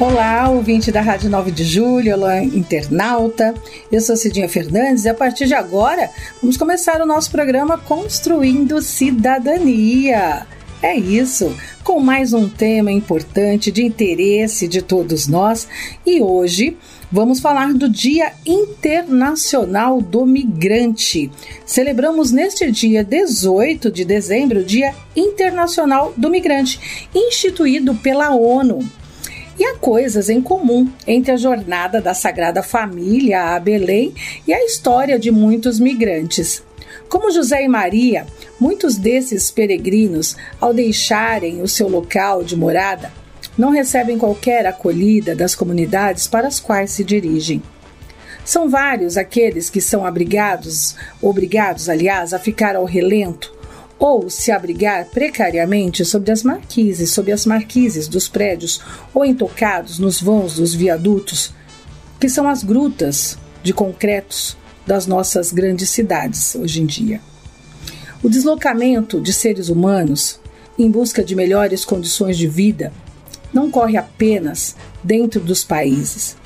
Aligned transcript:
Olá, 0.00 0.48
ouvinte 0.48 0.92
da 0.92 1.00
Rádio 1.00 1.28
9 1.28 1.50
de 1.50 1.64
Julho, 1.64 2.14
olá, 2.14 2.40
internauta. 2.40 3.52
Eu 3.90 4.00
sou 4.00 4.16
Cidinha 4.16 4.48
Fernandes 4.48 5.04
e 5.04 5.08
a 5.08 5.14
partir 5.14 5.46
de 5.46 5.54
agora 5.54 6.08
vamos 6.40 6.56
começar 6.56 7.02
o 7.02 7.06
nosso 7.06 7.32
programa 7.32 7.76
Construindo 7.76 8.80
Cidadania. 8.80 10.46
É 10.80 10.96
isso, 10.96 11.52
com 11.82 11.98
mais 11.98 12.32
um 12.32 12.48
tema 12.48 12.92
importante 12.92 13.72
de 13.72 13.84
interesse 13.84 14.68
de 14.68 14.82
todos 14.82 15.26
nós 15.26 15.66
e 16.06 16.22
hoje 16.22 16.76
vamos 17.10 17.40
falar 17.40 17.74
do 17.74 17.88
Dia 17.88 18.34
Internacional 18.46 20.00
do 20.00 20.24
Migrante. 20.24 21.28
Celebramos 21.66 22.30
neste 22.30 22.70
dia 22.70 23.02
18 23.02 23.90
de 23.90 24.04
dezembro 24.04 24.60
o 24.60 24.64
Dia 24.64 24.94
Internacional 25.16 26.14
do 26.16 26.30
Migrante, 26.30 27.08
instituído 27.12 27.96
pela 27.96 28.30
ONU. 28.30 28.88
E 29.58 29.64
há 29.64 29.74
coisas 29.74 30.28
em 30.28 30.40
comum 30.40 30.88
entre 31.04 31.32
a 31.32 31.36
jornada 31.36 32.00
da 32.00 32.14
Sagrada 32.14 32.62
Família 32.62 33.56
a 33.56 33.58
Belém 33.58 34.14
e 34.46 34.52
a 34.52 34.64
história 34.64 35.18
de 35.18 35.32
muitos 35.32 35.80
migrantes. 35.80 36.62
Como 37.08 37.32
José 37.32 37.64
e 37.64 37.68
Maria, 37.68 38.24
muitos 38.60 38.96
desses 38.96 39.50
peregrinos, 39.50 40.36
ao 40.60 40.72
deixarem 40.72 41.60
o 41.60 41.66
seu 41.66 41.88
local 41.88 42.44
de 42.44 42.54
morada, 42.54 43.10
não 43.56 43.70
recebem 43.70 44.16
qualquer 44.16 44.64
acolhida 44.64 45.34
das 45.34 45.56
comunidades 45.56 46.28
para 46.28 46.46
as 46.46 46.60
quais 46.60 46.92
se 46.92 47.02
dirigem. 47.02 47.60
São 48.44 48.68
vários 48.68 49.16
aqueles 49.16 49.68
que 49.68 49.80
são 49.80 50.06
abrigados, 50.06 50.94
obrigados, 51.20 51.88
aliás, 51.88 52.32
a 52.32 52.38
ficar 52.38 52.76
ao 52.76 52.84
relento 52.84 53.57
ou 53.98 54.30
se 54.30 54.52
abrigar 54.52 55.06
precariamente 55.06 56.04
sobre 56.04 56.30
as 56.30 56.42
marquises, 56.42 57.10
sob 57.10 57.32
as 57.32 57.44
marquises 57.44 58.06
dos 58.06 58.28
prédios 58.28 58.80
ou 59.12 59.24
intocados 59.24 59.98
nos 59.98 60.20
vãos 60.20 60.54
dos 60.54 60.74
viadutos, 60.74 61.52
que 62.20 62.28
são 62.28 62.48
as 62.48 62.62
grutas 62.62 63.36
de 63.62 63.72
concretos 63.72 64.56
das 64.86 65.06
nossas 65.06 65.52
grandes 65.52 65.90
cidades 65.90 66.54
hoje 66.54 66.80
em 66.80 66.86
dia. 66.86 67.20
O 68.22 68.28
deslocamento 68.28 69.20
de 69.20 69.32
seres 69.32 69.68
humanos 69.68 70.40
em 70.78 70.90
busca 70.90 71.24
de 71.24 71.34
melhores 71.34 71.84
condições 71.84 72.38
de 72.38 72.46
vida 72.46 72.92
não 73.52 73.70
corre 73.70 73.96
apenas 73.96 74.76
dentro 75.02 75.40
dos 75.40 75.64
países, 75.64 76.36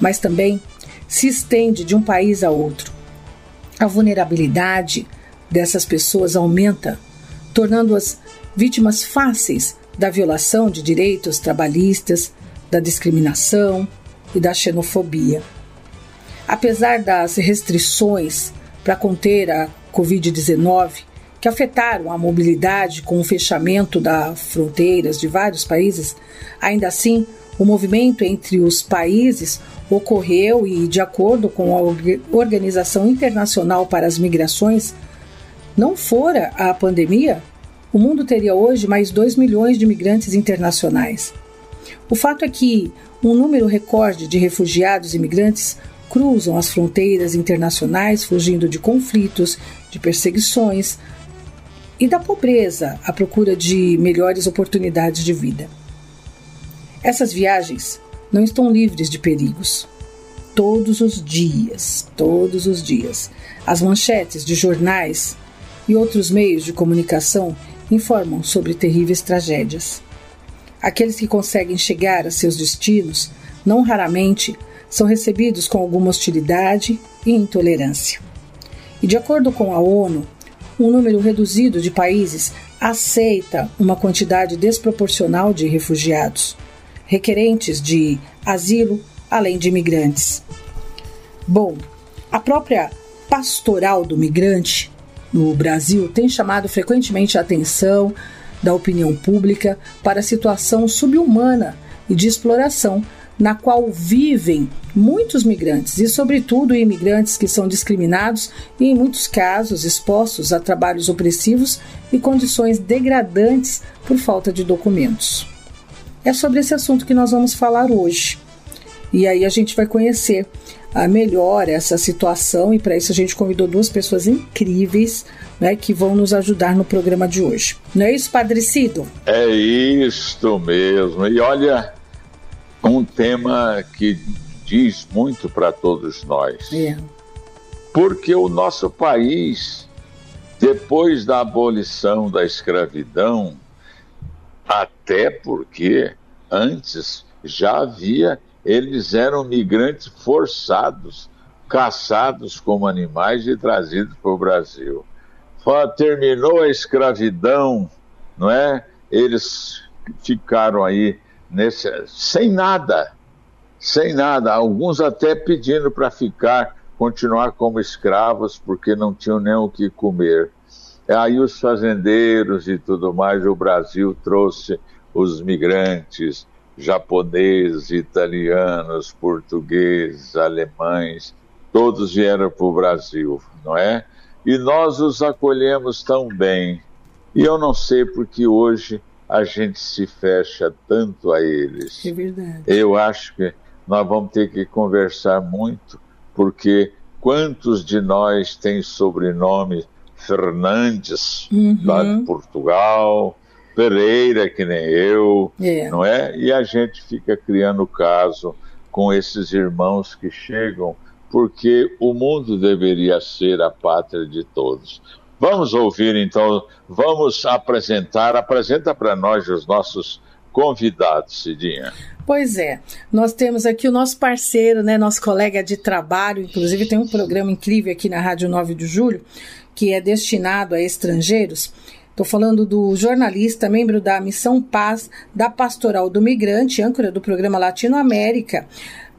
mas 0.00 0.18
também 0.18 0.60
se 1.06 1.28
estende 1.28 1.84
de 1.84 1.94
um 1.94 2.02
país 2.02 2.42
a 2.42 2.50
outro. 2.50 2.92
A 3.78 3.86
vulnerabilidade, 3.86 5.06
dessas 5.50 5.84
pessoas 5.84 6.36
aumenta, 6.36 6.98
tornando-as 7.54 8.18
vítimas 8.54 9.04
fáceis 9.04 9.76
da 9.98 10.10
violação 10.10 10.70
de 10.70 10.82
direitos 10.82 11.38
trabalhistas, 11.38 12.32
da 12.70 12.80
discriminação 12.80 13.86
e 14.34 14.40
da 14.40 14.52
xenofobia. 14.52 15.42
Apesar 16.46 17.02
das 17.02 17.36
restrições 17.36 18.52
para 18.84 18.94
conter 18.94 19.50
a 19.50 19.68
Covid-19, 19.92 21.04
que 21.40 21.48
afetaram 21.48 22.10
a 22.10 22.18
mobilidade 22.18 23.02
com 23.02 23.20
o 23.20 23.24
fechamento 23.24 24.00
das 24.00 24.40
fronteiras 24.40 25.18
de 25.18 25.28
vários 25.28 25.64
países, 25.64 26.16
ainda 26.60 26.88
assim, 26.88 27.26
o 27.58 27.64
movimento 27.64 28.22
entre 28.22 28.60
os 28.60 28.82
países 28.82 29.60
ocorreu 29.88 30.66
e, 30.66 30.86
de 30.86 31.00
acordo 31.00 31.48
com 31.48 31.76
a 31.76 32.36
Organização 32.36 33.06
Internacional 33.06 33.86
para 33.86 34.06
as 34.06 34.18
Migrações, 34.18 34.94
não 35.76 35.96
fora 35.96 36.52
a 36.56 36.72
pandemia, 36.72 37.42
o 37.92 37.98
mundo 37.98 38.24
teria 38.24 38.54
hoje 38.54 38.86
mais 38.86 39.10
2 39.10 39.36
milhões 39.36 39.78
de 39.78 39.84
imigrantes 39.84 40.34
internacionais. 40.34 41.34
O 42.08 42.14
fato 42.14 42.44
é 42.44 42.48
que 42.48 42.92
um 43.22 43.34
número 43.34 43.66
recorde 43.66 44.26
de 44.26 44.38
refugiados 44.38 45.12
e 45.12 45.16
imigrantes 45.16 45.76
cruzam 46.08 46.56
as 46.56 46.70
fronteiras 46.70 47.34
internacionais 47.34 48.24
fugindo 48.24 48.68
de 48.68 48.78
conflitos, 48.78 49.58
de 49.90 49.98
perseguições 49.98 50.98
e 51.98 52.06
da 52.06 52.18
pobreza 52.18 52.98
à 53.04 53.12
procura 53.12 53.56
de 53.56 53.96
melhores 53.98 54.46
oportunidades 54.46 55.24
de 55.24 55.32
vida. 55.32 55.68
Essas 57.02 57.32
viagens 57.32 58.00
não 58.32 58.42
estão 58.42 58.70
livres 58.70 59.08
de 59.10 59.18
perigos. 59.18 59.88
Todos 60.54 61.00
os 61.00 61.22
dias, 61.22 62.06
todos 62.16 62.66
os 62.66 62.82
dias, 62.82 63.30
as 63.66 63.82
manchetes 63.82 64.44
de 64.44 64.54
jornais 64.54 65.36
e 65.88 65.94
outros 65.94 66.30
meios 66.30 66.64
de 66.64 66.72
comunicação 66.72 67.56
informam 67.90 68.42
sobre 68.42 68.74
terríveis 68.74 69.20
tragédias. 69.20 70.02
Aqueles 70.82 71.16
que 71.16 71.26
conseguem 71.26 71.76
chegar 71.76 72.26
a 72.26 72.30
seus 72.30 72.56
destinos, 72.56 73.30
não 73.64 73.82
raramente, 73.82 74.56
são 74.88 75.06
recebidos 75.06 75.66
com 75.66 75.78
alguma 75.78 76.10
hostilidade 76.10 76.98
e 77.24 77.32
intolerância. 77.32 78.20
E 79.02 79.06
de 79.06 79.16
acordo 79.16 79.52
com 79.52 79.72
a 79.72 79.78
ONU, 79.78 80.26
um 80.78 80.90
número 80.90 81.18
reduzido 81.18 81.80
de 81.80 81.90
países 81.90 82.52
aceita 82.80 83.70
uma 83.78 83.96
quantidade 83.96 84.56
desproporcional 84.56 85.52
de 85.52 85.66
refugiados, 85.66 86.56
requerentes 87.06 87.80
de 87.80 88.18
asilo, 88.44 89.00
além 89.30 89.58
de 89.58 89.68
imigrantes. 89.68 90.42
Bom, 91.46 91.76
a 92.30 92.38
própria 92.38 92.90
pastoral 93.28 94.04
do 94.04 94.16
migrante 94.16 94.90
no 95.32 95.54
Brasil 95.54 96.08
tem 96.08 96.28
chamado 96.28 96.68
frequentemente 96.68 97.36
a 97.36 97.40
atenção 97.40 98.14
da 98.62 98.74
opinião 98.74 99.14
pública 99.14 99.78
para 100.02 100.20
a 100.20 100.22
situação 100.22 100.88
subhumana 100.88 101.76
e 102.08 102.14
de 102.14 102.26
exploração 102.26 103.02
na 103.38 103.54
qual 103.54 103.90
vivem 103.90 104.68
muitos 104.94 105.44
migrantes 105.44 105.98
e, 105.98 106.08
sobretudo, 106.08 106.74
imigrantes 106.74 107.36
que 107.36 107.46
são 107.46 107.68
discriminados 107.68 108.50
e, 108.80 108.86
em 108.86 108.94
muitos 108.94 109.26
casos, 109.26 109.84
expostos 109.84 110.52
a 110.52 110.60
trabalhos 110.60 111.08
opressivos 111.08 111.80
e 112.10 112.18
condições 112.18 112.78
degradantes 112.78 113.82
por 114.06 114.16
falta 114.16 114.50
de 114.50 114.64
documentos. 114.64 115.46
É 116.24 116.32
sobre 116.32 116.60
esse 116.60 116.74
assunto 116.74 117.04
que 117.04 117.14
nós 117.14 117.30
vamos 117.30 117.52
falar 117.52 117.90
hoje. 117.90 118.38
E 119.12 119.26
aí 119.26 119.44
a 119.44 119.48
gente 119.48 119.76
vai 119.76 119.86
conhecer 119.86 120.46
melhor 121.06 121.68
essa 121.68 121.98
situação 121.98 122.72
e 122.72 122.78
para 122.78 122.96
isso 122.96 123.12
a 123.12 123.14
gente 123.14 123.36
convidou 123.36 123.68
duas 123.68 123.88
pessoas 123.88 124.26
incríveis 124.26 125.26
né, 125.60 125.76
que 125.76 125.92
vão 125.92 126.14
nos 126.14 126.32
ajudar 126.32 126.74
no 126.74 126.84
programa 126.84 127.28
de 127.28 127.42
hoje. 127.42 127.76
Não 127.94 128.06
é 128.06 128.12
isso, 128.12 128.30
Padre 128.30 128.62
Cido? 128.62 129.06
É 129.26 129.46
isto 129.46 130.58
mesmo. 130.58 131.26
E 131.26 131.38
olha, 131.38 131.92
um 132.82 133.04
tema 133.04 133.84
que 133.96 134.18
diz 134.64 135.06
muito 135.12 135.48
para 135.48 135.70
todos 135.70 136.24
nós. 136.24 136.72
É. 136.72 136.96
Porque 137.92 138.34
o 138.34 138.48
nosso 138.48 138.90
país, 138.90 139.88
depois 140.58 141.24
da 141.24 141.40
abolição 141.40 142.30
da 142.30 142.44
escravidão, 142.44 143.56
até 144.66 145.30
porque 145.30 146.12
antes 146.50 147.24
já 147.44 147.78
havia 147.78 148.38
eles 148.66 149.14
eram 149.14 149.44
migrantes 149.44 150.08
forçados, 150.08 151.30
caçados 151.68 152.58
como 152.58 152.88
animais 152.88 153.46
e 153.46 153.56
trazidos 153.56 154.16
para 154.20 154.30
o 154.32 154.36
Brasil. 154.36 155.06
Terminou 155.96 156.62
a 156.62 156.68
escravidão, 156.68 157.88
não 158.36 158.50
é? 158.50 158.84
Eles 159.08 159.84
ficaram 160.22 160.84
aí 160.84 161.18
nesse, 161.48 161.88
sem 162.08 162.50
nada, 162.50 163.12
sem 163.78 164.12
nada. 164.12 164.52
Alguns 164.52 165.00
até 165.00 165.36
pedindo 165.36 165.88
para 165.88 166.10
ficar, 166.10 166.76
continuar 166.98 167.52
como 167.52 167.78
escravos, 167.78 168.58
porque 168.58 168.96
não 168.96 169.14
tinham 169.14 169.38
nem 169.38 169.54
o 169.54 169.68
que 169.68 169.88
comer. 169.90 170.50
Aí 171.08 171.38
os 171.38 171.60
fazendeiros 171.60 172.66
e 172.66 172.78
tudo 172.78 173.14
mais, 173.14 173.46
o 173.46 173.54
Brasil 173.54 174.16
trouxe 174.24 174.78
os 175.14 175.40
migrantes, 175.40 176.46
japoneses, 176.76 177.90
italianos, 177.90 179.12
portugueses, 179.12 180.36
alemães, 180.36 181.34
todos 181.72 182.14
vieram 182.14 182.50
para 182.50 182.66
o 182.66 182.72
Brasil, 182.72 183.40
não 183.64 183.76
é? 183.76 184.04
E 184.44 184.58
nós 184.58 185.00
os 185.00 185.22
acolhemos 185.22 186.02
tão 186.02 186.28
bem. 186.28 186.80
E 187.34 187.42
eu 187.42 187.58
não 187.58 187.74
sei 187.74 188.04
porque 188.04 188.46
hoje 188.46 189.00
a 189.28 189.44
gente 189.44 189.78
se 189.80 190.06
fecha 190.06 190.72
tanto 190.86 191.32
a 191.32 191.40
eles. 191.40 192.04
É 192.04 192.12
verdade. 192.12 192.62
Eu 192.66 192.96
acho 192.96 193.34
que 193.34 193.52
nós 193.86 194.06
vamos 194.06 194.32
ter 194.32 194.50
que 194.50 194.64
conversar 194.64 195.40
muito, 195.40 196.00
porque 196.34 196.92
quantos 197.20 197.84
de 197.84 198.00
nós 198.00 198.56
têm 198.56 198.82
sobrenome 198.82 199.84
Fernandes, 200.14 201.48
uhum. 201.52 201.78
lá 201.84 202.02
de 202.02 202.24
Portugal, 202.24 203.38
Pereira, 203.76 204.48
que 204.48 204.64
nem 204.64 204.84
eu, 204.84 205.52
é. 205.60 205.90
não 205.90 206.02
é? 206.02 206.34
E 206.34 206.50
a 206.50 206.62
gente 206.62 207.02
fica 207.02 207.36
criando 207.36 207.86
caso 207.86 208.56
com 208.90 209.12
esses 209.12 209.52
irmãos 209.52 210.14
que 210.14 210.30
chegam, 210.30 210.96
porque 211.30 211.94
o 212.00 212.14
mundo 212.14 212.58
deveria 212.58 213.20
ser 213.20 213.60
a 213.60 213.70
pátria 213.70 214.24
de 214.24 214.42
todos. 214.42 215.02
Vamos 215.38 215.74
ouvir 215.74 216.16
então, 216.16 216.64
vamos 216.88 217.44
apresentar, 217.44 218.34
apresenta 218.34 218.94
para 218.94 219.14
nós 219.14 219.46
os 219.46 219.66
nossos 219.66 220.22
convidados, 220.50 221.42
Cidinha. 221.42 221.92
Pois 222.24 222.56
é, 222.56 222.80
nós 223.12 223.34
temos 223.34 223.66
aqui 223.66 223.86
o 223.86 223.92
nosso 223.92 224.18
parceiro, 224.18 224.82
né, 224.82 224.96
nosso 224.96 225.20
colega 225.20 225.62
de 225.62 225.76
trabalho, 225.76 226.44
inclusive 226.44 226.86
tem 226.86 226.96
um 226.98 227.06
programa 227.06 227.52
incrível 227.52 227.92
aqui 227.92 228.08
na 228.08 228.22
Rádio 228.22 228.48
9 228.48 228.74
de 228.74 228.86
Julho, 228.86 229.22
que 229.74 229.92
é 229.92 230.00
destinado 230.00 230.74
a 230.74 230.80
estrangeiros. 230.80 231.70
Estou 232.16 232.24
falando 232.24 232.64
do 232.64 232.96
jornalista, 232.96 233.68
membro 233.68 234.00
da 234.00 234.18
Missão 234.22 234.62
Paz 234.62 235.10
da 235.34 235.50
Pastoral 235.50 236.08
do 236.08 236.22
Migrante, 236.22 236.80
âncora 236.80 237.12
do 237.12 237.20
programa 237.20 237.58
Latinoamérica, 237.58 238.66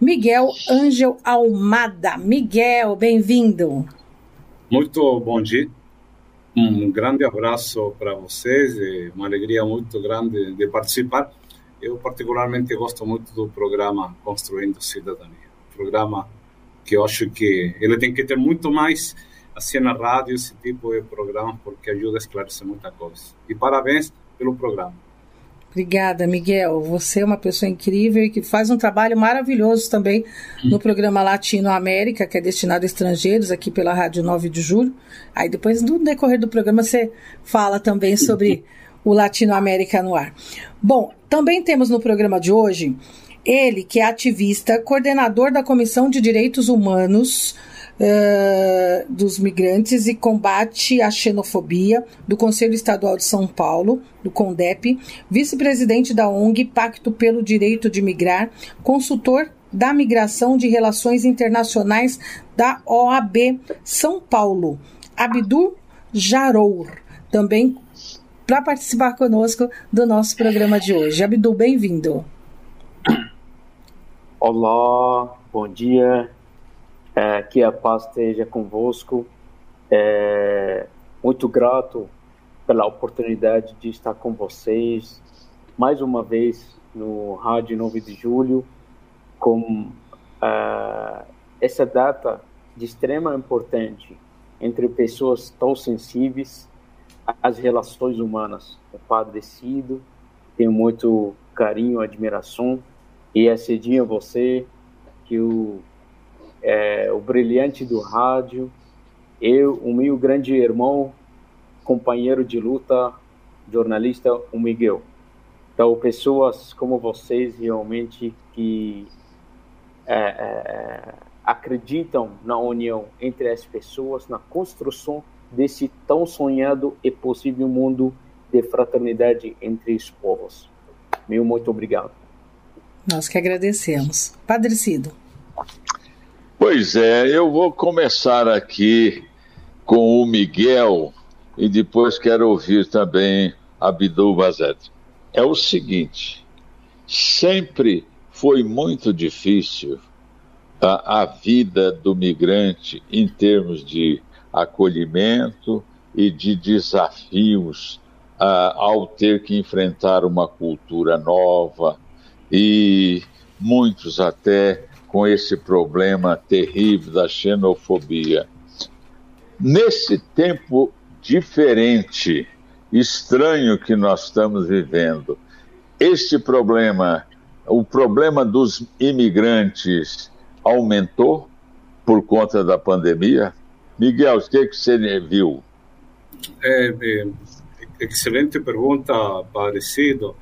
Miguel 0.01 0.49
Ângel 0.67 1.15
Almada. 1.23 2.17
Miguel, 2.17 2.95
bem-vindo. 2.95 3.85
Muito 4.71 5.19
bom 5.19 5.39
dia. 5.39 5.69
Um 6.55 6.89
grande 6.89 7.23
abraço 7.23 7.94
para 7.99 8.15
vocês 8.15 8.75
e 8.75 9.11
uma 9.15 9.27
alegria 9.27 9.63
muito 9.63 10.01
grande 10.01 10.55
de 10.55 10.67
participar. 10.67 11.31
Eu 11.79 11.97
particularmente 11.97 12.75
gosto 12.75 13.05
muito 13.05 13.31
do 13.31 13.47
programa 13.47 14.17
Construindo 14.23 14.81
Cidadania. 14.81 15.51
Programa 15.75 16.27
que 16.83 16.97
eu 16.97 17.05
acho 17.05 17.29
que 17.29 17.75
ele 17.79 17.99
tem 17.99 18.11
que 18.11 18.25
ter 18.25 18.35
muito 18.35 18.71
mais 18.71 19.15
assim 19.57 19.80
na 19.80 19.92
rádio 19.92 20.36
esse 20.36 20.54
tipo 20.62 20.94
de 20.94 21.01
programa 21.01 21.59
porque 21.63 21.89
ajuda 21.89 22.18
a 22.18 22.19
esclarecer 22.19 22.65
muita 22.65 22.92
coisa. 22.92 23.24
E 23.50 23.56
parabéns 23.56 24.13
pelo 24.38 24.56
programa. 24.56 24.94
Obrigada, 25.71 26.25
Miguel. 26.25 26.81
Você 26.81 27.21
é 27.21 27.25
uma 27.25 27.38
pessoa 27.38 27.69
incrível 27.69 28.24
e 28.24 28.30
que 28.30 28.42
faz 28.42 28.69
um 28.69 28.77
trabalho 28.77 29.18
maravilhoso 29.18 29.89
também 29.89 30.24
no 30.63 30.80
programa 30.80 31.21
Latino 31.21 31.69
América, 31.69 32.25
que 32.25 32.38
é 32.38 32.42
destinado 32.42 32.83
a 32.83 32.86
estrangeiros, 32.86 33.51
aqui 33.51 33.69
pela 33.69 33.94
Rádio 33.94 34.24
9 34.24 34.50
de 34.50 34.62
Julho. 34.62 34.94
Aí 35.36 35.50
depois, 35.50 35.81
no 35.81 36.00
decorrer 36.00 36.39
do 36.39 36.48
programa, 36.48 36.83
você 36.83 37.12
fala 37.44 37.80
também 37.80 38.15
sobre 38.15 38.63
o 39.04 39.13
Latino 39.13 39.54
América 39.54 40.01
no 40.01 40.15
ar. 40.15 40.33
Bom, 40.81 41.13
também 41.30 41.62
temos 41.62 41.89
no 41.89 42.00
programa 42.00 42.39
de 42.39 42.51
hoje 42.51 42.95
ele, 43.45 43.83
que 43.83 44.00
é 44.00 44.06
ativista, 44.06 44.81
coordenador 44.81 45.51
da 45.51 45.63
Comissão 45.63 46.09
de 46.09 46.19
Direitos 46.19 46.68
Humanos 46.68 47.56
uh, 47.99 49.11
dos 49.11 49.39
migrantes 49.39 50.07
e 50.07 50.15
combate 50.15 51.01
à 51.01 51.09
xenofobia 51.09 52.03
do 52.27 52.38
Conselho 52.38 52.73
Estadual 52.73 53.17
de 53.17 53.23
São 53.23 53.47
Paulo, 53.47 54.01
do 54.23 54.31
CONDEP, 54.31 54.99
vice-presidente 55.29 56.13
da 56.13 56.29
ONG 56.29 56.65
Pacto 56.65 57.11
pelo 57.11 57.44
Direito 57.44 57.89
de 57.89 58.01
Migrar, 58.01 58.49
consultor 58.83 59.49
da 59.71 59.94
Migração 59.94 60.57
de 60.57 60.67
Relações 60.67 61.25
Internacionais 61.25 62.19
da 62.55 62.81
OAB 62.85 63.59
São 63.83 64.21
Paulo, 64.21 64.79
Abdu 65.15 65.75
Jarour, 66.13 66.88
também 67.31 67.77
para 68.45 68.61
participar 68.61 69.13
conosco 69.17 69.69
do 69.91 70.05
nosso 70.05 70.38
programa 70.38 70.79
de 70.79 70.94
hoje. 70.94 71.21
Abdu, 71.21 71.53
bem-vindo. 71.53 72.23
Olá, 74.39 75.35
bom 75.51 75.67
dia. 75.67 76.29
É, 77.19 77.42
que 77.42 77.64
a 77.64 77.72
paz 77.72 78.06
esteja 78.06 78.46
convosco. 78.46 79.25
É, 79.90 80.86
muito 81.24 81.50
grato 81.50 82.08
pela 82.68 82.86
oportunidade 82.86 83.74
de 83.80 83.90
estar 83.90 84.14
com 84.14 84.34
vocês 84.34 85.19
mais 85.75 86.00
uma 86.00 86.22
vez 86.22 86.80
no 86.94 87.34
Rádio 87.34 87.75
9 87.75 88.02
de 88.02 88.14
Julho, 88.14 88.64
com 89.40 89.90
é, 90.40 91.25
essa 91.60 91.88
data 91.88 92.40
de 92.75 92.86
extrema 92.86 93.34
importância 93.34 94.16
entre 94.62 94.88
pessoas 94.88 95.50
tão 95.50 95.75
sensíveis 95.75 96.69
às 97.42 97.58
relações 97.58 98.19
humanas. 98.19 98.78
O 98.94 99.00
Padre 99.00 99.42
Cido, 99.42 100.04
tenho 100.56 100.72
muito 100.72 101.34
carinho, 101.56 102.00
admiração, 102.00 102.78
e 103.34 103.48
esse 103.48 103.75
dia 103.75 104.04
você, 104.04 104.68
que 105.25 105.40
o 105.40 105.81
é, 106.62 107.12
o 107.12 107.19
brilhante 107.19 107.86
do 107.86 108.00
rádio, 108.00 108.71
eu, 109.42 109.75
o 109.75 109.94
meu 109.94 110.18
grande 110.18 110.56
irmão, 110.56 111.12
companheiro 111.83 112.44
de 112.44 112.59
luta, 112.59 113.13
jornalista, 113.71 114.33
o 114.51 114.59
Miguel. 114.59 115.01
Então, 115.74 115.95
pessoas 115.95 116.74
como 116.74 116.98
vocês 116.98 117.57
realmente 117.59 118.33
que 118.54 119.07
é, 120.06 120.15
é, 120.15 121.13
acreditam 121.44 122.31
na 122.44 122.57
união 122.57 123.06
entre 123.21 123.50
as 123.50 123.63
pessoas, 123.63 124.27
na 124.27 124.39
construção 124.39 125.24
desse 125.51 125.89
tão 126.07 126.25
sonhado 126.25 126.98
e 127.04 127.12
possível 127.12 127.68
mundo 127.68 128.13
de 128.51 128.63
fraternidade 128.63 129.56
entre 129.62 129.95
os 129.95 130.09
povos. 130.09 130.69
Meu 131.27 131.45
muito 131.45 131.69
obrigado. 131.69 132.12
Nós 133.09 133.27
que 133.27 133.38
agradecemos. 133.38 134.33
Padre 134.45 134.75
Cido. 134.75 135.12
Pois 136.59 136.95
é, 136.95 137.27
eu 137.27 137.51
vou 137.51 137.71
começar 137.71 138.48
aqui 138.48 139.24
com 139.86 140.24
o 140.24 140.25
Miguel 140.25 141.13
e 141.56 141.69
depois 141.69 142.18
quero 142.18 142.50
ouvir 142.50 142.88
também 142.88 143.54
Abdul 143.80 144.36
Bazet. 144.36 144.92
É 145.31 145.44
o 145.44 145.54
seguinte, 145.54 146.44
sempre 147.06 148.04
foi 148.31 148.63
muito 148.63 149.13
difícil 149.13 150.00
a, 150.81 151.21
a 151.21 151.25
vida 151.27 151.92
do 151.92 152.15
migrante 152.15 153.04
em 153.12 153.27
termos 153.27 153.86
de 153.86 154.19
acolhimento 154.51 155.83
e 156.15 156.31
de 156.31 156.56
desafios 156.56 158.01
ao 158.39 159.06
ter 159.06 159.44
que 159.44 159.59
enfrentar 159.59 160.25
uma 160.25 160.48
cultura 160.48 161.19
nova 161.19 162.00
e 162.51 163.21
muitos 163.59 164.19
até 164.19 164.88
com 165.18 165.25
esse 165.25 165.58
problema 165.58 166.38
terrível 166.38 167.12
da 167.12 167.28
xenofobia. 167.28 168.47
Nesse 169.59 170.19
tempo 170.19 170.94
diferente, 171.24 172.47
estranho 172.94 173.80
que 173.80 173.95
nós 173.95 174.26
estamos 174.26 174.68
vivendo, 174.68 175.36
este 176.00 176.38
problema, 176.38 177.26
o 177.66 177.83
problema 177.83 178.45
dos 178.45 178.88
imigrantes, 179.00 180.31
aumentou 180.64 181.50
por 182.06 182.21
conta 182.21 182.64
da 182.64 182.78
pandemia? 182.78 183.56
Miguel, 183.97 184.38
o 184.38 184.47
que, 184.47 184.57
é 184.59 184.68
que 184.68 184.76
você 184.76 185.19
viu? 185.19 185.64
É, 186.62 186.94
é, 187.02 187.28
excelente 188.02 188.59
pergunta, 188.59 189.16
parecido. 189.52 190.36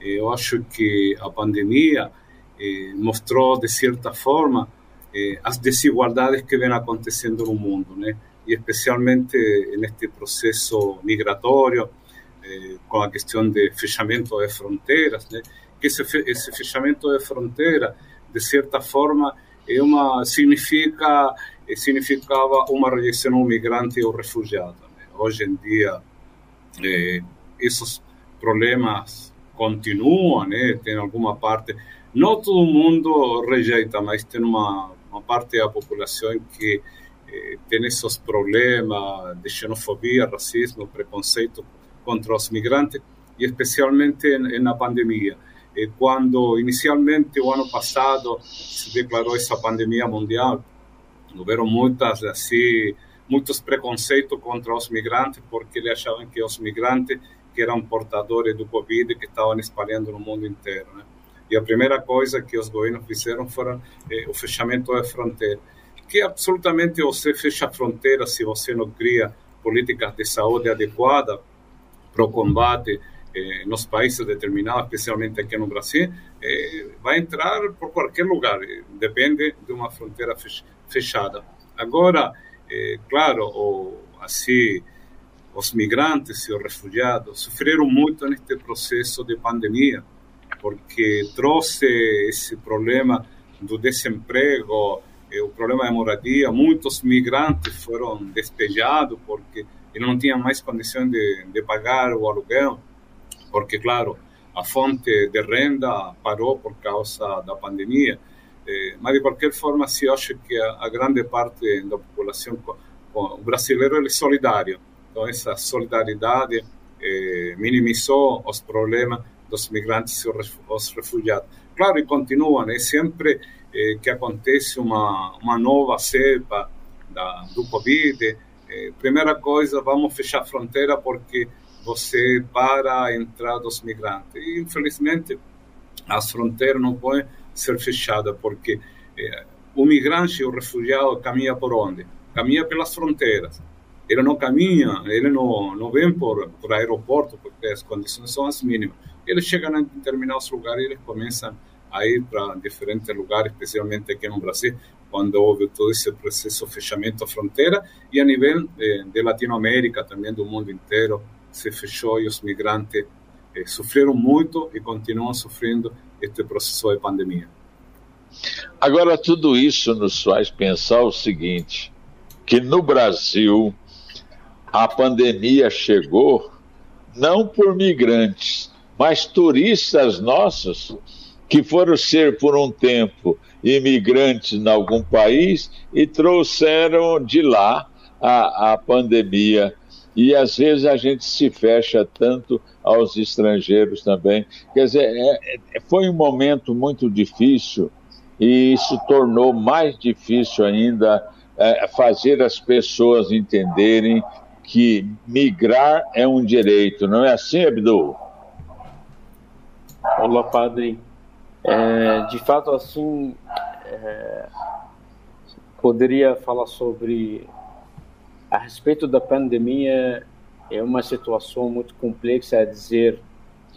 Eu 0.00 0.32
acho 0.32 0.62
que 0.62 1.16
a 1.20 1.28
pandemia 1.28 2.12
eh, 2.60 2.92
mostrou 2.94 3.58
de 3.58 3.68
certa 3.68 4.12
forma 4.12 4.68
eh, 5.14 5.40
as 5.42 5.56
desigualdades 5.56 6.42
que 6.42 6.58
vêm 6.58 6.70
acontecendo 6.70 7.46
no 7.46 7.54
mundo, 7.54 7.96
né? 7.96 8.14
E 8.46 8.52
especialmente 8.52 9.38
neste 9.78 10.08
processo 10.08 10.98
migratório, 11.02 11.88
eh, 12.44 12.76
com 12.86 13.00
a 13.00 13.10
questão 13.10 13.48
de 13.48 13.70
fechamento 13.72 14.38
de 14.38 14.48
fronteiras, 14.52 15.26
né? 15.30 15.40
Que 15.80 15.86
esse, 15.86 16.02
esse 16.26 16.52
fechamento 16.52 17.10
de 17.16 17.24
fronteira, 17.24 17.96
de 18.30 18.40
certa 18.40 18.78
forma, 18.82 19.34
é 19.66 19.82
uma 19.82 20.22
significa 20.26 21.34
significava 21.76 22.66
uma 22.68 22.90
rejeição 22.90 23.34
ao 23.36 23.44
migrante 23.44 24.04
ou 24.04 24.10
refugiado. 24.14 24.76
Né? 24.98 25.04
Hoje 25.16 25.44
em 25.44 25.54
dia, 25.54 26.02
esses 27.58 28.02
problemas 28.40 29.32
continuam, 29.54 30.46
né? 30.48 30.78
Tem 30.82 30.96
alguma 30.96 31.36
parte 31.36 31.76
não 32.14 32.40
todo 32.40 32.64
mundo 32.64 33.44
rejeita, 33.48 34.00
mas 34.00 34.24
tem 34.24 34.42
uma, 34.42 34.92
uma 35.10 35.22
parte 35.22 35.58
da 35.58 35.68
população 35.68 36.38
que 36.58 36.82
eh, 37.28 37.58
tem 37.68 37.84
esses 37.86 38.16
problemas 38.16 39.36
de 39.40 39.48
xenofobia, 39.48 40.26
racismo, 40.26 40.86
preconceito 40.86 41.64
contra 42.04 42.34
os 42.34 42.50
migrantes, 42.50 43.00
e 43.38 43.44
especialmente 43.44 44.38
na 44.58 44.74
pandemia. 44.74 45.36
E 45.74 45.86
quando 45.98 46.58
inicialmente 46.58 47.40
o 47.40 47.52
ano 47.52 47.70
passado 47.70 48.38
se 48.42 48.92
declarou 48.92 49.36
essa 49.36 49.56
pandemia 49.56 50.06
mundial, 50.06 50.64
houveram 51.36 51.66
muitas 51.66 52.22
assim 52.24 52.94
muitos 53.28 53.60
preconceitos 53.60 54.38
contra 54.40 54.74
os 54.74 54.88
migrantes 54.90 55.40
porque 55.48 55.78
eles 55.78 55.92
achavam 55.92 56.26
que 56.26 56.42
os 56.42 56.58
migrantes 56.58 57.18
que 57.54 57.62
eram 57.62 57.80
portadores 57.80 58.56
do 58.56 58.66
Covid 58.66 59.14
que 59.14 59.26
estavam 59.26 59.56
espalhando 59.58 60.10
no 60.10 60.18
mundo 60.18 60.44
inteiro, 60.44 60.88
né? 60.96 61.04
E 61.50 61.56
a 61.56 61.62
primeira 61.62 62.00
coisa 62.00 62.40
que 62.40 62.58
os 62.58 62.68
governos 62.68 63.06
fizeram 63.06 63.48
foi 63.48 63.78
eh, 64.10 64.26
o 64.28 64.34
fechamento 64.34 64.92
da 64.92 65.02
fronteira, 65.02 65.58
que 66.08 66.22
absolutamente 66.22 67.02
você 67.02 67.34
fecha 67.34 67.66
a 67.66 67.70
fronteira 67.70 68.26
se 68.26 68.44
você 68.44 68.74
não 68.74 68.90
cria 68.90 69.34
políticas 69.62 70.14
de 70.14 70.24
saúde 70.24 70.68
adequadas 70.68 71.40
para 72.12 72.24
o 72.24 72.30
combate 72.30 73.00
eh, 73.34 73.64
nos 73.66 73.86
países 73.86 74.24
determinados, 74.26 74.84
especialmente 74.84 75.40
aqui 75.40 75.56
no 75.56 75.66
Brasil, 75.66 76.12
eh, 76.42 76.88
vai 77.02 77.18
entrar 77.18 77.60
por 77.72 77.90
qualquer 77.90 78.24
lugar, 78.24 78.62
eh, 78.62 78.82
depende 78.98 79.54
de 79.66 79.72
uma 79.72 79.90
fronteira 79.90 80.34
fechada. 80.88 81.44
Agora, 81.76 82.32
eh, 82.70 82.98
claro, 83.08 83.44
o, 83.46 83.98
assim, 84.20 84.82
os 85.54 85.72
migrantes 85.72 86.48
e 86.48 86.52
os 86.52 86.62
refugiados 86.62 87.40
sofreram 87.40 87.86
muito 87.86 88.26
neste 88.28 88.56
processo 88.56 89.24
de 89.24 89.36
pandemia, 89.36 90.04
porque 90.60 91.22
trouxe 91.34 91.86
esse 92.28 92.56
problema 92.56 93.24
do 93.60 93.78
desemprego, 93.78 95.02
o 95.42 95.48
problema 95.50 95.84
da 95.84 95.92
moradia. 95.92 96.50
Muitos 96.50 97.02
migrantes 97.02 97.84
foram 97.84 98.24
despejados 98.24 99.18
porque 99.26 99.64
não 99.98 100.18
tinham 100.18 100.38
mais 100.38 100.60
condições 100.60 101.10
de, 101.10 101.46
de 101.52 101.62
pagar 101.62 102.12
o 102.14 102.28
aluguel, 102.28 102.78
porque, 103.50 103.78
claro, 103.78 104.16
a 104.54 104.64
fonte 104.64 105.28
de 105.28 105.42
renda 105.42 106.14
parou 106.22 106.58
por 106.58 106.74
causa 106.76 107.40
da 107.42 107.54
pandemia. 107.54 108.18
Eh, 108.66 108.96
mas, 109.00 109.14
de 109.14 109.20
qualquer 109.20 109.52
forma, 109.52 109.86
se 109.88 110.08
acho 110.08 110.36
que 110.38 110.56
a, 110.60 110.88
grande 110.88 111.24
parte 111.24 111.82
da 111.82 111.98
população 111.98 112.58
o 113.12 113.38
brasileiro 113.38 114.04
é 114.04 114.08
solidário. 114.08 114.78
Então, 115.10 115.28
essa 115.28 115.56
solidariedade 115.56 116.64
eh, 117.02 117.54
minimizou 117.58 118.42
os 118.46 118.60
problemas 118.60 119.20
dos 119.50 119.68
migrantes 119.68 120.24
e 120.24 120.28
os 120.28 120.88
refugiados. 120.94 121.48
Claro, 121.76 121.98
e 121.98 122.04
continuam, 122.04 122.70
é 122.70 122.78
sempre 122.78 123.40
eh, 123.74 123.98
que 124.00 124.08
acontece 124.08 124.78
uma, 124.78 125.36
uma 125.42 125.58
nova 125.58 125.98
cepa 125.98 126.70
da, 127.08 127.46
do 127.54 127.68
Covid, 127.68 128.36
eh, 128.68 128.92
primeira 128.98 129.34
coisa, 129.34 129.80
vamos 129.80 130.14
fechar 130.14 130.42
a 130.42 130.44
fronteira 130.44 130.96
porque 130.96 131.48
você 131.84 132.44
para 132.52 133.04
a 133.04 133.16
entrada 133.16 133.60
dos 133.60 133.82
migrantes. 133.82 134.34
E, 134.34 134.60
infelizmente, 134.60 135.38
as 136.08 136.30
fronteiras 136.30 136.80
não 136.80 136.94
podem 136.94 137.26
ser 137.54 137.78
fechadas 137.78 138.36
porque 138.40 138.78
eh, 139.18 139.44
o 139.74 139.84
migrante, 139.84 140.44
o 140.44 140.50
refugiado, 140.50 141.18
caminha 141.20 141.54
por 141.54 141.72
onde? 141.72 142.06
Caminha 142.34 142.64
pelas 142.64 142.94
fronteiras. 142.94 143.60
Ele 144.10 144.24
não 144.24 144.34
caminha, 144.34 145.04
ele 145.06 145.30
não, 145.30 145.76
não 145.76 145.88
vem 145.92 146.12
por, 146.12 146.50
por 146.60 146.72
aeroporto 146.72 147.38
porque 147.40 147.68
as 147.68 147.80
condições 147.80 148.32
são 148.32 148.44
as 148.44 148.60
mínimas. 148.60 148.96
Ele 149.24 149.40
chega 149.40 149.68
em 149.68 149.84
determinados 149.84 150.50
lugares 150.50 150.82
e 150.82 150.86
eles 150.86 150.98
começam 151.06 151.56
a 151.92 152.04
ir 152.04 152.20
para 152.24 152.56
diferentes 152.56 153.14
lugares, 153.14 153.52
especialmente 153.52 154.10
aqui 154.10 154.28
no 154.28 154.40
Brasil, 154.40 154.76
quando 155.12 155.36
houve 155.36 155.68
todo 155.68 155.92
esse 155.92 156.10
processo 156.10 156.66
de 156.66 156.72
fechamento 156.72 157.18
da 157.18 157.26
fronteira, 157.28 157.84
e 158.12 158.20
a 158.20 158.24
nível 158.24 158.68
de, 158.76 159.04
de 159.04 159.22
Latinoamérica, 159.22 160.02
também 160.02 160.34
do 160.34 160.44
mundo 160.44 160.72
inteiro, 160.72 161.22
se 161.52 161.70
fechou 161.70 162.20
e 162.20 162.26
os 162.26 162.40
migrantes 162.40 163.04
eh, 163.54 163.64
sofreram 163.66 164.14
muito 164.14 164.70
e 164.74 164.80
continuam 164.80 165.32
sofrendo 165.32 165.92
este 166.20 166.42
processo 166.42 166.92
de 166.92 166.98
pandemia. 166.98 167.48
Agora, 168.80 169.16
tudo 169.16 169.56
isso 169.56 169.94
nos 169.94 170.20
faz 170.20 170.50
pensar 170.50 171.02
o 171.02 171.12
seguinte: 171.12 171.92
que 172.46 172.60
no 172.60 172.82
Brasil 172.82 173.72
a 174.72 174.86
pandemia 174.86 175.68
chegou 175.70 176.50
não 177.14 177.46
por 177.46 177.74
migrantes, 177.74 178.70
mas 178.98 179.26
turistas 179.26 180.20
nossos 180.20 180.96
que 181.48 181.62
foram 181.62 181.96
ser 181.96 182.38
por 182.38 182.56
um 182.56 182.70
tempo 182.70 183.36
imigrantes 183.62 184.52
em 184.52 184.68
algum 184.68 185.02
país 185.02 185.70
e 185.92 186.06
trouxeram 186.06 187.22
de 187.22 187.42
lá 187.42 187.88
a, 188.20 188.72
a 188.72 188.78
pandemia. 188.78 189.74
E 190.14 190.34
às 190.34 190.56
vezes 190.56 190.84
a 190.84 190.96
gente 190.96 191.24
se 191.24 191.50
fecha 191.50 192.04
tanto 192.04 192.60
aos 192.82 193.16
estrangeiros 193.16 194.02
também. 194.02 194.46
Quer 194.72 194.84
dizer, 194.84 195.04
é, 195.04 195.56
é, 195.74 195.80
foi 195.80 196.08
um 196.08 196.12
momento 196.12 196.74
muito 196.74 197.10
difícil 197.10 197.90
e 198.38 198.72
isso 198.72 198.98
tornou 199.08 199.52
mais 199.52 199.98
difícil 199.98 200.64
ainda 200.64 201.26
é, 201.58 201.86
fazer 201.88 202.40
as 202.42 202.60
pessoas 202.60 203.30
entenderem 203.32 204.22
que 204.70 205.04
migrar 205.26 206.04
é 206.14 206.28
um 206.28 206.44
direito, 206.44 207.08
não 207.08 207.24
é 207.24 207.32
assim, 207.32 207.64
Abdul? 207.64 208.14
Olá, 210.20 210.44
padre. 210.44 210.96
É, 211.64 212.20
de 212.26 212.38
fato, 212.38 212.70
assim, 212.70 213.34
é, 213.84 214.46
poderia 215.82 216.36
falar 216.36 216.66
sobre 216.66 217.48
a 218.48 218.58
respeito 218.58 219.08
da 219.08 219.20
pandemia. 219.20 220.24
É 220.70 220.80
uma 220.80 221.02
situação 221.02 221.68
muito 221.68 221.92
complexa 221.96 222.58
a 222.58 222.64
dizer 222.64 223.18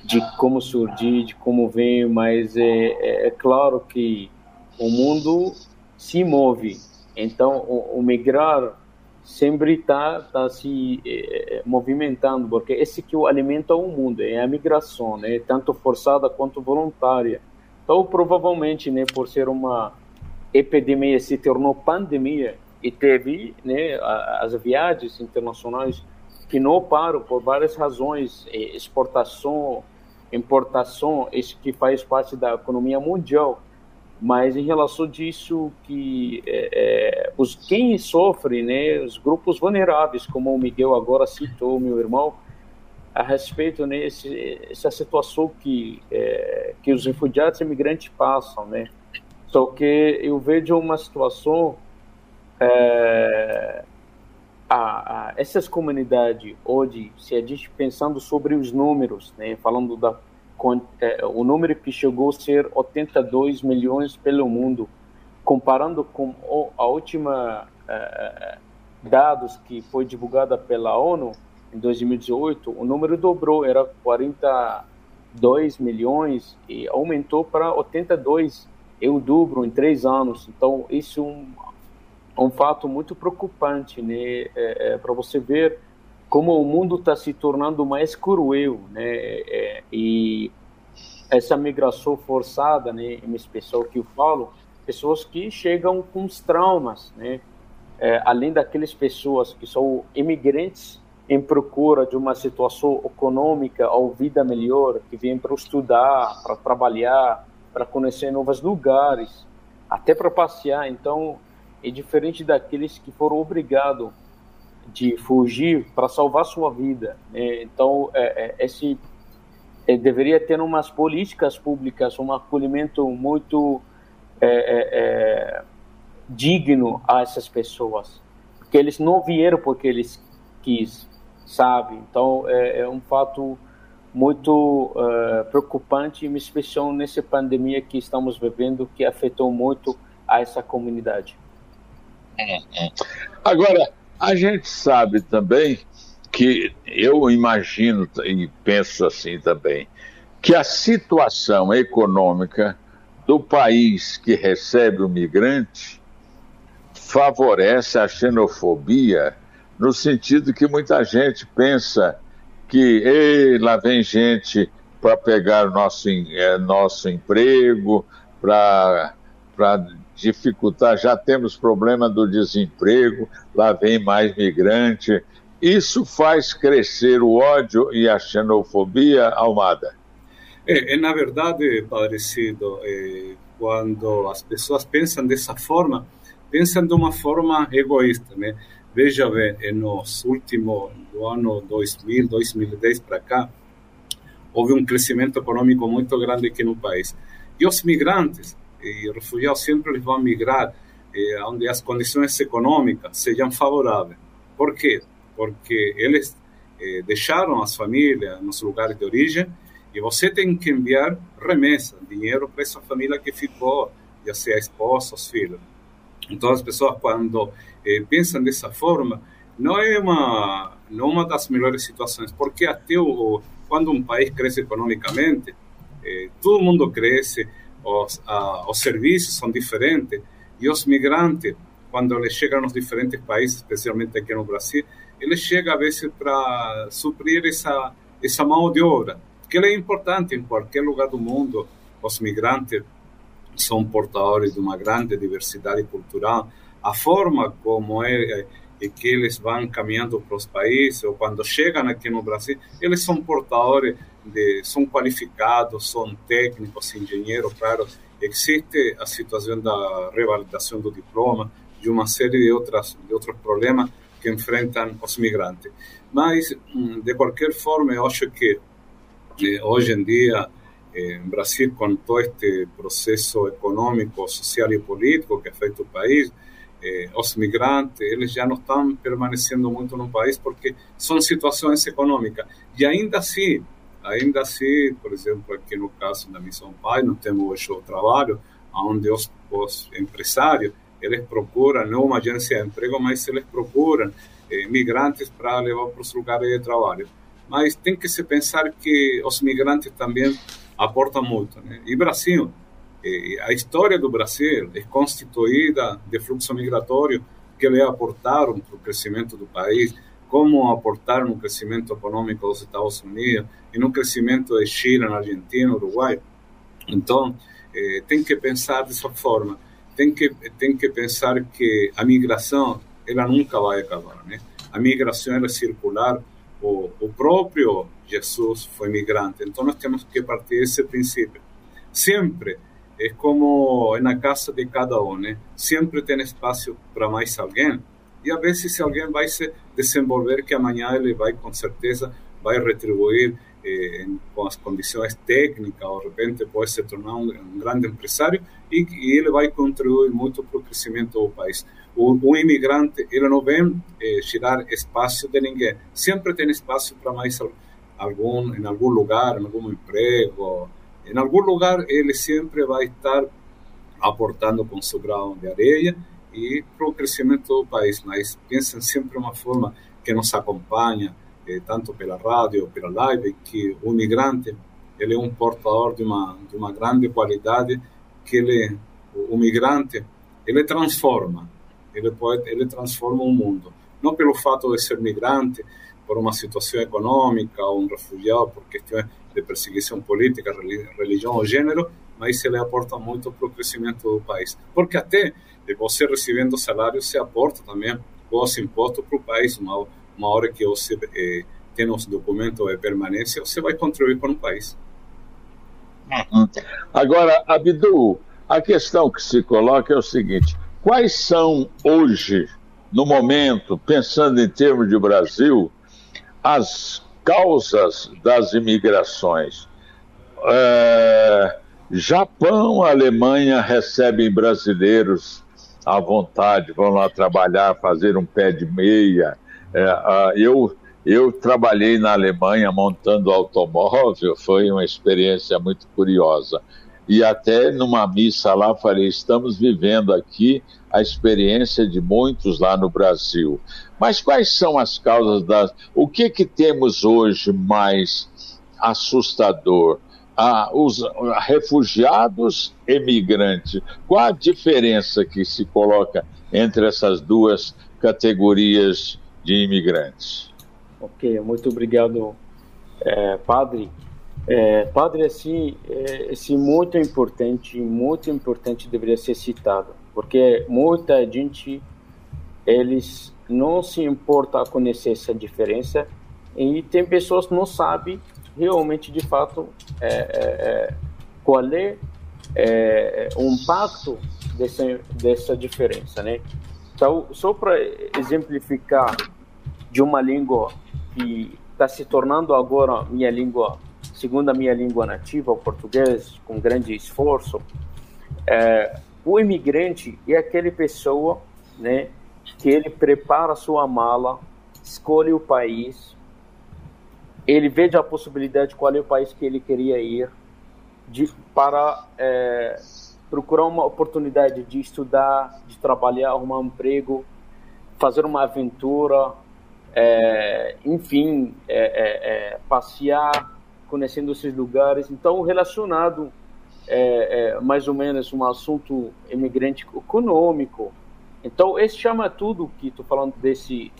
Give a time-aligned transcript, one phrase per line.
[0.04, 4.30] de como surgir, de como vem, mas é, é, é claro que
[4.78, 5.56] o mundo
[5.98, 6.80] se move.
[7.18, 8.83] Então, o, o migrar
[9.24, 14.48] sempre está tá se é, movimentando, porque esse que o alimenta o mundo, é a
[14.48, 15.40] migração, né?
[15.40, 17.42] tanto forçada quanto voluntária.
[17.84, 19.94] Então, provavelmente, né, por ser uma
[20.54, 24.00] epidemia, se tornou pandemia e teve né,
[24.40, 26.04] as viagens internacionais
[26.48, 29.84] que não param por várias razões, exportação,
[30.32, 33.62] importação, isso que faz parte da economia mundial.
[34.24, 40.56] Mas em relação disso que é, é, os quem sofre, né, os grupos vulneráveis, como
[40.56, 42.34] o Miguel agora citou, meu irmão,
[43.14, 48.88] a respeito né, essa situação que é, que os refugiados e imigrantes passam, né?
[49.48, 49.84] Só que
[50.24, 51.76] eu vejo uma situação
[52.62, 53.84] é,
[54.70, 60.18] a, a, essas comunidades hoje, se a gente pensando sobre os números, né, falando da
[61.02, 64.88] é, o número que chegou a ser 82 milhões pelo mundo,
[65.44, 66.34] comparando com
[66.78, 68.58] a última é,
[69.02, 71.34] dados que foi divulgada pela ONU,
[71.74, 78.68] em 2018, o número dobrou, era 42 milhões e aumentou para 82,
[79.02, 80.48] é o dobro em três anos.
[80.48, 81.48] Então, isso é um,
[82.46, 84.16] um fato muito preocupante, né?
[84.16, 85.80] É, é, para você ver
[86.34, 89.04] como o mundo está se tornando mais cruel, né?
[89.06, 90.50] É, e
[91.30, 93.20] essa migração forçada, né?
[93.24, 94.52] Em especial que eu falo,
[94.84, 97.40] pessoas que chegam com os traumas, né?
[98.00, 101.00] É, além daquelas pessoas que são imigrantes
[101.30, 107.48] em procura de uma situação econômica ou vida melhor, que vem para estudar, para trabalhar,
[107.72, 109.46] para conhecer novos lugares,
[109.88, 110.90] até para passear.
[110.90, 111.38] Então,
[111.84, 114.10] é diferente daqueles que foram obrigados
[114.92, 117.18] de fugir para salvar sua vida.
[117.32, 117.64] Né?
[117.64, 118.98] Então, é, é, esse
[119.88, 123.82] é, deveria ter umas políticas públicas, um acolhimento muito
[124.40, 125.64] é, é, é,
[126.28, 128.22] digno a essas pessoas,
[128.58, 130.22] porque eles não vieram porque eles
[130.62, 131.08] quis,
[131.46, 131.96] sabe?
[131.96, 133.58] Então é, é um fato
[134.14, 139.98] muito uh, preocupante, em especial nessa pandemia que estamos vivendo, que afetou muito
[140.28, 141.36] a essa comunidade.
[143.44, 143.92] Agora,
[144.24, 145.80] a gente sabe também
[146.32, 149.86] que eu imagino e penso assim também,
[150.42, 152.78] que a situação econômica
[153.28, 156.02] do país que recebe o migrante
[156.94, 159.36] favorece a xenofobia,
[159.78, 162.18] no sentido que muita gente pensa
[162.70, 168.06] que Ei, lá vem gente para pegar nosso, é, nosso emprego,
[168.40, 169.14] para
[170.16, 175.24] dificultar, já temos problema do desemprego, lá vem mais migrante.
[175.62, 179.96] Isso faz crescer o ódio e a xenofobia, Almada?
[180.68, 186.06] É, é na verdade, Padrecido, é, quando as pessoas pensam dessa forma,
[186.52, 188.56] pensam de uma forma egoísta, né?
[188.96, 193.50] Veja bem, nos últimos, do ano 2000, 2010 para cá,
[194.54, 197.16] houve um crescimento econômico muito grande aqui no país.
[197.60, 200.74] E os migrantes e refugiados sempre vão migrar
[201.14, 204.18] eh, onde as condições econômicas sejam favoráveis.
[204.58, 205.02] Por quê?
[205.36, 206.36] Porque eles
[206.80, 209.48] eh, deixaram as famílias nos lugares de origem
[209.94, 213.92] e você tem que enviar remessa, dinheiro para essa família que ficou,
[214.26, 215.60] já seja a esposa, os filhos.
[216.30, 217.52] Então as pessoas quando
[217.86, 219.22] eh, pensam dessa forma,
[219.58, 224.62] não é uma não uma das melhores situações, porque até o, quando um país cresce
[224.62, 225.56] economicamente,
[226.04, 227.48] eh, todo mundo cresce,
[227.84, 228.22] os,
[228.68, 230.22] os serviços são diferentes
[230.60, 231.56] e os migrantes,
[231.92, 234.84] quando eles chegam nos diferentes países, especialmente aqui no Brasil,
[235.20, 240.44] eles chegam a vezes para suprir essa essa mão de obra, que é importante em
[240.44, 241.68] qualquer lugar do mundo.
[242.02, 242.82] Os migrantes
[243.56, 246.50] são portadores de uma grande diversidade cultural.
[246.82, 248.46] A forma como é
[248.82, 253.02] e que eles vão caminhando para os países, ou quando chegam aqui no Brasil, eles
[253.02, 257.88] são portadores, de, são qualificados, são técnicos, engenheiros, claro.
[258.22, 261.52] Existe a situação da revalidação do diploma,
[261.82, 263.90] de uma série de, outras, de outros problemas
[264.22, 265.72] que enfrentam os migrantes.
[266.12, 268.60] Mas, hum, de qualquer forma, eu acho que
[269.62, 270.48] hoje em dia,
[270.96, 276.32] em Brasil, com todo este processo econômico, social e político que afeta o país,
[276.82, 282.46] eh, os migrantes, eles já não estão permanecendo muito no país porque são situações econômicas.
[282.78, 283.66] E ainda assim,
[284.04, 288.40] ainda assim, por exemplo, aqui no caso da Missão Pai, nós temos hoje o trabalho
[288.74, 294.12] onde os, os empresários, eles procuram, não uma agência de emprego, mas eles procuram
[294.50, 297.08] eh, migrantes para levar para os lugares de trabalho.
[297.48, 300.38] Mas tem que se pensar que os migrantes também
[300.78, 301.60] aportam muito.
[301.62, 301.82] Né?
[301.86, 302.52] E Brasil,
[303.04, 307.24] eh, a história do Brasil é constituída de fluxo migratório
[307.60, 309.94] que lhe aportaram para o crescimento do país,
[310.34, 315.72] como aportaram no crescimento econômico dos Estados Unidos e no crescimento de Chile, na Argentina,
[315.72, 316.20] Uruguai.
[316.88, 317.38] Então,
[317.72, 319.60] eh, tem que pensar dessa forma.
[319.96, 324.40] Tem que tem que pensar que a migração ela nunca vai acabar, né?
[324.72, 326.20] A migração é circular.
[326.60, 329.44] O, o próprio Jesus foi migrante.
[329.44, 331.44] Então, nós temos que partir desse princípio.
[331.92, 332.58] Sempre
[333.00, 335.38] é como na casa de cada um, né?
[335.56, 337.80] Sempre tem espaço para mais alguém.
[338.24, 342.60] E a vezes esse alguém vai se desenvolver que amanhã ele vai com certeza vai
[342.60, 344.06] retribuir eh,
[344.36, 348.86] com as condições técnicas, ou de repente pode se tornar um, um grande empresário e,
[348.92, 351.66] e, ele vai contribuir muito para o crescimento do país.
[351.96, 355.76] O, o imigrante ele não vem eh, tirar espaço de ninguém.
[355.94, 357.40] Sempre tem espaço para mais
[357.98, 360.70] algum em algum lugar, em algum emprego
[361.06, 363.24] em algum lugar ele sempre vai estar
[364.02, 365.96] aportando com seu grão de areia
[366.34, 368.02] e para o crescimento do país.
[368.04, 371.16] Mas pensem sempre uma forma que nos acompanha,
[371.48, 374.56] eh, tanto pela rádio, pela live, que o migrante
[375.00, 377.82] ele é um portador de uma de uma grande qualidade
[378.26, 378.78] que ele
[379.16, 380.04] o, migrante
[380.46, 381.50] ele transforma,
[381.94, 383.74] ele pode ele transforma o mundo.
[384.02, 385.64] Não pelo fato de ser migrante,
[386.06, 390.54] por uma situação econômica ou um refugiado por questões de perseguição política,
[390.98, 391.90] religião ou gênero,
[392.24, 394.58] mas isso ele aporta muito para o crescimento do país.
[394.74, 395.34] Porque até
[395.78, 398.00] você recebendo salário, você aporta também
[398.32, 399.58] os impostos para o país.
[399.58, 399.86] Uma,
[400.18, 401.44] uma hora que você eh,
[401.76, 404.78] tem os documentos de permanência, você vai contribuir para o país.
[406.94, 412.48] Agora, Abdu, a questão que se coloca é o seguinte: quais são hoje,
[412.92, 415.70] no momento, pensando em termos de Brasil,
[416.42, 419.68] as causas das imigrações.
[420.46, 421.63] É,
[421.96, 425.44] Japão, Alemanha recebem brasileiros
[425.86, 429.38] à vontade, vão lá trabalhar, fazer um pé de meia.
[429.72, 430.76] É, eu,
[431.06, 436.60] eu trabalhei na Alemanha montando automóvel, foi uma experiência muito curiosa.
[437.08, 442.90] e até numa missa lá falei: estamos vivendo aqui a experiência de muitos lá no
[442.90, 443.62] Brasil.
[444.00, 445.72] Mas quais são as causas das.
[445.94, 448.28] O que, que temos hoje mais
[448.80, 450.00] assustador?
[450.36, 451.04] Ah, os
[451.42, 453.82] refugiados emigrantes.
[454.08, 460.52] Qual a diferença que se coloca entre essas duas categorias de imigrantes?
[461.00, 462.36] Ok, muito obrigado,
[463.02, 463.92] é, padre.
[464.48, 471.82] É, padre, assim, é, esse muito importante, muito importante deveria ser citado, porque muita gente,
[472.66, 476.08] eles não se importa a conhecer essa diferença
[476.58, 478.20] e tem pessoas que não sabem
[478.58, 479.70] realmente, de fato,
[480.02, 480.94] é, é, é
[481.44, 481.98] qual é,
[482.56, 484.18] é, o impacto
[484.58, 486.40] dessa, dessa diferença, né?
[486.96, 487.76] Então, só para
[488.18, 489.16] exemplificar
[489.92, 490.72] de uma língua
[491.16, 493.78] que está se tornando agora minha língua
[494.24, 497.62] segundo a minha língua nativa, o português, com grande esforço,
[498.48, 501.42] é, o imigrante é aquele pessoa,
[501.78, 502.08] né,
[502.58, 504.40] que ele prepara sua mala,
[504.82, 506.16] escolhe o país,
[507.48, 510.30] ele veja a possibilidade qual é o país que ele queria ir,
[511.08, 512.80] de, para é,
[513.30, 517.26] procurar uma oportunidade de estudar, de trabalhar, arrumar um emprego,
[517.98, 519.34] fazer uma aventura,
[519.96, 523.52] é, enfim, é, é, é passear,
[523.90, 525.10] conhecendo esses lugares.
[525.12, 526.32] Então, relacionado
[526.88, 530.92] é, mais ou menos um assunto imigrante econômico.
[531.44, 533.92] Então, esse chama tudo que estou falando desse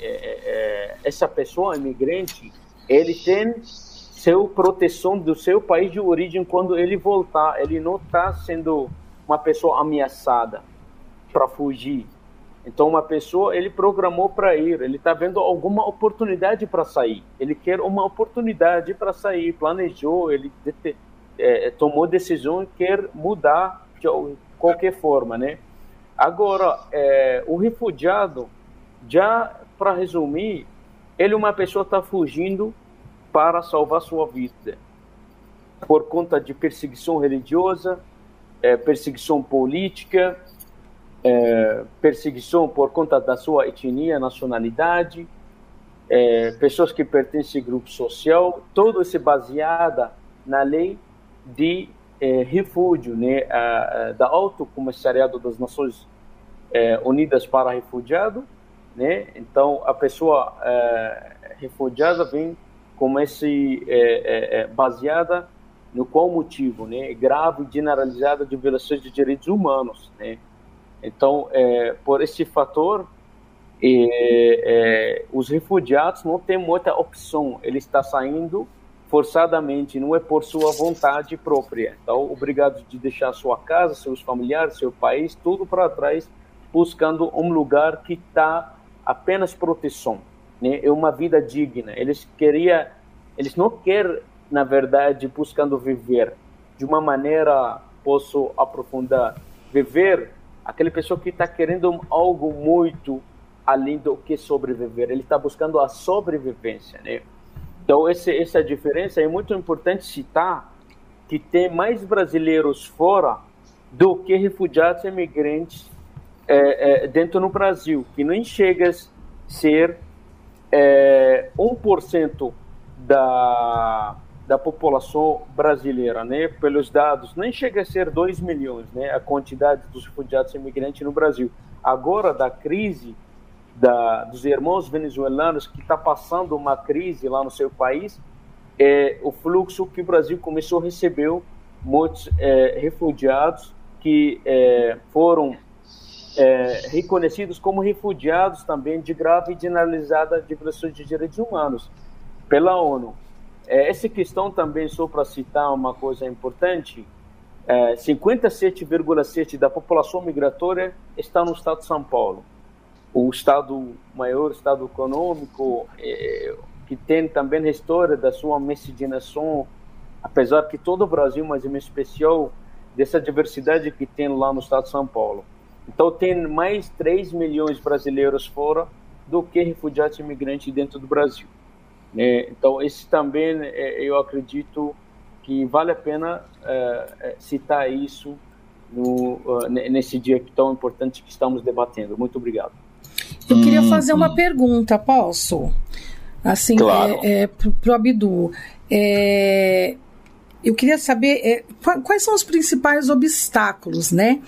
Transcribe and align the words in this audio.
essa 1.04 1.28
pessoa 1.28 1.76
imigrante, 1.76 2.52
ele 2.88 3.14
tem 3.14 3.62
seu 3.64 4.48
proteção 4.48 5.18
do 5.18 5.36
seu 5.36 5.60
país 5.60 5.92
de 5.92 6.00
origem 6.00 6.44
quando 6.44 6.78
ele 6.78 6.96
voltar. 6.98 7.62
Ele 7.62 7.80
não 7.80 7.98
está 7.98 8.34
sendo 8.34 8.90
uma 9.28 9.38
pessoa 9.38 9.82
ameaçada 9.82 10.62
para 11.32 11.48
fugir. 11.48 12.06
Então, 12.66 12.88
uma 12.88 13.02
pessoa, 13.02 13.56
ele 13.56 13.70
programou 13.70 14.30
para 14.30 14.56
ir, 14.56 14.82
ele 14.82 14.96
está 14.96 15.14
vendo 15.14 15.40
alguma 15.40 15.86
oportunidade 15.86 16.66
para 16.66 16.86
sair. 16.86 17.22
Ele 17.38 17.54
quer 17.54 17.82
uma 17.82 18.06
oportunidade 18.06 18.94
para 18.94 19.12
sair, 19.12 19.52
planejou, 19.52 20.32
ele 20.32 20.50
é, 21.38 21.70
tomou 21.72 22.08
decisão 22.08 22.64
e 22.64 22.68
quer 22.68 23.10
mudar 23.14 23.86
de 24.00 24.08
qualquer 24.58 24.94
forma, 24.94 25.38
né? 25.38 25.58
Agora, 26.18 26.80
é, 26.92 27.44
o 27.48 27.58
refugiado, 27.58 28.48
já 29.10 29.54
para 29.78 29.92
resumir, 29.92 30.66
ele 31.18 31.34
é 31.34 31.38
uma 31.38 31.54
pessoa 31.54 31.84
está 31.84 32.02
fugindo 32.02 32.74
para 33.32 33.62
salvar 33.62 34.02
sua 34.02 34.28
vida 34.28 34.78
por 35.88 36.06
conta 36.06 36.40
de 36.40 36.54
perseguição 36.54 37.18
religiosa, 37.18 38.00
é, 38.62 38.78
perseguição 38.78 39.44
política, 39.44 40.38
é, 41.24 41.84
perseguição 42.02 42.68
por 42.68 42.92
conta 42.92 43.20
da 43.20 43.36
sua 43.36 43.68
etnia, 43.68 44.20
nacionalidade, 44.20 45.28
é, 46.10 46.52
pessoas 46.52 46.92
que 46.92 47.04
pertencem 47.04 47.62
a 47.62 47.66
grupo 47.66 47.90
social, 47.90 48.62
tudo 48.74 49.02
isso 49.02 49.20
baseado 49.20 50.10
na 50.46 50.64
lei 50.64 50.98
de 51.46 51.90
é, 52.20 52.44
refúgio, 52.44 53.16
né, 53.16 53.44
a, 53.50 54.08
a, 54.10 54.12
da 54.14 54.28
Alto 54.28 54.66
Comissariado 54.66 55.40
das 55.40 55.58
Nações 55.60 56.08
é, 56.72 57.00
Unidas 57.04 57.46
para 57.46 57.72
Refugiado, 57.72 58.46
né? 58.96 59.28
Então 59.36 59.82
a 59.86 59.94
pessoa 59.94 60.56
é, 60.64 61.36
refugiada 61.58 62.24
vem 62.26 62.58
como 62.96 63.20
esse 63.20 63.84
é, 63.88 64.62
é, 64.62 64.68
baseada 64.68 65.48
no 65.94 66.06
qual 66.06 66.30
motivo, 66.30 66.88
né, 66.88 67.14
grave 67.14 67.68
generalizada 67.72 68.46
de 68.46 68.56
violações 68.56 69.02
de 69.02 69.12
direitos 69.12 69.48
humanos, 69.48 70.10
né? 70.18 70.40
Então, 71.04 71.50
é, 71.52 71.94
por 72.06 72.22
esse 72.22 72.46
fator, 72.46 73.06
é, 73.82 73.90
é, 74.64 75.26
os 75.34 75.50
refugiados 75.50 76.24
não 76.24 76.40
têm 76.40 76.58
muita 76.58 76.96
opção. 76.96 77.60
Ele 77.62 77.78
está 77.78 78.02
saindo 78.02 78.66
forçadamente, 79.10 80.00
não 80.00 80.16
é 80.16 80.20
por 80.20 80.44
sua 80.44 80.72
vontade 80.72 81.36
própria. 81.36 81.98
Então, 82.02 82.32
obrigado 82.32 82.84
de 82.88 82.98
deixar 82.98 83.34
sua 83.34 83.58
casa, 83.58 83.94
seus 83.94 84.22
familiares, 84.22 84.78
seu 84.78 84.92
país, 84.92 85.36
tudo 85.36 85.66
para 85.66 85.90
trás, 85.90 86.28
buscando 86.72 87.30
um 87.38 87.52
lugar 87.52 88.02
que 88.04 88.14
está 88.14 88.73
apenas 89.06 89.54
proteção, 89.54 90.20
né? 90.62 90.80
É 90.84 90.92
uma 90.92 91.12
vida 91.12 91.42
digna. 91.42 91.94
Eles 91.96 92.28
queria, 92.38 92.92
eles 93.38 93.56
não 93.56 93.70
querem, 93.70 94.20
na 94.50 94.64
verdade, 94.64 95.28
buscando 95.28 95.78
viver 95.78 96.34
de 96.78 96.86
uma 96.86 97.02
maneira 97.02 97.82
posso 98.04 98.52
aprofundar, 98.58 99.36
viver 99.72 100.32
aquela 100.66 100.92
pessoa 100.92 101.20
que 101.20 101.30
está 101.30 101.48
querendo 101.48 102.02
algo 102.10 102.54
muito 102.54 103.22
além 103.66 103.98
do 103.98 104.18
que 104.18 104.36
sobreviver, 104.36 105.10
ele 105.10 105.22
está 105.22 105.38
buscando 105.38 105.80
a 105.80 105.88
sobrevivência, 105.88 107.00
né? 107.04 107.22
Então 107.84 108.10
esse, 108.10 108.36
essa 108.36 108.64
diferença 108.64 109.22
é 109.22 109.28
muito 109.28 109.54
importante 109.54 110.06
citar 110.06 110.74
que 111.28 111.40
tem 111.40 111.74
mais 111.74 112.04
brasileiros 112.04 112.86
fora 112.86 113.40
do 113.92 114.18
que 114.18 114.36
refugiados 114.36 115.04
e 115.04 115.08
imigrantes 115.08 115.90
é, 116.48 117.06
é, 117.06 117.08
dentro 117.08 117.40
do 117.40 117.50
Brasil, 117.50 118.06
que 118.16 118.24
nem 118.24 118.44
chega 118.44 118.90
a 118.90 118.94
ser 119.48 119.98
é, 120.72 121.50
1% 121.58 122.54
da 122.98 124.18
da 124.48 124.58
população 124.58 125.44
brasileira, 125.56 126.24
né? 126.26 126.48
Pelos 126.48 126.90
dados, 126.90 127.36
nem 127.36 127.52
chega 127.52 127.82
a 127.82 127.86
ser 127.86 128.10
2 128.10 128.40
milhões, 128.42 128.86
né? 128.94 129.10
A 129.12 129.20
quantidade 129.20 129.88
dos 129.88 130.06
refugiados 130.06 130.54
imigrantes 130.54 131.02
no 131.02 131.12
Brasil. 131.12 131.50
Agora, 131.84 132.34
da 132.34 132.50
crise 132.50 133.16
da, 133.76 134.26
dos 134.26 134.46
irmãos 134.46 134.90
venezuelanos, 134.90 135.66
que 135.66 135.80
está 135.80 135.98
passando 135.98 136.56
uma 136.56 136.76
crise 136.76 137.28
lá 137.30 137.44
no 137.44 137.50
seu 137.50 137.70
país, 137.70 138.20
é 138.78 139.18
o 139.24 139.32
fluxo 139.32 139.86
que 139.86 140.02
o 140.02 140.04
Brasil 140.04 140.38
começou 140.38 140.82
a 140.82 140.84
receber 140.84 141.32
muitos 141.82 142.30
é, 142.38 142.80
refugiados 142.80 143.74
que 144.00 144.42
é, 144.46 144.98
foram 145.12 145.56
é, 146.38 146.88
reconhecidos 146.90 147.60
como 147.60 147.82
refugiados 147.82 148.64
também 148.64 149.00
de 149.02 149.14
grave 149.14 149.54
e 149.54 149.60
generalizada 149.60 150.42
de 150.42 150.56
violações 150.56 150.94
de 150.94 151.06
direitos 151.06 151.38
humanos 151.38 151.90
pela 152.50 152.80
ONU. 152.80 153.16
É, 153.68 153.90
essa 153.90 154.10
questão 154.10 154.52
também, 154.52 154.88
só 154.88 155.08
para 155.08 155.24
citar 155.26 155.74
uma 155.74 155.94
coisa 155.94 156.26
importante, 156.26 157.06
é, 157.66 157.94
57,7% 157.94 159.58
da 159.58 159.70
população 159.70 160.22
migratória 160.22 160.94
está 161.18 161.46
no 161.46 161.54
estado 161.54 161.80
de 161.80 161.86
São 161.86 162.04
Paulo. 162.04 162.44
O 163.14 163.30
estado 163.30 163.94
maior, 164.14 164.52
estado 164.52 164.86
econômico, 164.86 165.88
é, 166.00 166.56
que 166.88 166.96
tem 166.96 167.28
também 167.28 167.64
a 167.66 167.70
história 167.70 168.18
da 168.18 168.32
sua 168.32 168.60
miscigenação, 168.60 169.66
apesar 170.22 170.64
que 170.64 170.78
todo 170.78 171.04
o 171.04 171.08
Brasil, 171.08 171.46
mas 171.46 171.64
em 171.64 171.78
especial 171.78 172.52
dessa 172.96 173.20
diversidade 173.20 173.90
que 173.92 174.06
tem 174.06 174.28
lá 174.28 174.52
no 174.52 174.60
estado 174.60 174.84
de 174.84 174.90
São 174.90 175.08
Paulo. 175.08 175.46
Então 175.88 176.12
tem 176.12 176.48
mais 176.48 176.90
3 176.90 177.34
milhões 177.34 177.78
de 177.78 177.84
brasileiros 177.84 178.46
fora 178.46 178.88
do 179.28 179.44
que 179.44 179.62
refugiados 179.62 180.20
e 180.20 180.22
imigrantes 180.22 180.74
dentro 180.74 181.00
do 181.00 181.08
Brasil. 181.08 181.48
É, 182.16 182.50
então, 182.50 182.82
esse 182.82 183.08
também 183.08 183.58
é, 183.62 184.04
eu 184.04 184.18
acredito 184.18 184.96
que 185.42 185.66
vale 185.66 185.92
a 185.92 185.96
pena 185.96 186.42
é, 186.64 187.08
é 187.20 187.36
citar 187.40 187.92
isso 187.92 188.38
no, 188.92 189.42
uh, 189.46 189.70
nesse 189.70 190.20
dia 190.20 190.42
tão 190.56 190.72
importante 190.72 191.24
que 191.24 191.32
estamos 191.32 191.64
debatendo. 191.64 192.18
Muito 192.18 192.38
obrigado. 192.38 192.72
Eu 193.50 193.58
queria 193.62 193.82
hum, 193.82 193.90
fazer 193.90 194.14
uma 194.14 194.30
hum. 194.32 194.36
pergunta, 194.36 194.98
posso? 195.00 195.72
Assim, 196.44 196.76
claro. 196.76 197.20
é, 197.24 197.44
é, 197.44 197.48
para 197.48 197.92
o 197.92 197.94
Abdu. 197.94 198.52
É, 198.90 199.96
eu 200.64 200.76
queria 200.76 200.98
saber 200.98 201.42
é, 201.44 201.64
quais 202.04 202.24
são 202.24 202.36
os 202.36 202.44
principais 202.44 203.10
obstáculos, 203.10 204.12
né? 204.12 204.42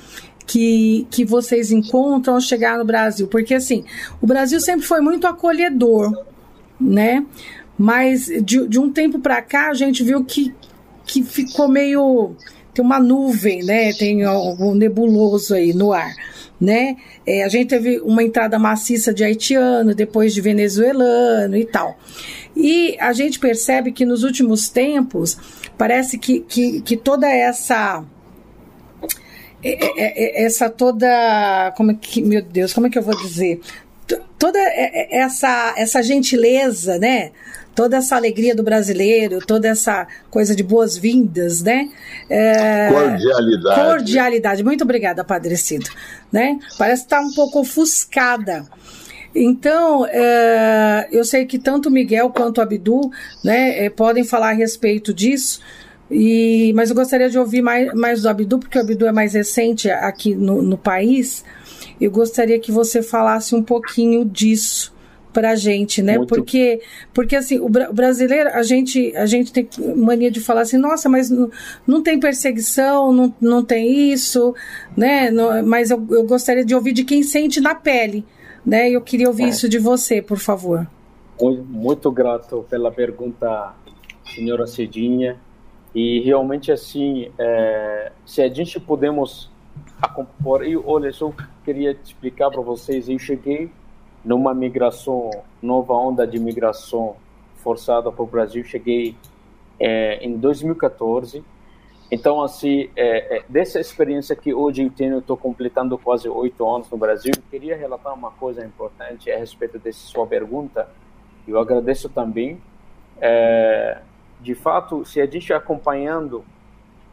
Que, 0.48 1.08
que 1.10 1.26
vocês 1.26 1.72
encontram 1.72 2.36
ao 2.36 2.42
chegar 2.42 2.78
no 2.78 2.86
Brasil? 2.86 3.28
Porque, 3.28 3.56
assim, 3.56 3.84
o 4.22 4.28
Brasil 4.28 4.60
sempre 4.62 4.86
foi 4.86 5.02
muito 5.02 5.26
acolhedor, 5.26 6.12
né? 6.80 7.26
Mas 7.78 8.28
de, 8.44 8.68
de 8.68 8.80
um 8.80 8.92
tempo 8.92 9.20
para 9.20 9.42
cá 9.42 9.70
a 9.70 9.74
gente 9.74 10.04
viu 10.04 10.24
que, 10.24 10.54
que 11.06 11.24
ficou 11.24 11.68
meio. 11.68 12.36
Tem 12.74 12.84
uma 12.84 13.00
nuvem, 13.00 13.64
né? 13.64 13.94
Tem 13.94 14.24
algo 14.24 14.76
nebuloso 14.76 15.54
aí 15.54 15.74
no 15.74 15.94
ar 15.94 16.14
né? 16.60 16.96
É, 17.26 17.44
a 17.44 17.50
gente 17.50 17.68
teve 17.68 18.00
uma 18.00 18.24
entrada 18.24 18.58
maciça 18.58 19.14
de 19.14 19.24
haitiano, 19.24 19.94
depois 19.94 20.34
de 20.34 20.42
venezuelano 20.42 21.56
e 21.56 21.66
tal. 21.66 21.98
E 22.56 22.96
a 23.00 23.12
gente 23.14 23.40
percebe 23.40 23.92
que 23.92 24.06
nos 24.06 24.24
últimos 24.24 24.70
tempos 24.70 25.38
parece 25.78 26.18
que, 26.18 26.40
que, 26.42 26.82
que 26.82 26.96
toda 26.96 27.28
essa 27.28 28.04
essa 29.66 30.70
toda 30.70 31.74
como 31.76 31.92
é 31.92 31.98
que 32.00 32.22
meu 32.22 32.42
Deus 32.42 32.74
como 32.74 32.88
é 32.88 32.90
que 32.90 32.98
eu 32.98 33.04
vou 33.04 33.16
dizer 33.18 33.60
toda 34.38 34.60
essa 34.60 35.74
essa 35.78 36.04
gentileza 36.04 37.00
né 37.00 37.32
toda 37.76 37.98
essa 37.98 38.16
alegria 38.16 38.56
do 38.56 38.64
brasileiro, 38.64 39.40
toda 39.46 39.68
essa 39.68 40.08
coisa 40.32 40.56
de 40.56 40.64
boas-vindas, 40.64 41.62
né? 41.62 41.90
É, 42.30 42.88
cordialidade. 42.90 43.82
Cordialidade. 43.82 44.64
Muito 44.64 44.84
obrigada, 44.86 45.24
Padre 45.26 45.58
Cido. 45.58 45.90
Né? 46.32 46.58
Parece 46.78 47.04
estar 47.04 47.20
tá 47.20 47.22
um 47.22 47.34
pouco 47.34 47.60
ofuscada. 47.60 48.66
Então, 49.36 50.06
é, 50.08 51.10
eu 51.12 51.26
sei 51.26 51.46
que 51.46 51.60
tanto 51.60 51.90
o 51.90 51.92
Miguel 51.92 52.30
quanto 52.30 52.60
o 52.60 52.62
Abdu 52.62 53.12
né, 53.44 53.86
é, 53.86 53.90
podem 53.90 54.24
falar 54.24 54.52
a 54.52 54.54
respeito 54.54 55.14
disso, 55.14 55.60
e, 56.10 56.72
mas 56.76 56.90
eu 56.90 56.96
gostaria 56.96 57.30
de 57.30 57.38
ouvir 57.38 57.62
mais, 57.62 57.94
mais 57.94 58.22
do 58.22 58.30
Abdu, 58.30 58.60
porque 58.60 58.78
o 58.78 58.82
Abdu 58.82 59.06
é 59.08 59.12
mais 59.12 59.34
recente 59.34 59.90
aqui 59.90 60.36
no, 60.36 60.62
no 60.62 60.78
país. 60.78 61.44
Eu 62.00 62.12
gostaria 62.12 62.60
que 62.60 62.72
você 62.72 63.02
falasse 63.02 63.56
um 63.56 63.64
pouquinho 63.64 64.24
disso 64.24 64.94
para 65.34 65.52
a 65.52 65.56
gente, 65.56 66.02
né? 66.02 66.18
Muito... 66.18 66.30
Porque, 66.30 66.82
porque 67.14 67.36
assim, 67.36 67.60
o, 67.60 67.68
brasileiro, 67.68 68.50
a 68.52 68.64
gente, 68.64 69.14
a 69.18 69.26
gente 69.26 69.52
tem 69.52 69.68
mania 69.98 70.32
de 70.32 70.40
falar 70.40 70.62
assim, 70.62 70.78
nossa, 70.78 71.10
mas 71.10 71.30
não, 71.30 71.50
não 71.86 72.02
tem 72.02 72.20
perseguição, 72.20 73.12
não, 73.12 73.34
não 73.42 73.64
tem 73.64 74.14
isso, 74.14 74.56
né? 74.96 75.30
Não, 75.32 75.66
mas 75.66 75.92
eu, 75.92 76.06
eu 76.10 76.24
gostaria 76.24 76.64
de 76.64 76.74
ouvir 76.74 76.94
de 76.94 77.04
quem 77.04 77.22
sente 77.22 77.60
na 77.60 77.76
pele, 77.76 78.24
né? 78.66 78.90
Eu 78.90 79.02
queria 79.02 79.28
ouvir 79.28 79.44
é. 79.44 79.50
isso 79.50 79.68
de 79.68 79.78
você, 79.78 80.22
por 80.22 80.38
favor. 80.38 80.88
Muito, 81.42 81.64
muito 81.66 82.12
grato 82.12 82.66
pela 82.70 82.92
pergunta, 82.92 83.74
senhora 84.34 84.66
Cedinha. 84.66 85.38
E 85.96 86.20
realmente, 86.20 86.74
assim, 86.74 87.32
é, 87.40 88.12
se 88.26 88.42
a 88.42 88.50
gente 88.50 88.82
podemos 88.82 89.50
acompanhar, 90.02 90.68
e 90.68 90.76
olha, 90.76 91.14
só 91.14 91.32
queria 91.64 91.92
explicar 91.92 92.52
para 92.52 92.62
vocês, 92.62 93.08
eu 93.08 93.18
cheguei 93.18 93.72
numa 94.24 94.54
migração, 94.54 95.32
nova 95.62 95.94
onda 95.94 96.28
de 96.28 96.38
migração 96.38 97.16
forçada 97.64 98.12
para 98.12 98.24
o 98.24 98.28
Brasil, 98.28 98.62
cheguei 98.66 99.16
é, 99.80 100.18
em 100.22 100.36
2014. 100.38 101.42
Então, 102.12 102.42
assim, 102.42 102.90
é, 102.96 103.38
é, 103.38 103.44
dessa 103.48 103.80
experiência 103.80 104.36
que 104.36 104.54
hoje 104.54 104.84
eu 104.84 104.90
tenho, 104.90 105.20
estou 105.20 105.38
completando 105.38 105.98
quase 105.98 106.28
oito 106.28 106.68
anos 106.68 106.90
no 106.90 106.98
Brasil, 106.98 107.32
queria 107.50 107.78
relatar 107.78 108.14
uma 108.14 108.32
coisa 108.32 108.66
importante 108.66 109.32
a 109.32 109.38
respeito 109.38 109.80
dessa 109.80 110.06
sua 110.06 110.28
pergunta. 110.28 110.90
Eu 111.48 111.58
agradeço 111.58 112.10
também. 112.10 112.62
É, 113.22 114.02
de 114.46 114.54
fato, 114.54 115.04
se 115.04 115.20
a 115.20 115.26
gente 115.26 115.52
acompanhando 115.52 116.46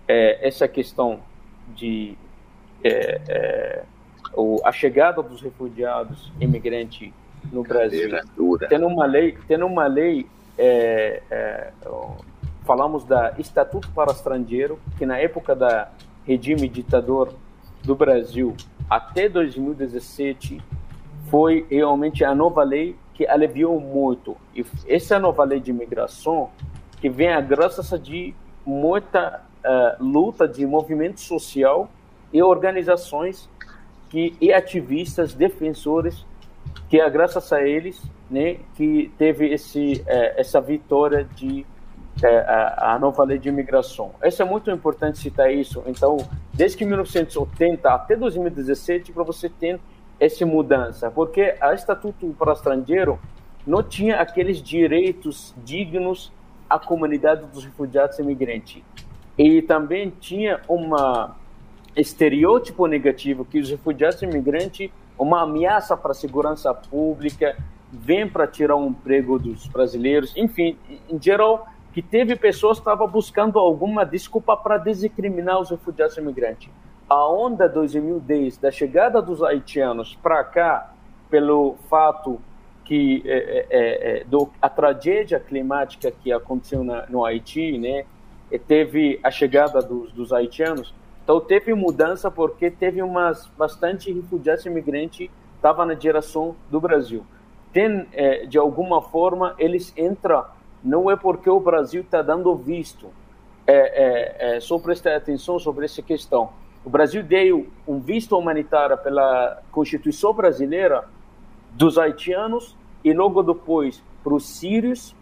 é, 0.06 0.46
essa 0.46 0.68
questão 0.68 1.20
de 1.74 2.14
é, 2.84 3.84
o, 4.34 4.60
a 4.62 4.70
chegada 4.70 5.22
dos 5.22 5.40
refugiados 5.40 6.30
imigrantes 6.38 7.10
no 7.50 7.62
Brasil, 7.62 8.10
tendo 8.68 8.86
uma 8.86 9.06
lei, 9.06 9.38
tendo 9.48 9.64
uma 9.64 9.86
lei 9.86 10.26
é, 10.58 11.22
é, 11.30 11.72
falamos 12.66 13.02
da 13.04 13.34
Estatuto 13.38 13.88
para 13.94 14.12
Estrangeiro, 14.12 14.78
que 14.98 15.06
na 15.06 15.16
época 15.16 15.56
da 15.56 15.90
regime 16.26 16.68
ditador 16.68 17.32
do 17.82 17.94
Brasil 17.94 18.54
até 18.90 19.26
2017 19.26 20.60
foi 21.30 21.66
realmente 21.70 22.26
a 22.26 22.34
nova 22.34 22.62
lei 22.62 22.94
que 23.14 23.26
aliviou 23.26 23.80
muito. 23.80 24.36
E 24.54 24.66
essa 24.86 25.18
nova 25.18 25.44
lei 25.44 25.60
de 25.60 25.70
imigração 25.70 26.50
que 27.02 27.10
vem 27.10 27.32
a 27.32 27.40
graças 27.40 28.00
de 28.00 28.32
muita 28.64 29.42
uh, 29.64 30.02
luta 30.02 30.46
de 30.46 30.64
movimento 30.64 31.18
social 31.18 31.90
e 32.32 32.40
organizações 32.40 33.50
que 34.08 34.36
e 34.40 34.52
ativistas, 34.52 35.34
defensores, 35.34 36.24
que 36.88 37.00
é 37.00 37.10
graças 37.10 37.52
a 37.52 37.60
eles, 37.60 38.00
né, 38.30 38.58
que 38.76 39.10
teve 39.18 39.52
esse 39.52 40.00
é, 40.06 40.40
essa 40.40 40.60
vitória 40.60 41.24
de 41.34 41.66
é, 42.22 42.38
a, 42.38 42.94
a, 42.94 42.98
nova 43.00 43.24
lei 43.24 43.38
de 43.38 43.48
imigração. 43.48 44.12
Isso 44.22 44.40
é 44.40 44.44
muito 44.44 44.70
importante 44.70 45.18
citar 45.18 45.52
isso. 45.52 45.82
Então, 45.86 46.18
desde 46.54 46.76
que 46.76 46.84
1980 46.84 47.88
até 47.88 48.14
2017, 48.14 49.10
para 49.10 49.24
você 49.24 49.48
ter 49.48 49.80
essa 50.20 50.46
mudança, 50.46 51.10
porque 51.10 51.56
a 51.60 51.74
Estatuto 51.74 52.32
para 52.38 52.52
Estrangeiro 52.52 53.18
não 53.66 53.82
tinha 53.82 54.20
aqueles 54.20 54.62
direitos 54.62 55.52
dignos 55.64 56.30
à 56.74 56.78
comunidade 56.78 57.46
dos 57.46 57.64
refugiados 57.64 58.18
imigrantes. 58.18 58.82
E 59.36 59.62
também 59.62 60.10
tinha 60.20 60.60
uma 60.68 61.36
estereótipo 61.96 62.86
negativo 62.86 63.44
que 63.44 63.58
os 63.58 63.70
refugiados 63.70 64.22
imigrantes 64.22 64.90
uma 65.18 65.42
ameaça 65.42 65.96
para 65.96 66.12
a 66.12 66.14
segurança 66.14 66.72
pública, 66.74 67.56
vem 67.90 68.28
para 68.28 68.46
tirar 68.46 68.74
o 68.74 68.86
um 68.86 68.88
emprego 68.88 69.38
dos 69.38 69.66
brasileiros, 69.68 70.34
enfim, 70.36 70.76
em 71.08 71.20
geral, 71.20 71.68
que 71.92 72.00
teve 72.00 72.34
pessoas 72.36 72.78
que 72.78 72.82
estavam 72.82 73.06
buscando 73.06 73.58
alguma 73.58 74.04
desculpa 74.04 74.56
para 74.56 74.78
discriminar 74.78 75.60
os 75.60 75.70
refugiados 75.70 76.16
imigrantes. 76.16 76.70
A 77.08 77.28
onda 77.28 77.68
2010 77.68 78.56
da 78.56 78.70
chegada 78.70 79.20
dos 79.20 79.42
haitianos 79.42 80.18
para 80.22 80.42
cá, 80.42 80.92
pelo 81.28 81.76
fato 81.88 82.40
que 82.92 83.22
é, 83.24 83.66
é, 83.70 84.20
é, 84.20 84.24
do, 84.24 84.50
a 84.60 84.68
tragédia 84.68 85.40
climática 85.40 86.10
que 86.10 86.30
aconteceu 86.30 86.84
na, 86.84 87.06
no 87.06 87.24
Haiti, 87.24 87.78
né, 87.78 88.04
teve 88.68 89.18
a 89.22 89.30
chegada 89.30 89.80
dos, 89.80 90.12
dos 90.12 90.30
haitianos, 90.30 90.92
então 91.24 91.40
teve 91.40 91.72
mudança 91.72 92.30
porque 92.30 92.70
teve 92.70 93.00
umas 93.00 93.46
bastante 93.56 94.12
refugiados 94.12 94.66
imigrantes 94.66 95.30
estava 95.56 95.86
na 95.86 95.94
direção 95.94 96.54
do 96.70 96.78
Brasil. 96.78 97.24
Tem 97.72 98.06
é, 98.12 98.44
de 98.44 98.58
alguma 98.58 99.00
forma 99.00 99.54
eles 99.58 99.96
entram 99.96 100.44
não 100.84 101.10
é 101.10 101.16
porque 101.16 101.48
o 101.48 101.58
Brasil 101.58 102.02
está 102.02 102.20
dando 102.20 102.54
visto. 102.54 103.08
É, 103.66 103.72
é, 103.72 104.56
é, 104.56 104.60
só 104.60 104.78
prestar 104.78 105.16
atenção 105.16 105.58
sobre 105.58 105.86
essa 105.86 106.02
questão. 106.02 106.50
O 106.84 106.90
Brasil 106.90 107.22
deu 107.22 107.68
um 107.88 108.00
visto 108.00 108.36
humanitário 108.36 108.98
pela 108.98 109.62
Constituição 109.70 110.34
brasileira 110.34 111.08
dos 111.70 111.96
haitianos 111.96 112.76
e 113.04 113.12
logo 113.12 113.42
depois 113.42 114.02
para 114.22 114.34
os 114.34 114.46
sírios 114.46 115.14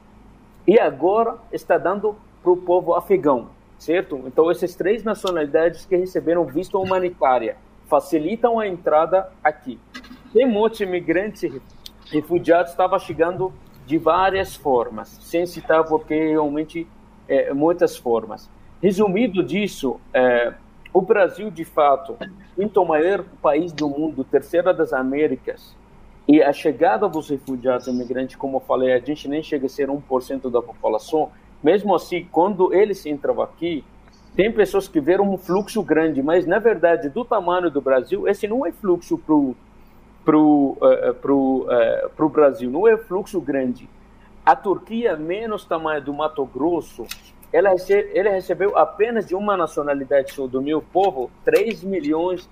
e 0.66 0.78
agora 0.78 1.38
está 1.52 1.78
dando 1.78 2.16
para 2.42 2.52
o 2.52 2.56
povo 2.56 2.94
afegão 2.94 3.48
certo? 3.80 4.22
Então, 4.26 4.50
essas 4.50 4.76
três 4.76 5.02
nacionalidades 5.02 5.86
que 5.86 5.96
receberam 5.96 6.44
visto 6.44 6.78
humanitária 6.78 7.56
facilitam 7.86 8.60
a 8.60 8.68
entrada 8.68 9.32
aqui. 9.42 9.80
Tem 10.32 10.46
muitos 10.46 10.80
imigrantes 10.80 11.42
e 11.42 11.60
refugiados 12.12 12.70
estavam 12.70 12.98
chegando 12.98 13.52
de 13.86 13.96
várias 13.96 14.54
formas, 14.54 15.08
sem 15.22 15.46
citar 15.46 15.82
porque 15.84 16.14
realmente 16.14 16.86
é, 17.26 17.52
muitas 17.54 17.96
formas. 17.96 18.48
Resumido 18.82 19.42
disso, 19.42 19.98
é, 20.12 20.52
o 20.92 21.00
Brasil, 21.00 21.50
de 21.50 21.64
fato, 21.64 22.16
quinto 22.54 22.84
maior 22.84 23.24
país 23.40 23.72
do 23.72 23.88
mundo, 23.88 24.22
terceira 24.24 24.74
das 24.74 24.92
Américas, 24.92 25.74
e 26.32 26.40
a 26.40 26.52
chegada 26.52 27.08
dos 27.08 27.28
refugiados 27.28 27.88
e 27.88 27.90
imigrantes, 27.90 28.36
como 28.36 28.58
eu 28.58 28.60
falei, 28.60 28.92
a 28.92 29.00
gente 29.00 29.26
nem 29.26 29.42
chega 29.42 29.66
a 29.66 29.68
ser 29.68 29.88
1% 29.88 30.48
da 30.48 30.62
população, 30.62 31.32
mesmo 31.60 31.92
assim, 31.92 32.24
quando 32.30 32.72
eles 32.72 33.04
entram 33.04 33.42
aqui, 33.42 33.84
tem 34.36 34.52
pessoas 34.52 34.86
que 34.86 35.00
viram 35.00 35.28
um 35.28 35.36
fluxo 35.36 35.82
grande, 35.82 36.22
mas 36.22 36.46
na 36.46 36.60
verdade, 36.60 37.08
do 37.08 37.24
tamanho 37.24 37.68
do 37.68 37.80
Brasil, 37.80 38.28
esse 38.28 38.46
não 38.46 38.64
é 38.64 38.70
fluxo 38.70 39.18
para 39.18 39.34
o 39.34 39.56
pro, 40.24 40.76
uh, 40.80 41.14
pro, 41.14 41.66
uh, 41.66 42.10
pro 42.10 42.28
Brasil, 42.28 42.70
não 42.70 42.86
é 42.86 42.96
fluxo 42.96 43.40
grande. 43.40 43.88
A 44.46 44.54
Turquia, 44.54 45.16
menos 45.16 45.64
tamanho 45.64 46.00
do 46.00 46.14
Mato 46.14 46.46
Grosso, 46.46 47.06
ela, 47.52 47.70
recebe, 47.70 48.16
ela 48.16 48.30
recebeu 48.30 48.78
apenas 48.78 49.26
de 49.26 49.34
uma 49.34 49.56
nacionalidade 49.56 50.32
do 50.46 50.62
meu 50.62 50.80
povo 50.80 51.28
3 51.44 51.82
milhões, 51.82 52.48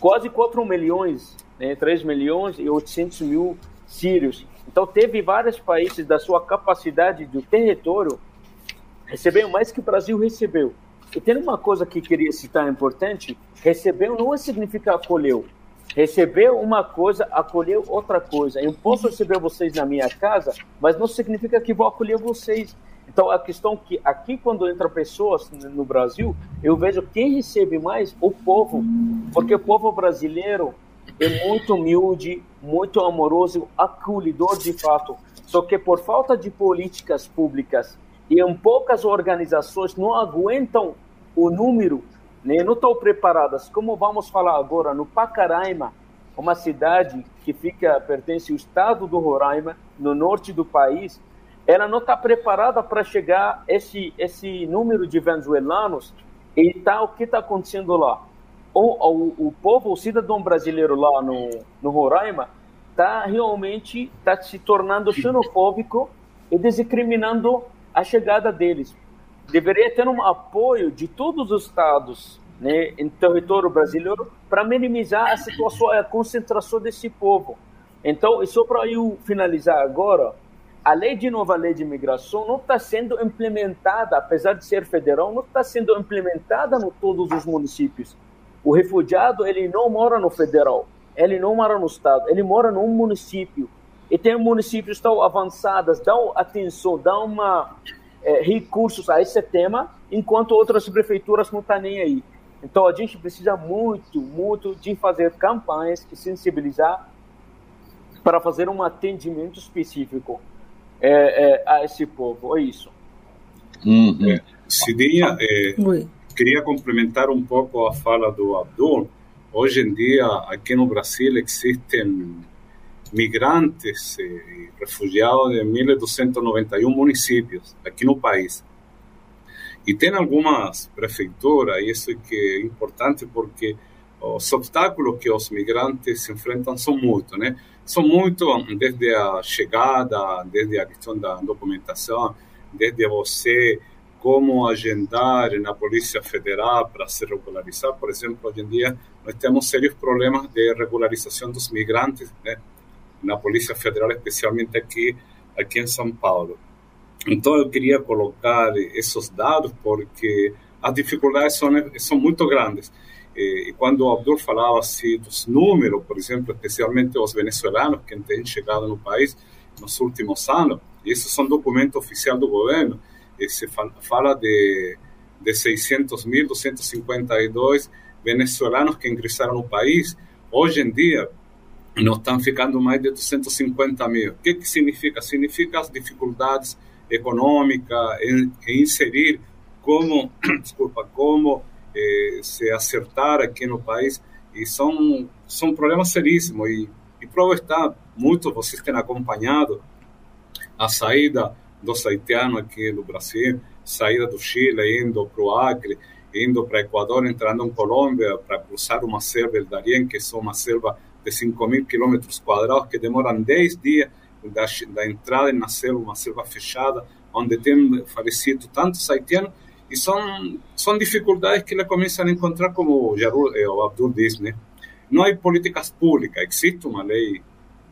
quase 0.00 0.28
4 0.28 0.66
milhões, 0.66 1.43
né, 1.58 1.74
3 1.74 2.02
milhões 2.02 2.58
e 2.58 2.68
800 2.68 3.22
mil 3.22 3.56
sírios. 3.86 4.46
Então, 4.66 4.86
teve 4.86 5.22
vários 5.22 5.58
países 5.58 6.06
da 6.06 6.18
sua 6.18 6.40
capacidade 6.44 7.26
do 7.26 7.42
território 7.42 8.18
recebeu 9.06 9.48
mais 9.48 9.70
que 9.70 9.80
o 9.80 9.82
Brasil 9.82 10.18
recebeu. 10.18 10.74
E 11.14 11.20
tem 11.20 11.36
uma 11.36 11.56
coisa 11.56 11.86
que 11.86 12.00
queria 12.00 12.32
citar 12.32 12.68
importante: 12.68 13.38
recebeu 13.62 14.16
não 14.16 14.36
significa 14.36 14.94
acolheu. 14.94 15.44
Recebeu 15.94 16.58
uma 16.58 16.82
coisa, 16.82 17.28
acolheu 17.30 17.84
outra 17.86 18.20
coisa. 18.20 18.60
Eu 18.60 18.72
posso 18.72 19.06
receber 19.06 19.38
vocês 19.38 19.72
na 19.74 19.86
minha 19.86 20.08
casa, 20.08 20.52
mas 20.80 20.98
não 20.98 21.06
significa 21.06 21.60
que 21.60 21.72
vou 21.72 21.86
acolher 21.86 22.18
vocês. 22.18 22.76
Então, 23.06 23.30
a 23.30 23.38
questão 23.38 23.76
que 23.76 24.00
aqui, 24.04 24.36
quando 24.36 24.68
entra 24.68 24.88
pessoas 24.88 25.48
no 25.50 25.84
Brasil, 25.84 26.34
eu 26.62 26.76
vejo 26.76 27.02
quem 27.02 27.34
recebe 27.34 27.78
mais? 27.78 28.16
O 28.20 28.30
povo. 28.32 28.82
Porque 29.32 29.54
o 29.54 29.58
povo 29.58 29.92
brasileiro 29.92 30.74
é 31.20 31.46
muito 31.46 31.74
humilde, 31.74 32.42
muito 32.60 33.00
amoroso, 33.00 33.68
acolhedor 33.76 34.58
de 34.58 34.72
fato. 34.72 35.16
Só 35.46 35.62
que 35.62 35.78
por 35.78 36.00
falta 36.00 36.36
de 36.36 36.50
políticas 36.50 37.26
públicas 37.26 37.98
e 38.28 38.42
em 38.42 38.54
poucas 38.54 39.04
organizações 39.04 39.94
não 39.94 40.14
aguentam 40.14 40.94
o 41.36 41.50
número, 41.50 42.02
né? 42.42 42.62
não 42.64 42.72
estão 42.72 42.94
preparadas. 42.96 43.68
Como 43.68 43.96
vamos 43.96 44.28
falar 44.28 44.58
agora, 44.58 44.94
no 44.94 45.06
Pacaraima, 45.06 45.92
uma 46.36 46.54
cidade 46.54 47.24
que 47.44 47.52
fica 47.52 48.00
pertence 48.00 48.50
ao 48.50 48.56
estado 48.56 49.06
do 49.06 49.18
Roraima, 49.18 49.76
no 49.98 50.14
norte 50.14 50.52
do 50.52 50.64
país, 50.64 51.20
ela 51.66 51.86
não 51.86 51.98
está 51.98 52.16
preparada 52.16 52.82
para 52.82 53.04
chegar 53.04 53.62
esse 53.68 54.12
esse 54.18 54.66
número 54.66 55.06
de 55.06 55.18
venezuelanos 55.20 56.12
e 56.56 56.74
tá 56.80 57.02
o 57.02 57.08
que 57.08 57.24
está 57.24 57.38
acontecendo 57.38 57.96
lá. 57.96 58.20
O, 58.74 59.08
o, 59.08 59.48
o 59.48 59.52
povo, 59.62 59.92
o 59.92 59.96
cidadão 59.96 60.42
brasileiro 60.42 60.96
lá 60.96 61.22
no, 61.22 61.48
no 61.80 61.90
Roraima, 61.90 62.48
está 62.90 63.24
realmente 63.24 64.10
tá 64.24 64.36
se 64.42 64.58
tornando 64.58 65.12
xenofóbico 65.12 66.10
e 66.50 66.58
discriminando 66.58 67.62
a 67.94 68.02
chegada 68.02 68.52
deles. 68.52 68.96
Deveria 69.50 69.94
ter 69.94 70.08
um 70.08 70.22
apoio 70.22 70.90
de 70.90 71.06
todos 71.06 71.50
os 71.50 71.66
estados 71.66 72.40
né, 72.60 72.94
em 72.98 73.08
território 73.08 73.68
brasileiro 73.70 74.32
para 74.48 74.64
minimizar 74.64 75.30
a 75.30 75.36
situação, 75.36 75.90
a 75.90 76.02
concentração 76.02 76.80
desse 76.80 77.08
povo. 77.08 77.56
Então, 78.02 78.42
e 78.42 78.46
só 78.46 78.64
para 78.64 78.86
eu 78.86 79.18
finalizar 79.24 79.78
agora, 79.78 80.34
a 80.84 80.92
lei 80.92 81.16
de 81.16 81.30
nova 81.30 81.56
lei 81.56 81.72
de 81.72 81.82
imigração 81.82 82.46
não 82.46 82.56
está 82.56 82.78
sendo 82.78 83.20
implementada, 83.20 84.18
apesar 84.18 84.52
de 84.52 84.64
ser 84.64 84.84
federal, 84.84 85.32
não 85.32 85.42
está 85.42 85.64
sendo 85.64 85.96
implementada 85.98 86.76
em 86.76 86.90
todos 87.00 87.30
os 87.32 87.46
municípios. 87.46 88.16
O 88.64 88.74
refugiado 88.74 89.46
ele 89.46 89.68
não 89.68 89.90
mora 89.90 90.18
no 90.18 90.30
federal, 90.30 90.88
ele 91.16 91.38
não 91.38 91.54
mora 91.54 91.78
no 91.78 91.86
estado, 91.86 92.28
ele 92.28 92.42
mora 92.42 92.72
num 92.72 92.88
município. 92.88 93.68
E 94.10 94.18
tem 94.18 94.36
municípios 94.36 94.98
tão 95.00 95.22
avançados, 95.22 96.00
dão 96.00 96.32
atenção, 96.34 96.98
dão 96.98 97.26
uma, 97.26 97.76
é, 98.22 98.40
recursos 98.42 99.10
a 99.10 99.20
esse 99.20 99.40
tema, 99.42 99.90
enquanto 100.10 100.52
outras 100.52 100.88
prefeituras 100.88 101.50
não 101.50 101.60
estão 101.60 101.80
nem 101.80 102.00
aí. 102.00 102.24
Então 102.62 102.86
a 102.86 102.92
gente 102.94 103.18
precisa 103.18 103.56
muito, 103.56 104.20
muito 104.20 104.74
de 104.76 104.96
fazer 104.96 105.32
campanhas 105.32 106.06
e 106.10 106.16
sensibilizar 106.16 107.08
para 108.22 108.40
fazer 108.40 108.70
um 108.70 108.82
atendimento 108.82 109.58
específico 109.58 110.40
é, 111.00 111.10
é, 111.10 111.62
a 111.66 111.84
esse 111.84 112.06
povo. 112.06 112.56
É 112.56 112.62
isso. 112.62 112.90
Uhum. 113.84 114.18
É, 114.30 114.40
Cidinha, 114.66 115.36
é, 115.38 115.74
queria 116.34 116.62
complementar 116.62 117.30
um 117.30 117.42
pouco 117.42 117.86
a 117.86 117.94
fala 117.94 118.30
do 118.30 118.56
Abdul. 118.56 119.08
Hoje 119.52 119.80
em 119.80 119.94
dia, 119.94 120.26
aqui 120.48 120.74
no 120.74 120.86
Brasil, 120.86 121.36
existem 121.38 122.36
migrantes 123.12 124.18
e 124.18 124.70
refugiados 124.80 125.52
de 125.52 125.60
1.291 125.60 126.88
municípios 126.88 127.76
aqui 127.86 128.04
no 128.04 128.16
país. 128.16 128.64
E 129.86 129.94
tem 129.94 130.10
algumas 130.10 130.90
prefeituras, 130.94 131.76
e 131.78 131.90
isso 131.90 132.10
é 132.10 132.14
que 132.14 132.34
é 132.34 132.60
importante 132.62 133.24
porque 133.26 133.76
os 134.20 134.52
obstáculos 134.52 135.18
que 135.20 135.30
os 135.30 135.50
migrantes 135.50 136.22
se 136.22 136.32
enfrentam 136.32 136.76
são 136.76 136.96
muitos, 136.96 137.38
né? 137.38 137.56
São 137.84 138.02
muito 138.02 138.46
desde 138.76 139.14
a 139.14 139.42
chegada, 139.42 140.42
desde 140.50 140.80
a 140.80 140.86
questão 140.86 141.16
da 141.16 141.36
documentação, 141.36 142.34
desde 142.72 143.06
você 143.06 143.78
como 144.24 144.66
agendar 144.66 145.50
na 145.60 145.74
Polícia 145.74 146.22
Federal 146.22 146.88
para 146.88 147.06
se 147.06 147.26
regularizar. 147.26 147.92
Por 147.92 148.08
exemplo, 148.08 148.38
hoje 148.44 148.62
em 148.62 148.66
dia 148.66 148.96
nós 149.22 149.34
temos 149.34 149.68
sérios 149.68 149.92
problemas 149.92 150.48
de 150.48 150.72
regularização 150.72 151.52
dos 151.52 151.70
migrantes 151.70 152.32
né? 152.42 152.56
na 153.22 153.36
Polícia 153.36 153.74
Federal, 153.74 154.10
especialmente 154.12 154.78
aqui, 154.78 155.14
aqui 155.58 155.78
em 155.78 155.86
São 155.86 156.10
Paulo. 156.10 156.58
Então 157.26 157.54
eu 157.54 157.68
queria 157.68 158.00
colocar 158.00 158.72
esses 158.94 159.28
dados 159.28 159.74
porque 159.82 160.54
as 160.80 160.94
dificuldades 160.94 161.58
são, 161.58 161.68
são 161.98 162.18
muito 162.18 162.46
grandes. 162.48 162.90
E 163.36 163.74
quando 163.76 164.06
o 164.06 164.10
Abdul 164.10 164.38
falava 164.38 164.78
assim, 164.78 165.18
dos 165.18 165.46
números, 165.46 166.02
por 166.02 166.16
exemplo, 166.16 166.54
especialmente 166.54 167.18
os 167.18 167.34
venezuelanos 167.34 168.00
que 168.06 168.18
têm 168.20 168.42
chegado 168.46 168.88
no 168.88 168.96
país 168.96 169.36
nos 169.78 170.00
últimos 170.00 170.48
anos, 170.48 170.80
e 171.04 171.12
esses 171.12 171.30
são 171.30 171.46
documentos 171.46 171.96
oficiais 171.96 172.40
do 172.40 172.48
governo, 172.48 172.98
se 173.48 173.68
fala 174.00 174.34
de, 174.34 174.98
de 175.40 175.52
600.252 175.52 177.88
venezuelanos 178.24 178.96
que 178.96 179.08
ingressaram 179.08 179.54
no 179.54 179.64
país. 179.64 180.16
Hoje 180.50 180.80
em 180.80 180.90
dia, 180.90 181.28
não 181.96 182.14
estão 182.14 182.40
ficando 182.40 182.80
mais 182.80 183.00
de 183.00 183.10
250 183.10 184.08
mil. 184.08 184.32
O 184.32 184.36
que, 184.36 184.54
que 184.54 184.68
significa? 184.68 185.20
Significa 185.20 185.80
as 185.80 185.90
dificuldades 185.90 186.76
econômicas 187.10 188.20
em, 188.22 188.50
em 188.66 188.82
inserir 188.82 189.40
como, 189.82 190.32
desculpa, 190.62 191.06
como 191.12 191.62
eh, 191.94 192.40
se 192.42 192.70
acertar 192.72 193.40
aqui 193.40 193.66
no 193.66 193.78
país 193.78 194.22
e 194.54 194.66
são 194.66 195.28
são 195.46 195.74
problemas 195.74 196.10
seríssimos 196.10 196.68
e, 196.70 196.88
e 197.20 197.26
prova 197.26 197.54
está 197.54 197.94
muitos 198.16 198.52
vocês 198.52 198.82
têm 198.82 198.96
acompanhado 198.96 199.82
a 200.78 200.88
saída 200.88 201.54
dos 201.84 202.04
haitianos 202.06 202.60
aqui 202.60 202.90
do 202.90 203.04
Brasil, 203.04 203.60
saída 203.84 204.26
do 204.26 204.38
Chile, 204.38 205.02
indo 205.02 205.26
para 205.26 205.44
o 205.44 205.54
Acre, 205.54 205.98
indo 206.34 206.64
para 206.64 206.80
Equador, 206.80 207.26
entrando 207.26 207.64
em 207.64 207.70
Colômbia 207.70 208.38
para 208.38 208.58
cruzar 208.58 209.04
uma 209.04 209.20
selva 209.20 209.52
del 209.52 209.66
Darién, 209.66 210.06
que 210.06 210.16
é 210.16 210.36
uma 210.36 210.54
selva 210.54 210.98
de 211.24 211.30
5 211.30 211.66
mil 211.68 211.86
quilômetros 211.86 212.40
quadrados, 212.40 212.88
que 212.88 212.98
demoram 212.98 213.40
10 213.40 213.76
dias 213.76 214.10
da, 214.44 214.66
da 214.88 215.06
entrada 215.06 215.52
na 215.52 215.68
selva, 215.68 216.00
uma 216.00 216.14
selva 216.14 216.44
fechada, 216.44 217.04
onde 217.32 217.56
tem 217.58 218.04
falecido 218.06 218.66
tantos 218.68 219.08
haitianos, 219.08 219.50
e 219.90 219.96
são, 219.96 220.58
são 220.74 220.98
dificuldades 220.98 221.62
que 221.62 221.74
ele 221.74 221.84
começa 221.84 222.24
a 222.24 222.30
encontrar, 222.30 222.72
como 222.72 223.12
o, 223.12 223.18
Jarul, 223.18 223.54
eh, 223.54 223.68
o 223.68 223.82
Abdul 223.82 224.12
diz, 224.12 224.40
né? 224.40 224.54
Não 225.10 225.22
há 225.22 225.36
políticas 225.36 225.90
públicas, 225.90 226.42
existe 226.42 226.86
uma 226.86 227.02
lei 227.02 227.42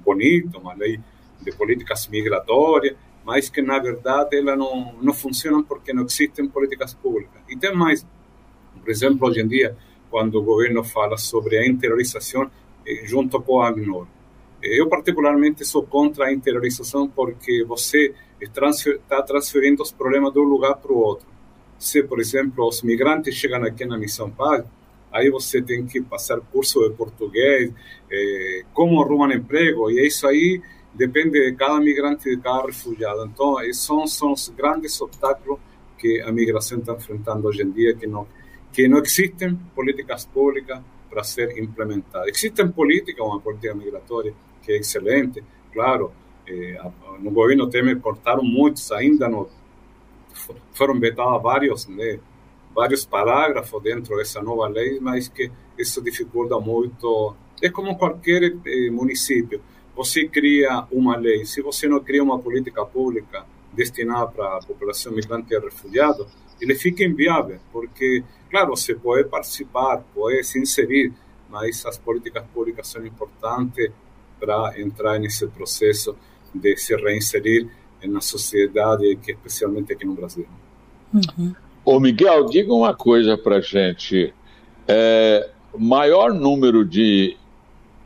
bonita, 0.04 0.58
uma 0.58 0.74
lei 0.74 0.98
de 1.40 1.52
políticas 1.52 2.08
migratórias, 2.08 2.96
mas 3.24 3.48
que 3.48 3.62
na 3.62 3.78
verdade 3.78 4.36
ela 4.36 4.56
não, 4.56 4.94
não 5.00 5.14
funciona 5.14 5.62
porque 5.62 5.92
não 5.92 6.04
existem 6.04 6.48
políticas 6.48 6.94
públicas. 6.94 7.40
E 7.48 7.56
tem 7.56 7.74
mais, 7.74 8.06
por 8.80 8.90
exemplo, 8.90 9.28
hoje 9.28 9.40
em 9.40 9.48
dia, 9.48 9.76
quando 10.10 10.36
o 10.36 10.42
governo 10.42 10.84
fala 10.84 11.16
sobre 11.16 11.56
a 11.56 11.66
interiorização 11.66 12.50
eh, 12.86 13.02
junto 13.04 13.40
com 13.40 13.60
a 13.60 13.68
ACNUR. 13.68 14.06
Eh, 14.62 14.80
eu 14.80 14.88
particularmente 14.88 15.64
sou 15.64 15.84
contra 15.84 16.26
a 16.26 16.32
interiorização 16.32 17.08
porque 17.08 17.64
você 17.64 18.14
está 18.40 18.52
transfer, 18.52 19.00
transferindo 19.26 19.82
os 19.82 19.92
problemas 19.92 20.32
de 20.32 20.40
um 20.40 20.44
lugar 20.44 20.76
para 20.76 20.92
o 20.92 20.98
outro. 20.98 21.26
Se, 21.78 22.02
por 22.02 22.20
exemplo, 22.20 22.66
os 22.66 22.82
migrantes 22.82 23.34
chegam 23.34 23.64
aqui 23.64 23.84
na 23.84 23.96
Missão 23.96 24.30
Paz, 24.30 24.64
aí 25.10 25.30
você 25.30 25.60
tem 25.62 25.86
que 25.86 26.00
passar 26.00 26.40
curso 26.40 26.80
de 26.88 26.94
português, 26.94 27.72
eh, 28.10 28.64
como 28.74 29.00
arrumam 29.00 29.32
emprego, 29.32 29.90
e 29.90 30.06
isso 30.06 30.26
aí 30.26 30.60
depende 30.94 31.50
de 31.50 31.56
cada 31.56 31.80
migrante, 31.80 32.28
de 32.28 32.36
cada 32.40 32.66
refugiado. 32.66 33.24
Então, 33.24 33.60
esses 33.62 33.82
são, 33.82 34.32
os 34.32 34.48
grandes 34.50 35.00
obstáculos 35.00 35.58
que 35.98 36.20
a 36.20 36.32
migração 36.32 36.78
está 36.78 36.94
enfrentando 36.94 37.46
hoje 37.48 37.62
em 37.62 37.70
dia, 37.70 37.94
que 37.94 38.06
não, 38.06 38.26
que 38.72 38.88
não 38.88 38.98
existem 38.98 39.54
políticas 39.74 40.26
públicas 40.26 40.80
para 41.08 41.22
ser 41.22 41.56
implementadas. 41.58 42.28
Existem 42.28 42.68
políticas, 42.68 43.24
uma 43.24 43.40
política 43.40 43.74
migratória 43.74 44.34
que 44.62 44.72
é 44.72 44.76
excelente, 44.78 45.42
claro, 45.72 46.12
eh, 46.46 46.78
no 47.20 47.30
governo 47.30 47.68
Temer 47.68 48.00
cortaram 48.00 48.42
muitos, 48.42 48.90
ainda 48.92 49.28
não 49.28 49.48
foram 50.72 50.98
vetados 50.98 51.42
vários, 51.42 51.86
né, 51.86 52.18
vários 52.74 53.04
parágrafos 53.04 53.82
dentro 53.82 54.16
dessa 54.16 54.40
nova 54.42 54.66
lei, 54.68 54.98
mas 55.00 55.28
que 55.28 55.50
isso 55.78 56.02
dificulta 56.02 56.58
muito. 56.58 57.34
É 57.60 57.68
como 57.68 57.96
qualquer 57.96 58.56
eh, 58.64 58.90
município 58.90 59.60
você 59.94 60.26
cria 60.26 60.86
uma 60.90 61.16
lei, 61.16 61.44
se 61.44 61.60
você 61.60 61.86
não 61.86 62.00
cria 62.00 62.22
uma 62.22 62.38
política 62.38 62.84
pública 62.84 63.44
destinada 63.72 64.26
para 64.28 64.58
a 64.58 64.60
população 64.60 65.12
migrante 65.12 65.52
e 65.54 65.58
refugiada, 65.58 66.26
ele 66.60 66.74
fica 66.74 67.02
inviável, 67.04 67.58
porque, 67.72 68.22
claro, 68.50 68.70
você 68.70 68.94
pode 68.94 69.28
participar, 69.28 70.02
pode 70.14 70.42
se 70.44 70.58
inserir, 70.58 71.12
mas 71.48 71.84
as 71.84 71.98
políticas 71.98 72.44
públicas 72.54 72.86
são 72.88 73.04
importantes 73.04 73.90
para 74.38 74.80
entrar 74.80 75.18
nesse 75.18 75.46
processo 75.48 76.16
de 76.54 76.76
se 76.76 76.94
reinserir 76.96 77.68
na 78.04 78.20
sociedade, 78.20 79.16
que 79.16 79.32
especialmente 79.32 79.92
aqui 79.92 80.04
no 80.04 80.14
Brasil. 80.14 80.46
Uhum. 81.12 81.54
Ô 81.84 82.00
Miguel, 82.00 82.46
diga 82.46 82.72
uma 82.72 82.94
coisa 82.94 83.36
para 83.36 83.60
gente. 83.60 84.32
É, 84.86 85.50
maior 85.76 86.32
número 86.32 86.84
de 86.84 87.36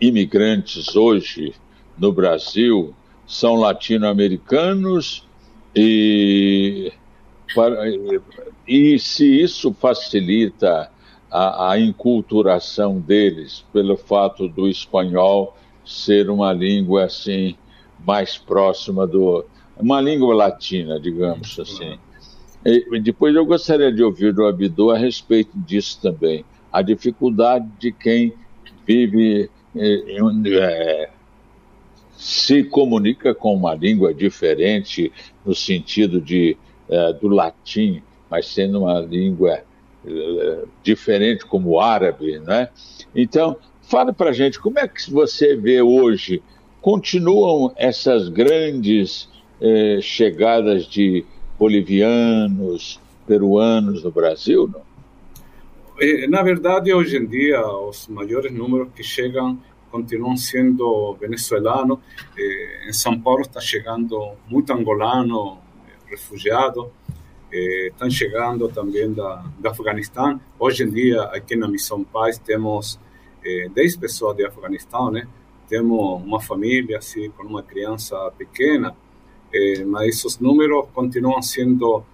imigrantes 0.00 0.96
hoje 0.96 1.54
no 1.98 2.12
Brasil 2.12 2.94
são 3.26 3.56
latino-americanos 3.56 5.26
e, 5.74 6.92
e 8.66 8.98
se 8.98 9.42
isso 9.42 9.74
facilita 9.74 10.90
a, 11.30 11.72
a 11.72 11.80
inculturação 11.80 13.00
deles 13.00 13.64
pelo 13.72 13.96
fato 13.96 14.48
do 14.48 14.68
espanhol 14.68 15.56
ser 15.84 16.30
uma 16.30 16.52
língua 16.52 17.04
assim 17.04 17.56
mais 18.04 18.36
próxima 18.38 19.06
do 19.06 19.44
uma 19.78 20.00
língua 20.00 20.34
latina, 20.34 20.98
digamos 20.98 21.58
assim. 21.60 21.98
E, 22.64 22.98
depois 23.00 23.34
eu 23.34 23.44
gostaria 23.44 23.92
de 23.92 24.02
ouvir 24.02 24.32
do 24.32 24.46
Abdu 24.46 24.90
a 24.90 24.96
respeito 24.96 25.50
disso 25.54 26.00
também, 26.00 26.44
a 26.72 26.80
dificuldade 26.80 27.68
de 27.78 27.92
quem 27.92 28.32
vive 28.86 29.50
é, 29.76 31.10
se 32.26 32.64
comunica 32.64 33.32
com 33.32 33.54
uma 33.54 33.72
língua 33.72 34.12
diferente 34.12 35.12
no 35.44 35.54
sentido 35.54 36.20
de 36.20 36.56
é, 36.88 37.12
do 37.12 37.28
latim, 37.28 38.02
mas 38.28 38.48
sendo 38.48 38.80
uma 38.80 38.98
língua 38.98 39.62
é, 40.04 40.64
diferente 40.82 41.46
como 41.46 41.70
o 41.70 41.80
árabe, 41.80 42.40
né? 42.40 42.68
Então, 43.14 43.56
fale 43.80 44.12
para 44.12 44.32
gente 44.32 44.58
como 44.58 44.76
é 44.76 44.88
que 44.88 45.08
você 45.08 45.54
vê 45.54 45.80
hoje 45.80 46.42
continuam 46.80 47.72
essas 47.76 48.28
grandes 48.28 49.28
é, 49.60 50.00
chegadas 50.02 50.84
de 50.84 51.24
bolivianos, 51.56 53.00
peruanos 53.24 54.02
no 54.02 54.10
Brasil, 54.10 54.68
não? 54.72 54.82
Eh, 56.00 56.26
na 56.26 56.42
verdade, 56.42 56.92
hoje 56.92 57.16
em 57.18 57.26
dia, 57.26 57.64
os 57.64 58.08
maiores 58.08 58.52
números 58.52 58.88
que 58.94 59.04
chegam 59.04 59.58
continuam 59.96 60.36
sendo 60.36 61.14
venezuelanos. 61.14 61.98
Eh, 62.36 62.88
em 62.88 62.92
São 62.92 63.18
Paulo 63.18 63.42
está 63.42 63.60
chegando 63.60 64.32
muito 64.46 64.70
angolano, 64.72 65.58
eh, 65.88 66.10
refugiado. 66.10 66.92
Eh, 67.50 67.88
estão 67.88 68.10
chegando 68.10 68.68
também 68.68 69.10
da, 69.12 69.36
do 69.58 69.68
Afeganistão. 69.68 70.38
Hoje 70.58 70.84
em 70.84 70.90
dia, 70.90 71.22
aqui 71.22 71.56
na 71.56 71.66
Missão 71.66 72.04
Paz, 72.04 72.38
temos 72.38 73.00
eh, 73.42 73.70
10 73.74 73.96
pessoas 73.96 74.36
de 74.36 74.44
Afeganistão, 74.44 75.10
né? 75.10 75.26
Temos 75.66 76.22
uma 76.22 76.40
família, 76.40 76.98
assim, 76.98 77.30
com 77.30 77.44
uma 77.44 77.62
criança 77.62 78.16
pequena, 78.38 78.94
mas 79.86 80.24
os 80.24 80.38
números 80.38 80.86
continuam 80.94 81.42
sendo 81.42 82.04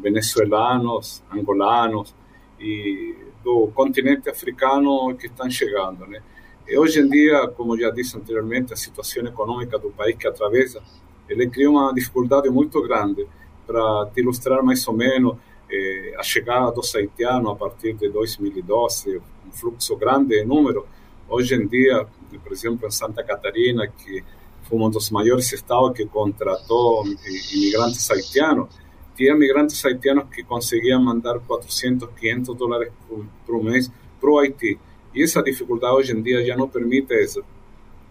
venezuelanos, 0.00 1.22
angolanos, 1.30 2.12
e 2.58 3.14
do 3.44 3.68
continente 3.68 4.28
africano 4.28 5.14
que 5.14 5.26
estão 5.26 5.48
chegando, 5.48 6.06
né? 6.06 6.20
Hoje 6.76 7.00
em 7.00 7.08
dia, 7.08 7.48
como 7.48 7.78
já 7.78 7.90
disse 7.90 8.16
anteriormente, 8.16 8.74
a 8.74 8.76
situação 8.76 9.26
econômica 9.26 9.78
do 9.78 9.90
país 9.90 10.16
que 10.16 10.26
atravessa, 10.26 10.82
ele 11.28 11.48
cria 11.48 11.70
uma 11.70 11.92
dificuldade 11.94 12.50
muito 12.50 12.82
grande 12.82 13.26
para 13.66 14.06
te 14.12 14.20
ilustrar 14.20 14.62
mais 14.62 14.86
ou 14.86 14.94
menos 14.94 15.36
eh, 15.70 16.14
a 16.18 16.22
chegada 16.22 16.70
dos 16.72 16.94
haitianos 16.94 17.52
a 17.52 17.54
partir 17.54 17.94
de 17.94 18.08
2012, 18.10 19.18
um 19.46 19.52
fluxo 19.52 19.96
grande 19.96 20.36
de 20.36 20.44
número. 20.44 20.86
Hoje 21.28 21.54
em 21.54 21.66
dia, 21.66 22.06
por 22.42 22.52
exemplo, 22.52 22.86
em 22.86 22.90
Santa 22.90 23.22
Catarina, 23.22 23.86
que 23.86 24.22
foi 24.62 24.78
um 24.78 24.90
dos 24.90 25.10
maiores 25.10 25.50
estados 25.52 25.96
que 25.96 26.04
contratou 26.04 27.04
imigrantes 27.52 28.10
haitianos, 28.10 28.68
tinha 29.16 29.34
migrantes 29.34 29.84
haitianos 29.84 30.24
que 30.30 30.44
conseguiam 30.44 31.02
mandar 31.02 31.40
400, 31.40 32.08
500 32.14 32.56
dólares 32.56 32.92
por, 33.08 33.26
por 33.46 33.64
mês 33.64 33.90
para 34.20 34.30
o 34.30 34.38
Haiti. 34.38 34.78
E 35.18 35.24
essa 35.24 35.42
dificuldade 35.42 35.96
hoje 35.96 36.12
em 36.12 36.22
dia 36.22 36.44
já 36.46 36.56
não 36.56 36.68
permite 36.68 37.12
isso. 37.12 37.42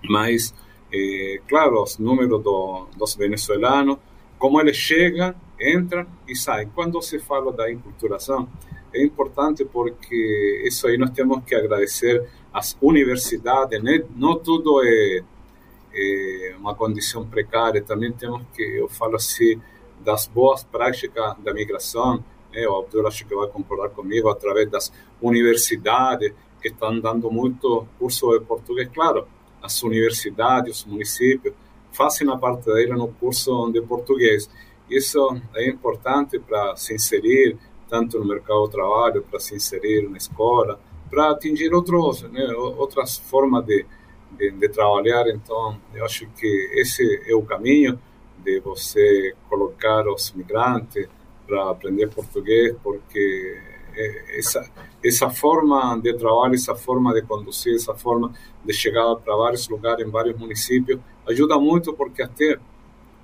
Mas, 0.10 0.54
eh, 0.92 1.40
claro, 1.48 1.82
os 1.82 1.98
números 1.98 2.44
do, 2.44 2.86
dos 2.98 3.16
venezuelanos, 3.16 3.98
como 4.38 4.60
eles 4.60 4.76
chegam, 4.76 5.34
entram 5.58 6.06
e 6.28 6.36
saem. 6.36 6.68
Quando 6.76 7.02
se 7.02 7.18
fala 7.18 7.54
da 7.54 7.72
inculturação, 7.72 8.50
é 8.94 9.02
importante 9.02 9.64
porque 9.64 10.64
isso 10.66 10.86
aí 10.86 10.98
nós 10.98 11.12
temos 11.12 11.42
que 11.46 11.56
agradecer 11.56 12.28
às 12.54 12.76
universidades, 12.82 13.82
né? 13.82 14.04
não 14.14 14.38
tudo 14.38 14.84
é, 14.84 15.24
é 15.94 16.56
uma 16.60 16.76
condição 16.76 17.26
precária, 17.26 17.82
também 17.82 18.12
temos 18.12 18.42
que, 18.54 18.64
eu 18.64 18.90
falo 18.90 19.16
assim, 19.16 19.62
das 20.04 20.28
boas 20.28 20.62
práticas 20.62 21.38
da 21.38 21.54
migração, 21.54 22.22
né? 22.52 22.68
o 22.68 22.80
Abdul 22.80 23.08
acho 23.08 23.26
que 23.26 23.34
vai 23.34 23.48
concordar 23.48 23.92
comigo, 23.92 24.28
através 24.28 24.70
das 24.70 24.92
universidades, 25.22 26.34
que 26.68 26.74
estão 26.74 27.00
dando 27.00 27.32
muito 27.32 27.88
curso 27.98 28.38
de 28.38 28.46
português. 28.46 28.90
Claro, 28.94 29.28
as 29.62 29.82
universidades, 29.84 30.80
os 30.80 30.86
municípios, 30.86 31.54
fazem 31.92 32.30
a 32.30 32.38
parte 32.38 32.66
dele 32.66 32.94
no 32.94 33.08
curso 33.08 33.72
de 33.72 33.82
português. 33.82 34.50
Isso 34.90 35.20
é 35.56 35.68
importante 35.68 36.40
para 36.40 36.76
se 36.76 36.94
inserir 36.94 37.58
tanto 37.90 38.20
no 38.20 38.26
mercado 38.26 38.66
de 38.66 38.72
trabalho, 38.72 39.24
para 39.24 39.40
se 39.40 39.56
inserir 39.56 40.10
na 40.10 40.18
escola, 40.18 40.80
para 41.10 41.32
atingir 41.32 41.74
outros, 41.74 42.24
né, 42.24 42.46
outras 42.54 43.18
formas 43.18 43.66
de, 43.66 43.86
de, 44.32 44.52
de, 44.52 44.70
trabalhar. 44.70 45.28
Então, 45.30 45.80
eu 45.94 46.04
acho 46.04 46.28
que 46.38 46.70
esse 46.74 47.24
é 47.26 47.34
o 47.34 47.44
caminho 47.44 47.98
de 48.44 48.60
você 48.60 49.34
colocar 49.50 50.06
os 50.08 50.34
migrantes 50.34 51.08
para 51.48 51.70
aprender 51.70 52.10
português, 52.10 52.76
porque 52.84 53.58
essa 54.38 54.70
essa 55.04 55.30
forma 55.30 56.00
de 56.02 56.14
trabalho, 56.14 56.56
essa 56.56 56.76
forma 56.76 57.14
de 57.14 57.22
conduzir, 57.22 57.76
essa 57.76 57.94
forma 57.94 58.34
de 58.64 58.74
chegar 58.74 59.16
para 59.16 59.36
vários 59.36 59.68
lugares, 59.70 60.06
em 60.06 60.10
vários 60.10 60.38
municípios, 60.38 61.00
ajuda 61.28 61.58
muito 61.58 61.94
porque 61.94 62.24
até 62.24 62.58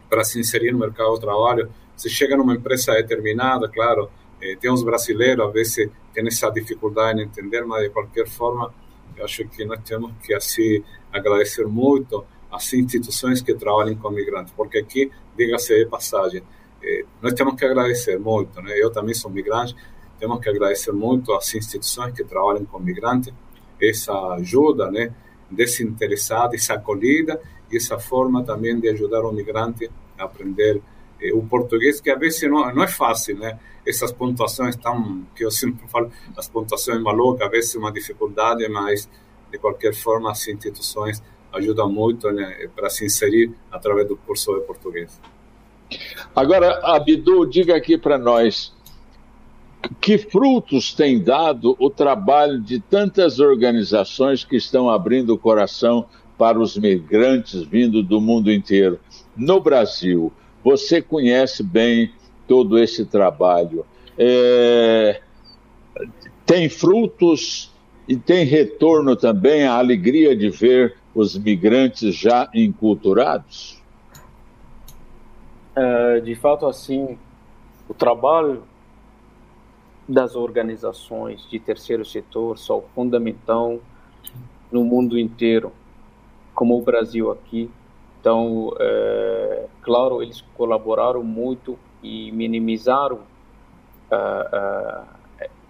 para 0.10 0.24
se 0.24 0.40
inserir 0.40 0.72
no 0.72 0.80
mercado 0.80 1.16
de 1.16 1.22
trabalho, 1.22 1.70
se 1.96 2.10
chega 2.10 2.38
numa 2.38 2.54
empresa 2.54 2.94
determinada, 2.94 3.68
claro, 3.68 4.10
eh, 4.42 4.56
tem 4.56 4.72
brasileiros, 4.84 5.48
às 5.48 5.54
vezes 5.54 5.90
tem 6.14 6.28
essa 6.28 6.50
dificuldade 6.50 7.20
em 7.20 7.24
entender, 7.24 7.66
mas 7.66 7.84
de 7.84 7.90
qualquer 7.90 8.28
forma, 8.28 8.74
eu 9.18 9.26
acho 9.26 9.48
que 9.48 9.66
nós 9.66 9.80
temos 9.84 10.12
que 10.24 10.34
assim 10.34 10.84
agradecer 11.12 11.66
muito 11.66 12.24
as 12.52 12.72
instituições 12.74 13.42
que 13.42 13.54
trabalham 13.56 13.96
com 13.96 14.12
migrantes, 14.12 14.54
porque 14.56 14.78
aqui, 14.78 15.12
diga-se 15.36 15.76
de 15.76 15.86
passagem, 15.88 16.44
eh, 16.84 17.06
nós 17.22 17.34
temos 17.34 17.56
que 17.56 17.66
agradecer 17.66 18.20
muito, 18.20 18.62
né? 18.62 18.74
Eu 18.78 18.92
também 18.92 19.16
sou 19.16 19.32
migrante, 19.32 19.76
temos 20.24 20.40
que 20.40 20.48
agradecer 20.48 20.94
muito 20.94 21.34
às 21.34 21.54
instituições 21.54 22.14
que 22.14 22.24
trabalham 22.24 22.64
com 22.64 22.80
migrantes, 22.80 23.34
essa 23.82 24.14
ajuda, 24.36 24.90
né, 24.90 25.14
desinteressada, 25.52 26.56
essa 26.56 26.76
acolhida 26.76 27.42
e 27.70 27.76
essa 27.76 28.00
forma 28.00 28.42
também 28.42 28.80
de 28.80 28.88
ajudar 28.88 29.26
o 29.26 29.34
migrante 29.34 29.92
a 30.18 30.24
aprender 30.24 30.82
eh, 31.22 31.34
o 31.34 31.44
português, 31.44 32.00
que 32.00 32.10
às 32.10 32.18
vezes 32.18 32.50
não, 32.50 32.74
não 32.74 32.84
é 32.84 32.88
fácil, 32.88 33.38
né? 33.38 33.60
Essas 33.86 34.14
pontuações 34.14 34.78
tão, 34.78 35.26
que 35.36 35.44
eu 35.44 35.52
sempre 35.52 35.86
falo, 35.90 36.10
as 36.38 36.48
pontuações 36.48 37.02
malucas, 37.02 37.46
às 37.46 37.52
vezes 37.52 37.76
é 37.76 37.80
uma 37.80 37.92
dificuldade, 37.92 38.66
mas 38.70 39.10
de 39.52 39.58
qualquer 39.58 39.94
forma 39.94 40.32
as 40.32 40.48
instituições 40.48 41.22
ajudam 41.52 41.92
muito 41.92 42.32
né, 42.32 42.70
para 42.74 42.90
se 42.90 43.04
inserir 43.04 43.54
através 43.70 44.08
do 44.08 44.16
curso 44.16 44.54
de 44.54 44.62
português. 44.62 45.20
Agora, 46.34 46.80
Abdu, 46.82 47.46
diga 47.46 47.76
aqui 47.76 47.98
para 47.98 48.18
nós, 48.18 48.74
que 50.00 50.18
frutos 50.18 50.94
tem 50.94 51.22
dado 51.22 51.76
o 51.80 51.90
trabalho 51.90 52.60
de 52.60 52.80
tantas 52.80 53.40
organizações 53.40 54.44
que 54.44 54.56
estão 54.56 54.90
abrindo 54.90 55.34
o 55.34 55.38
coração 55.38 56.06
para 56.38 56.60
os 56.60 56.78
migrantes 56.78 57.64
vindo 57.64 58.02
do 58.02 58.20
mundo 58.20 58.52
inteiro? 58.52 59.00
No 59.36 59.60
Brasil, 59.60 60.32
você 60.64 61.02
conhece 61.02 61.64
bem 61.64 62.12
todo 62.48 62.78
esse 62.78 63.06
trabalho. 63.06 63.86
É... 64.18 65.22
Tem 66.46 66.70
frutos 66.70 67.72
e 68.08 68.16
tem 68.18 68.46
retorno 68.46 69.16
também 69.16 69.64
a 69.64 69.78
alegria 69.78 70.36
de 70.36 70.50
ver 70.50 70.96
os 71.16 71.38
migrantes 71.38 72.16
já 72.16 72.50
enculturados? 72.54 73.82
É, 75.76 76.20
de 76.20 76.36
fato, 76.36 76.66
assim, 76.66 77.18
o 77.88 77.94
trabalho 77.94 78.64
das 80.08 80.36
organizações 80.36 81.47
de 81.49 81.60
terceiro 81.60 82.04
setor 82.04 82.58
são 82.58 82.84
fundamental 82.93 83.80
no 84.72 84.84
mundo 84.84 85.18
inteiro, 85.18 85.72
como 86.54 86.78
o 86.78 86.82
Brasil 86.82 87.32
aqui. 87.32 87.70
Então, 88.20 88.74
é, 88.80 89.66
claro, 89.82 90.22
eles 90.22 90.41
colaboraram 90.56 91.24
muito 91.24 91.78
e 92.01 92.32
minimizaram 92.32 93.20
a, 94.10 95.06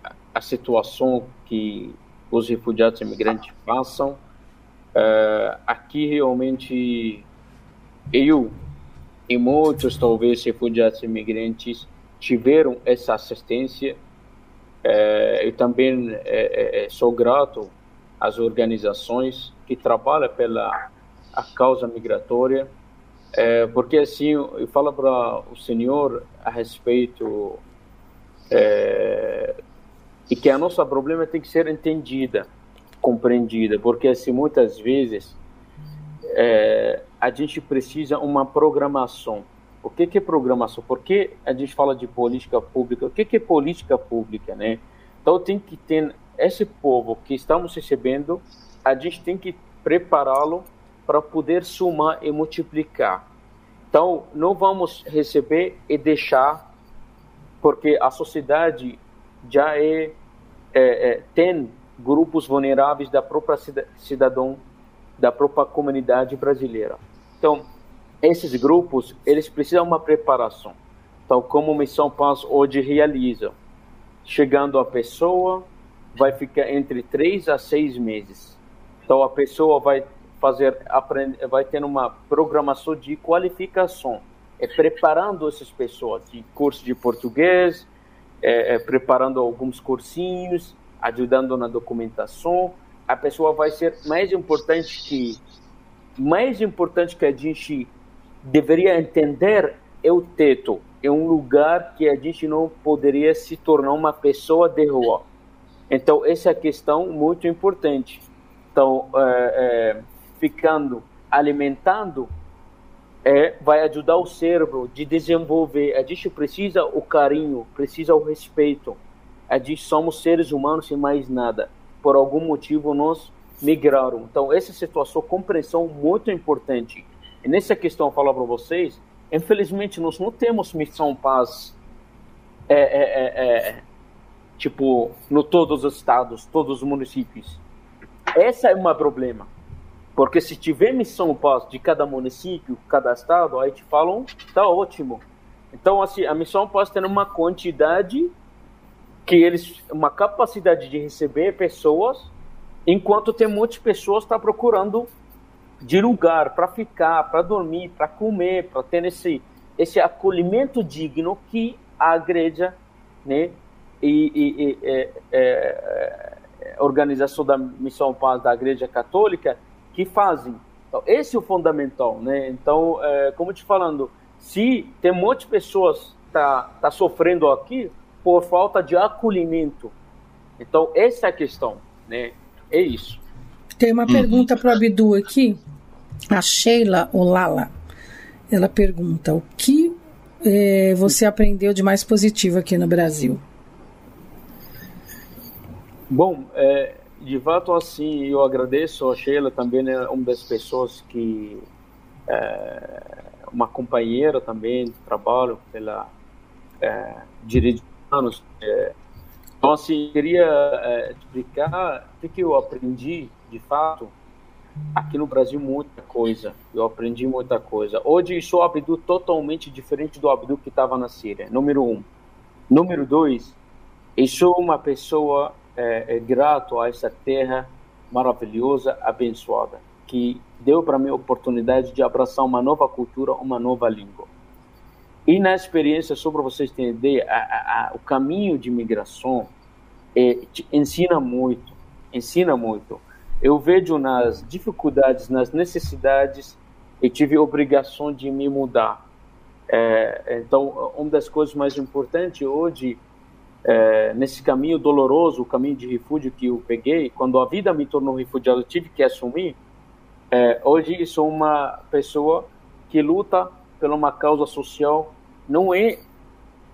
a, 0.04 0.14
a 0.36 0.42
situação 0.42 1.26
que 1.46 1.94
os 2.32 2.50
refugiados 2.50 3.02
e 3.02 3.04
imigrantes 3.04 3.54
passam. 3.66 4.18
É, 4.96 5.58
aqui, 5.66 6.08
realmente, 6.08 7.24
eu 8.12 8.52
e 9.28 9.38
muitos, 9.38 9.98
talvez, 9.98 10.44
refugiados 10.44 11.02
e 11.02 11.06
imigrantes 11.06 11.88
tiveram 12.20 12.78
essa 12.86 13.14
assistência. 13.14 13.96
É, 14.84 15.48
eu 15.48 15.54
também 15.54 16.12
é, 16.26 16.86
é, 16.86 16.90
sou 16.90 17.12
grato 17.12 17.70
às 18.20 18.38
organizações 18.38 19.54
que 19.66 19.76
trabalham 19.76 20.30
pela 20.30 20.90
a 21.34 21.44
causa 21.44 21.88
migratória, 21.88 22.68
é, 23.34 23.66
porque 23.68 23.98
assim 23.98 24.32
eu 24.32 24.68
falo 24.72 24.94
para 24.94 25.42
o 25.52 25.56
senhor 25.56 26.24
a 26.44 26.52
respeito 26.52 27.58
é, 28.52 29.56
e 30.30 30.36
que 30.36 30.50
a 30.50 30.58
nossa 30.58 30.86
problema 30.86 31.26
tem 31.26 31.42
que 31.42 31.48
ser 31.48 31.68
entendida, 31.68 32.46
compreendida, 33.02 33.80
porque 33.80 34.08
assim 34.08 34.32
muitas 34.32 34.78
vezes 34.78 35.36
é, 36.36 37.02
a 37.20 37.32
gente 37.32 37.60
precisa 37.60 38.20
uma 38.20 38.46
programação. 38.46 39.44
O 39.84 39.90
que, 39.90 40.18
é 40.18 40.22
programação? 40.22 40.82
Por 40.88 41.00
que 41.00 41.32
a 41.46 41.54
gente 41.54 41.76
fala 41.76 41.94
de 41.94 42.08
política 42.08 42.62
pública? 42.62 43.06
O 43.06 43.10
que, 43.10 43.26
que 43.26 43.36
é 43.36 43.40
política 43.40 43.98
pública, 43.98 44.56
né? 44.56 44.80
Então 45.22 45.38
tem 45.38 45.60
que 45.60 45.76
ter 45.76 46.16
esse 46.38 46.66
povo 46.66 47.18
que 47.26 47.36
estamos 47.36 47.76
recebendo, 47.76 48.42
a 48.84 48.96
gente 48.96 49.22
tem 49.22 49.38
que 49.38 49.56
prepará-lo 49.84 50.64
para 51.06 51.22
poder 51.22 51.66
somar 51.66 52.20
e 52.22 52.32
multiplicar. 52.32 53.28
Então, 53.90 54.24
não 54.34 54.56
vamos 54.56 55.04
receber 55.06 55.78
e 55.88 55.98
deixar, 55.98 56.74
porque 57.62 57.98
a 58.02 58.10
sociedade 58.10 58.98
já 59.50 59.78
é, 59.78 60.12
é, 60.74 61.10
é 61.12 61.22
tem 61.36 61.70
grupos 62.00 62.48
vulneráveis 62.48 63.10
da 63.10 63.22
própria 63.22 63.58
cidadão, 63.98 64.58
da 65.20 65.32
própria 65.32 65.66
comunidade 65.66 66.36
brasileira. 66.36 66.98
Então, 67.38 67.66
esses 68.24 68.56
grupos, 68.56 69.14
eles 69.26 69.50
precisam 69.50 69.84
de 69.84 69.90
uma 69.90 70.00
preparação, 70.00 70.74
tal 71.28 71.44
como 71.44 71.76
Missão 71.76 72.10
Paz 72.10 72.46
hoje 72.46 72.80
realiza. 72.80 73.52
Chegando 74.24 74.80
a 74.80 74.86
pessoa, 74.86 75.66
vai 76.16 76.32
ficar 76.32 76.72
entre 76.72 77.04
três 77.04 77.50
a 77.50 77.58
seis 77.58 77.98
meses. 77.98 78.58
Então, 79.04 79.22
a 79.22 79.30
pessoa 79.30 79.82
vai 79.82 80.06
fazer 80.40 80.78
vai 81.50 81.66
ter 81.66 81.84
uma 81.84 82.10
programação 82.30 82.96
de 82.96 83.18
qualificação, 83.18 84.22
é 84.58 84.68
preparando 84.68 85.48
essas 85.48 85.70
pessoas 85.70 86.22
de 86.32 86.44
curso 86.56 86.84
de 86.84 86.96
português, 86.96 87.86
é, 88.42 88.76
é, 88.76 88.80
preparando 88.80 89.42
alguns 89.42 89.82
cursinhos, 89.82 90.74
ajudando 91.02 91.58
na 91.58 91.68
documentação. 91.68 92.74
A 93.06 93.18
pessoa 93.18 93.52
vai 93.52 93.72
ser 93.72 93.98
mais 94.06 94.32
importante 94.32 95.04
que 95.04 95.38
mais 96.18 96.62
importante 96.62 97.16
que 97.16 97.26
a 97.26 97.32
gente 97.32 97.88
deveria 98.44 99.00
entender 99.00 99.76
é 100.04 100.12
o 100.12 100.22
teto. 100.22 100.82
É 101.02 101.10
um 101.10 101.28
lugar 101.28 101.96
que 101.96 102.08
a 102.08 102.16
gente 102.16 102.48
não 102.48 102.72
poderia 102.84 103.34
se 103.34 103.58
tornar 103.58 103.94
uma 103.94 104.14
pessoa 104.14 104.70
de 104.70 104.86
rua. 104.86 105.24
Então, 105.90 106.26
essa 106.26 106.50
é 106.50 106.52
a 106.52 106.56
questão 106.56 107.08
muito 107.08 107.48
importante. 107.48 108.22
Então, 108.72 109.10
é, 109.16 109.20
é, 109.20 110.02
ficando, 110.40 111.04
alimentando, 111.30 112.28
é, 113.24 113.56
vai 113.62 113.82
ajudar 113.82 114.18
o 114.18 114.26
cérebro 114.26 114.90
de 114.94 115.06
desenvolver. 115.06 115.96
A 115.96 116.04
gente 116.04 116.30
precisa 116.30 116.84
o 116.84 117.02
carinho, 117.02 117.66
precisa 117.74 118.14
o 118.16 118.24
respeito. 118.24 118.98
A 119.50 119.58
gente 119.58 119.84
somos 119.84 120.22
seres 120.22 120.52
humanos 120.52 120.88
sem 120.88 120.98
mais 120.98 121.30
nada. 121.30 121.70
Por 122.02 122.16
algum 122.16 122.42
motivo 122.42 122.94
nós 122.94 123.32
migraram. 123.62 124.28
Então 124.30 124.52
essa 124.52 124.74
situação, 124.74 125.22
compreensão 125.22 125.88
muito 125.88 126.30
importante. 126.32 127.06
E 127.44 127.48
nessa 127.48 127.76
questão 127.76 128.08
eu 128.08 128.12
falo 128.12 128.34
para 128.34 128.44
vocês, 128.44 129.00
infelizmente 129.32 130.00
nós 130.00 130.20
não 130.20 130.32
temos 130.32 130.74
missão 130.74 131.16
paz. 131.16 131.76
É, 132.70 132.76
é, 132.76 133.04
é, 133.04 133.70
é, 133.70 133.84
tipo, 134.58 135.12
no 135.30 135.44
todos 135.44 135.84
os 135.84 135.98
estados, 135.98 136.46
todos 136.46 136.78
os 136.78 136.84
municípios. 136.84 137.60
Esse 138.36 138.68
é 138.68 138.76
um 138.76 138.96
problema. 138.96 139.48
Porque 140.16 140.40
se 140.40 140.56
tiver 140.56 140.94
missão 140.94 141.34
paz 141.36 141.68
de 141.70 141.80
cada 141.80 142.06
município, 142.06 142.78
cada 142.88 143.12
estado, 143.12 143.60
aí 143.60 143.72
te 143.72 143.84
falam, 143.84 144.26
tá 144.54 144.68
ótimo. 144.68 145.20
Então, 145.74 146.02
assim, 146.02 146.26
a 146.26 146.36
missão 146.36 146.68
pode 146.68 146.92
ter 146.92 147.04
uma 147.04 147.26
quantidade 147.26 148.30
que 149.26 149.36
eles, 149.36 149.84
uma 149.92 150.10
capacidade 150.10 150.88
de 150.90 151.00
receber 151.00 151.54
pessoas, 151.54 152.30
enquanto 152.86 153.34
tem 153.34 153.48
muitas 153.48 153.78
pessoas 153.78 154.26
tá 154.26 154.38
procurando 154.38 155.08
de 155.84 156.02
lugar 156.02 156.56
para 156.56 156.68
ficar, 156.68 157.24
para 157.30 157.42
dormir, 157.42 157.90
para 157.90 158.08
comer, 158.08 158.70
para 158.70 158.82
ter 158.84 159.06
esse 159.06 159.42
esse 159.78 160.00
acolhimento 160.00 160.84
digno 160.84 161.38
que 161.50 161.76
a 162.00 162.16
igreja, 162.16 162.76
né, 163.26 163.50
e, 164.02 164.32
e, 164.36 164.64
e 164.64 164.78
é, 164.84 165.10
é, 165.32 166.38
é, 166.62 166.76
organização 166.80 167.44
da 167.44 167.58
missão 167.58 168.14
paz 168.14 168.42
da 168.44 168.54
igreja 168.54 168.88
católica 168.88 169.58
que 169.94 170.06
fazem. 170.06 170.56
Então, 170.88 171.02
esse 171.08 171.36
é 171.36 171.40
o 171.40 171.42
fundamental, 171.42 172.20
né? 172.20 172.50
Então, 172.50 173.00
é, 173.04 173.32
como 173.32 173.52
te 173.52 173.64
falando, 173.64 174.12
se 174.38 174.88
tem 175.02 175.12
um 175.12 175.16
monte 175.16 175.42
de 175.42 175.48
pessoas 175.48 176.16
tá 176.32 176.70
tá 176.82 176.92
sofrendo 176.92 177.50
aqui 177.50 177.92
por 178.24 178.44
falta 178.44 178.82
de 178.82 178.96
acolhimento, 178.96 179.92
então 180.60 180.92
essa 180.94 181.28
é 181.28 181.30
a 181.30 181.34
questão, 181.34 181.78
né? 182.08 182.32
É 182.70 182.80
isso. 182.82 183.23
Tem 183.84 183.92
uma 183.92 184.08
pergunta 184.08 184.56
para 184.56 184.70
o 184.70 184.74
Abdu 184.74 185.14
aqui, 185.14 185.58
a 186.30 186.42
Sheila 186.42 187.10
Olala. 187.12 187.70
Ela 188.50 188.70
pergunta: 188.70 189.34
o 189.34 189.44
que 189.58 189.94
é, 190.42 190.94
você 190.96 191.26
aprendeu 191.26 191.74
de 191.74 191.84
mais 191.84 192.02
positivo 192.02 192.60
aqui 192.60 192.78
no 192.78 192.88
Brasil? 192.88 193.38
Bom, 196.10 196.46
é, 196.56 196.96
de 197.20 197.38
fato, 197.42 197.74
assim, 197.74 198.24
eu 198.24 198.42
agradeço 198.42 199.12
a 199.12 199.18
Sheila 199.18 199.52
também, 199.52 199.86
é 199.90 200.08
uma 200.08 200.24
das 200.24 200.42
pessoas 200.44 201.04
que 201.10 201.62
é 202.26 203.02
uma 203.52 203.68
companheira 203.68 204.40
também 204.40 204.86
de 204.86 204.94
trabalho 205.06 205.60
pela 205.74 206.08
é, 206.80 207.16
direitos 207.44 207.84
humanos. 208.10 208.42
É, 208.62 208.94
então, 209.58 209.74
assim, 209.74 210.10
queria 210.14 210.46
é, 210.46 211.12
explicar 211.12 212.10
o 212.24 212.30
que 212.30 212.42
eu 212.42 212.56
aprendi, 212.56 213.30
de 213.54 213.60
fato, 213.60 214.10
aqui 214.96 215.16
no 215.16 215.28
Brasil, 215.28 215.60
muita 215.60 216.02
coisa. 216.02 216.56
Eu 216.74 216.84
aprendi 216.84 217.28
muita 217.28 217.60
coisa. 217.60 218.02
Hoje, 218.04 218.42
sou 218.42 218.64
Abdu 218.64 218.98
totalmente 218.98 219.70
diferente 219.70 220.20
do 220.20 220.28
Abdu 220.28 220.58
que 220.58 220.70
estava 220.70 220.98
na 220.98 221.08
Síria, 221.08 221.48
número 221.52 221.84
um. 221.84 222.04
Número 222.68 223.06
dois, 223.06 223.56
eu 224.18 224.28
sou 224.28 224.56
uma 224.58 224.80
pessoa 224.80 225.54
é, 225.78 226.16
é 226.16 226.20
grato 226.20 226.80
a 226.80 226.90
essa 226.90 227.12
terra 227.24 227.70
maravilhosa, 228.12 228.98
abençoada, 229.02 229.80
que 230.08 230.42
deu 230.60 230.82
para 230.82 230.98
mim 230.98 231.10
a 231.10 231.14
oportunidade 231.14 231.92
de 231.92 232.02
abraçar 232.02 232.44
uma 232.44 232.62
nova 232.62 232.88
cultura, 232.88 233.34
uma 233.34 233.60
nova 233.60 233.88
língua. 233.88 234.28
E 235.28 235.40
na 235.40 235.54
experiência, 235.54 236.16
só 236.16 236.32
para 236.32 236.42
vocês 236.42 236.74
ideia, 236.76 237.26
a, 237.30 237.36
a, 237.36 237.90
a, 237.90 237.92
o 237.94 238.00
caminho 238.00 238.58
de 238.58 238.72
migração 238.72 239.48
é, 240.16 240.40
ensina 240.72 241.20
muito, 241.20 241.72
ensina 242.14 242.56
muito. 242.56 243.00
Eu 243.44 243.60
vejo 243.60 243.98
nas 243.98 244.42
dificuldades, 244.48 245.28
nas 245.28 245.52
necessidades, 245.52 246.58
e 247.02 247.10
tive 247.10 247.38
obrigação 247.38 248.14
de 248.14 248.32
me 248.32 248.48
mudar. 248.48 249.06
É, 249.68 250.40
então, 250.46 250.94
uma 250.96 251.10
das 251.10 251.28
coisas 251.28 251.54
mais 251.54 251.78
importantes 251.78 252.48
hoje 252.48 252.98
é, 253.66 254.14
nesse 254.14 254.42
caminho 254.42 254.80
doloroso, 254.80 255.42
o 255.42 255.46
caminho 255.46 255.76
de 255.76 255.86
refúgio 255.88 256.32
que 256.32 256.46
eu 256.46 256.64
peguei, 256.66 257.10
quando 257.10 257.38
a 257.38 257.46
vida 257.46 257.74
me 257.74 257.86
tornou 257.86 258.16
refugiado, 258.16 258.62
eu 258.62 258.64
tive 258.64 258.88
que 258.88 259.04
assumir. 259.04 259.58
É, 260.32 260.62
hoje 260.64 261.06
sou 261.06 261.28
uma 261.28 261.80
pessoa 261.92 262.46
que 262.90 263.02
luta 263.02 263.52
por 263.78 263.90
uma 263.90 264.14
causa 264.14 264.46
social, 264.46 265.14
não 265.50 265.74
é, 265.74 265.98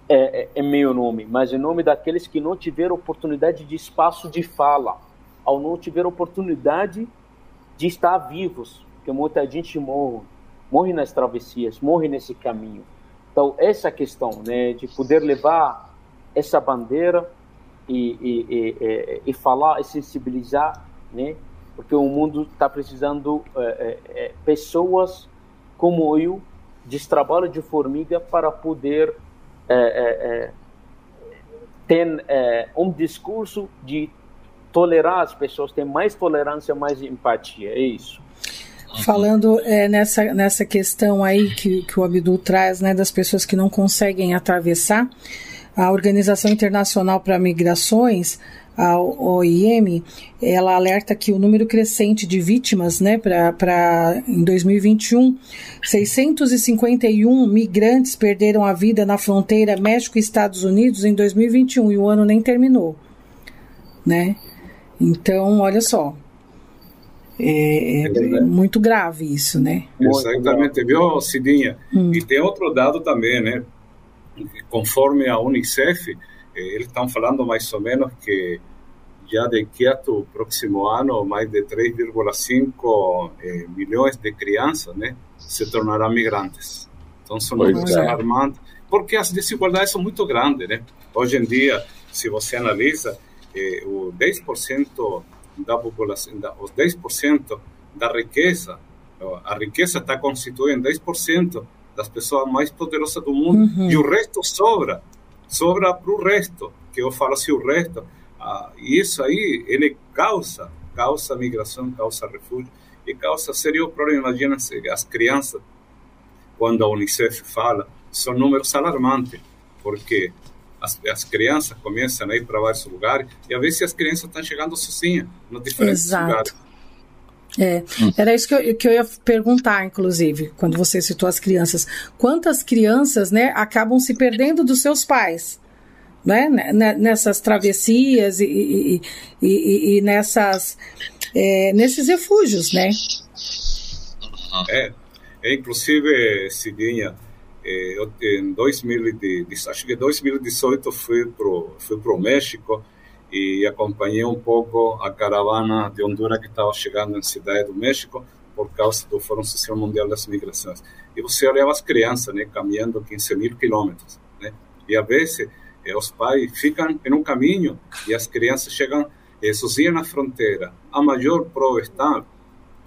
é, 0.08 0.44
é, 0.44 0.50
é 0.54 0.62
meu 0.62 0.94
nome, 0.94 1.26
mas 1.26 1.52
em 1.52 1.58
nome 1.58 1.82
daqueles 1.82 2.28
que 2.28 2.40
não 2.40 2.56
tiveram 2.56 2.94
oportunidade 2.94 3.64
de 3.66 3.76
espaço 3.76 4.30
de 4.30 4.44
fala, 4.44 5.09
ao 5.50 5.60
não 5.60 5.78
tiver 5.78 6.06
oportunidade 6.06 7.08
de 7.76 7.88
estar 7.88 8.18
vivos, 8.20 8.86
porque 8.96 9.12
muita 9.12 9.50
gente 9.50 9.80
morre, 9.80 10.22
morre 10.72 10.94
nas 10.94 11.12
travessias, 11.12 11.80
morre 11.80 12.08
nesse 12.08 12.36
caminho. 12.36 12.84
Então 13.32 13.56
essa 13.58 13.90
questão, 13.90 14.44
né, 14.46 14.74
de 14.74 14.88
poder 14.88 15.24
levar 15.24 15.92
essa 16.36 16.60
bandeira 16.60 17.28
e, 17.88 18.12
e, 18.22 18.76
e, 18.80 19.22
e 19.26 19.34
falar 19.34 19.80
e 19.80 19.84
sensibilizar, 19.84 20.86
né? 21.12 21.36
Porque 21.76 21.96
o 21.96 22.04
mundo 22.04 22.44
está 22.44 22.70
precisando 22.70 23.44
é, 23.56 23.62
é, 23.62 24.00
é, 24.10 24.34
pessoas 24.46 25.28
como 25.78 26.16
eu, 26.20 26.42
de 26.86 27.08
trabalho 27.08 27.50
de 27.50 27.62
formiga, 27.62 28.20
para 28.20 28.52
poder 28.52 29.16
é, 29.68 29.74
é, 29.74 30.44
é, 30.46 30.54
ter 31.88 32.26
um 32.76 32.92
discurso 32.92 33.68
de 33.84 34.10
tolerar 34.72 35.22
as 35.22 35.34
pessoas, 35.34 35.72
ter 35.72 35.86
mais 35.86 36.16
tolerância, 36.16 36.74
mais 36.76 37.02
empatia. 37.02 37.70
É 37.70 37.80
isso. 37.80 38.22
falando 39.04 39.60
é, 39.62 39.88
nessa, 39.88 40.34
nessa 40.34 40.66
questão 40.66 41.24
aí 41.24 41.54
que, 41.56 41.84
que 41.84 42.00
o 42.00 42.04
Abdul 42.04 42.38
traz, 42.38 42.82
né, 42.82 42.94
das 42.94 43.12
pessoas 43.12 43.46
que 43.46 43.56
não 43.56 43.70
conseguem 43.70 44.34
atravessar, 44.34 45.10
a 45.76 45.92
Organização 45.92 46.52
Internacional 46.52 47.20
para 47.22 47.40
Migrações, 47.40 48.40
a 48.76 48.98
OIM, 48.98 50.02
ela 50.42 50.74
alerta 50.74 51.14
que 51.14 51.34
o 51.34 51.40
número 51.40 51.66
crescente 51.66 52.26
de 52.26 52.40
vítimas, 52.40 53.02
né, 53.02 53.18
para 53.18 54.24
em 54.26 54.42
2021, 54.44 55.38
651 55.84 57.46
migrantes 57.48 58.16
perderam 58.16 58.64
a 58.64 58.72
vida 58.72 59.06
na 59.06 59.18
fronteira 59.18 59.76
México-Estados 59.80 60.64
Unidos 60.64 61.04
em 61.04 61.14
2021 61.14 61.92
e 61.92 61.98
o 61.98 62.08
ano 62.08 62.24
nem 62.24 62.42
terminou, 62.42 62.96
né? 64.06 64.36
Então, 65.00 65.60
olha 65.60 65.82
só, 65.82 66.16
é, 67.40 68.02
é, 68.02 68.06
é 68.08 68.42
muito 68.42 68.80
grave 68.80 69.34
isso, 69.34 69.60
né? 69.62 69.88
Exatamente, 70.00 70.84
viu, 70.84 71.22
Cidinha? 71.22 71.78
Hum. 71.94 72.14
E 72.14 72.22
tem 72.22 72.42
outro 72.42 72.74
dado 72.74 73.00
também, 73.00 73.42
né? 73.42 73.64
Conforme 74.70 75.30
a 75.30 75.40
Unicef, 75.40 76.12
eh, 76.12 76.16
eles 76.76 76.88
estão 76.88 77.08
falando 77.08 77.46
mais 77.46 77.72
ou 77.72 77.80
menos 77.80 78.12
que 78.22 78.60
já 79.32 79.46
daqui 79.48 79.88
até 79.88 80.12
o 80.12 80.24
próximo 80.34 80.88
ano, 80.88 81.24
mais 81.24 81.50
de 81.50 81.64
3,5 81.64 83.32
eh, 83.42 83.66
milhões 83.76 84.18
de 84.18 84.32
crianças 84.34 84.96
né, 84.96 85.16
se 85.38 85.70
tornarão 85.72 86.10
migrantes. 86.10 86.90
Então, 87.24 87.40
são 87.40 87.58
números 87.58 87.96
é. 87.96 88.02
alarmantes, 88.02 88.60
porque 88.90 89.16
as 89.16 89.32
desigualdades 89.32 89.92
são 89.92 90.02
muito 90.02 90.26
grandes. 90.26 90.68
Né? 90.68 90.82
Hoje 91.14 91.38
em 91.38 91.44
dia, 91.44 91.86
se 92.12 92.28
você 92.28 92.56
analisa, 92.56 93.18
eh, 93.56 93.84
o 93.86 94.14
10% 94.18 95.24
da 95.58 95.78
população, 95.78 96.38
da, 96.40 96.54
os 96.60 96.72
10% 96.72 97.60
da 97.96 98.12
riqueza, 98.12 98.80
a 99.44 99.56
riqueza 99.56 100.00
está 100.00 100.18
constituída 100.18 100.90
em 100.90 100.94
10% 100.94 101.66
das 101.96 102.08
pessoas 102.08 102.50
mais 102.50 102.72
poderosas 102.72 103.22
do 103.24 103.34
mundo, 103.34 103.70
uhum. 103.76 103.92
e 103.92 103.98
o 103.98 104.10
resto 104.10 104.42
sobra, 104.44 105.04
sobra 105.48 105.94
para 105.94 106.12
o 106.12 106.24
resto, 106.24 106.72
que 106.94 107.02
eu 107.02 107.12
falo 107.12 107.34
assim, 107.34 107.52
o 107.52 107.66
resto, 107.66 108.06
ah, 108.40 108.72
e 108.78 109.00
isso 109.00 109.22
aí, 109.22 109.66
ele 109.68 109.98
causa, 110.14 110.72
causa 110.96 111.36
migração, 111.36 111.92
causa 111.92 112.28
refúgio, 112.28 112.72
e 113.06 113.14
causa 113.14 113.54
sério 113.54 113.90
problema, 113.90 114.30
imagina-se, 114.30 114.88
as 114.90 115.04
crianças, 115.04 115.62
quando 116.58 116.84
a 116.84 116.88
Unicef 116.88 117.44
fala, 117.44 117.88
são 118.12 118.34
números 118.34 118.74
alarmantes, 118.76 119.42
porque 119.84 120.32
as, 120.82 121.00
as 121.10 121.24
crianças 121.24 121.78
começam 121.82 122.30
a 122.30 122.36
ir 122.36 122.46
para 122.46 122.60
vários 122.60 122.86
lugares 122.86 123.28
e 123.50 123.54
às 123.54 123.62
vezes 123.62 123.82
as 123.82 123.94
crianças 123.94 124.26
estão 124.26 124.44
chegando 124.44 124.76
sozinhas 124.76 125.28
nos 125.50 125.64
diferentes 125.64 126.06
Exato. 126.06 126.28
lugares. 126.28 126.56
É, 127.58 127.84
era 128.16 128.34
isso 128.34 128.48
que 128.48 128.54
eu, 128.54 128.76
que 128.76 128.88
eu 128.88 128.92
ia 128.94 129.06
perguntar, 129.26 129.84
inclusive, 129.86 130.52
quando 130.56 130.78
você 130.78 131.02
citou 131.02 131.28
as 131.28 131.40
crianças. 131.40 131.88
Quantas 132.18 132.62
crianças 132.62 133.32
né, 133.32 133.52
acabam 133.56 134.00
se 134.00 134.14
perdendo 134.14 134.64
dos 134.64 134.82
seus 134.82 135.04
pais? 135.04 135.60
Né, 136.24 136.50
nessas 136.98 137.40
travessias 137.40 138.42
e, 138.42 138.46
e, 138.46 139.02
e, 139.42 139.98
e 139.98 140.02
nessas, 140.02 140.78
é, 141.34 141.72
nesses 141.74 142.10
refúgios, 142.10 142.74
né? 142.74 142.90
É, 144.70 144.92
é 145.42 145.54
inclusive, 145.54 146.50
Cidinha, 146.52 147.16
eu, 147.64 148.12
em 148.22 148.54
2000, 148.54 149.18
acho 149.70 149.86
que 149.86 149.96
2018 149.96 150.92
fui 150.92 151.26
pro 151.26 151.76
fui 151.78 151.98
pro 151.98 152.18
México 152.18 152.84
e 153.32 153.66
acompanhei 153.68 154.24
um 154.24 154.40
pouco 154.40 154.94
a 155.02 155.12
caravana 155.12 155.90
de 155.90 156.04
Honduras 156.04 156.40
que 156.40 156.48
estava 156.48 156.74
chegando 156.74 157.18
em 157.18 157.22
Cidade 157.22 157.68
do 157.68 157.74
México 157.74 158.26
por 158.56 158.70
causa 158.72 159.08
do 159.08 159.20
Fórum 159.20 159.44
Social 159.44 159.78
Mundial 159.78 160.08
das 160.08 160.28
Migrações. 160.28 160.84
E 161.16 161.22
você 161.22 161.48
olhava 161.48 161.72
as 161.72 161.82
crianças, 161.82 162.34
né, 162.34 162.46
caminhando 162.46 163.02
15 163.02 163.36
mil 163.36 163.56
quilômetros, 163.56 164.20
né? 164.42 164.54
E 164.88 164.98
às 164.98 165.08
vezes 165.08 165.48
eh, 165.86 165.96
os 165.96 166.12
pais 166.12 166.60
ficam 166.60 167.00
em 167.06 167.14
um 167.14 167.24
caminho 167.24 167.80
e 168.08 168.14
as 168.14 168.28
crianças 168.28 168.74
chegam 168.74 169.10
eh, 169.42 169.54
sozinhas 169.54 169.94
na 169.94 170.04
fronteira. 170.04 170.74
A 170.92 171.02
maior 171.02 171.46
prova 171.46 171.80
está, 171.80 172.26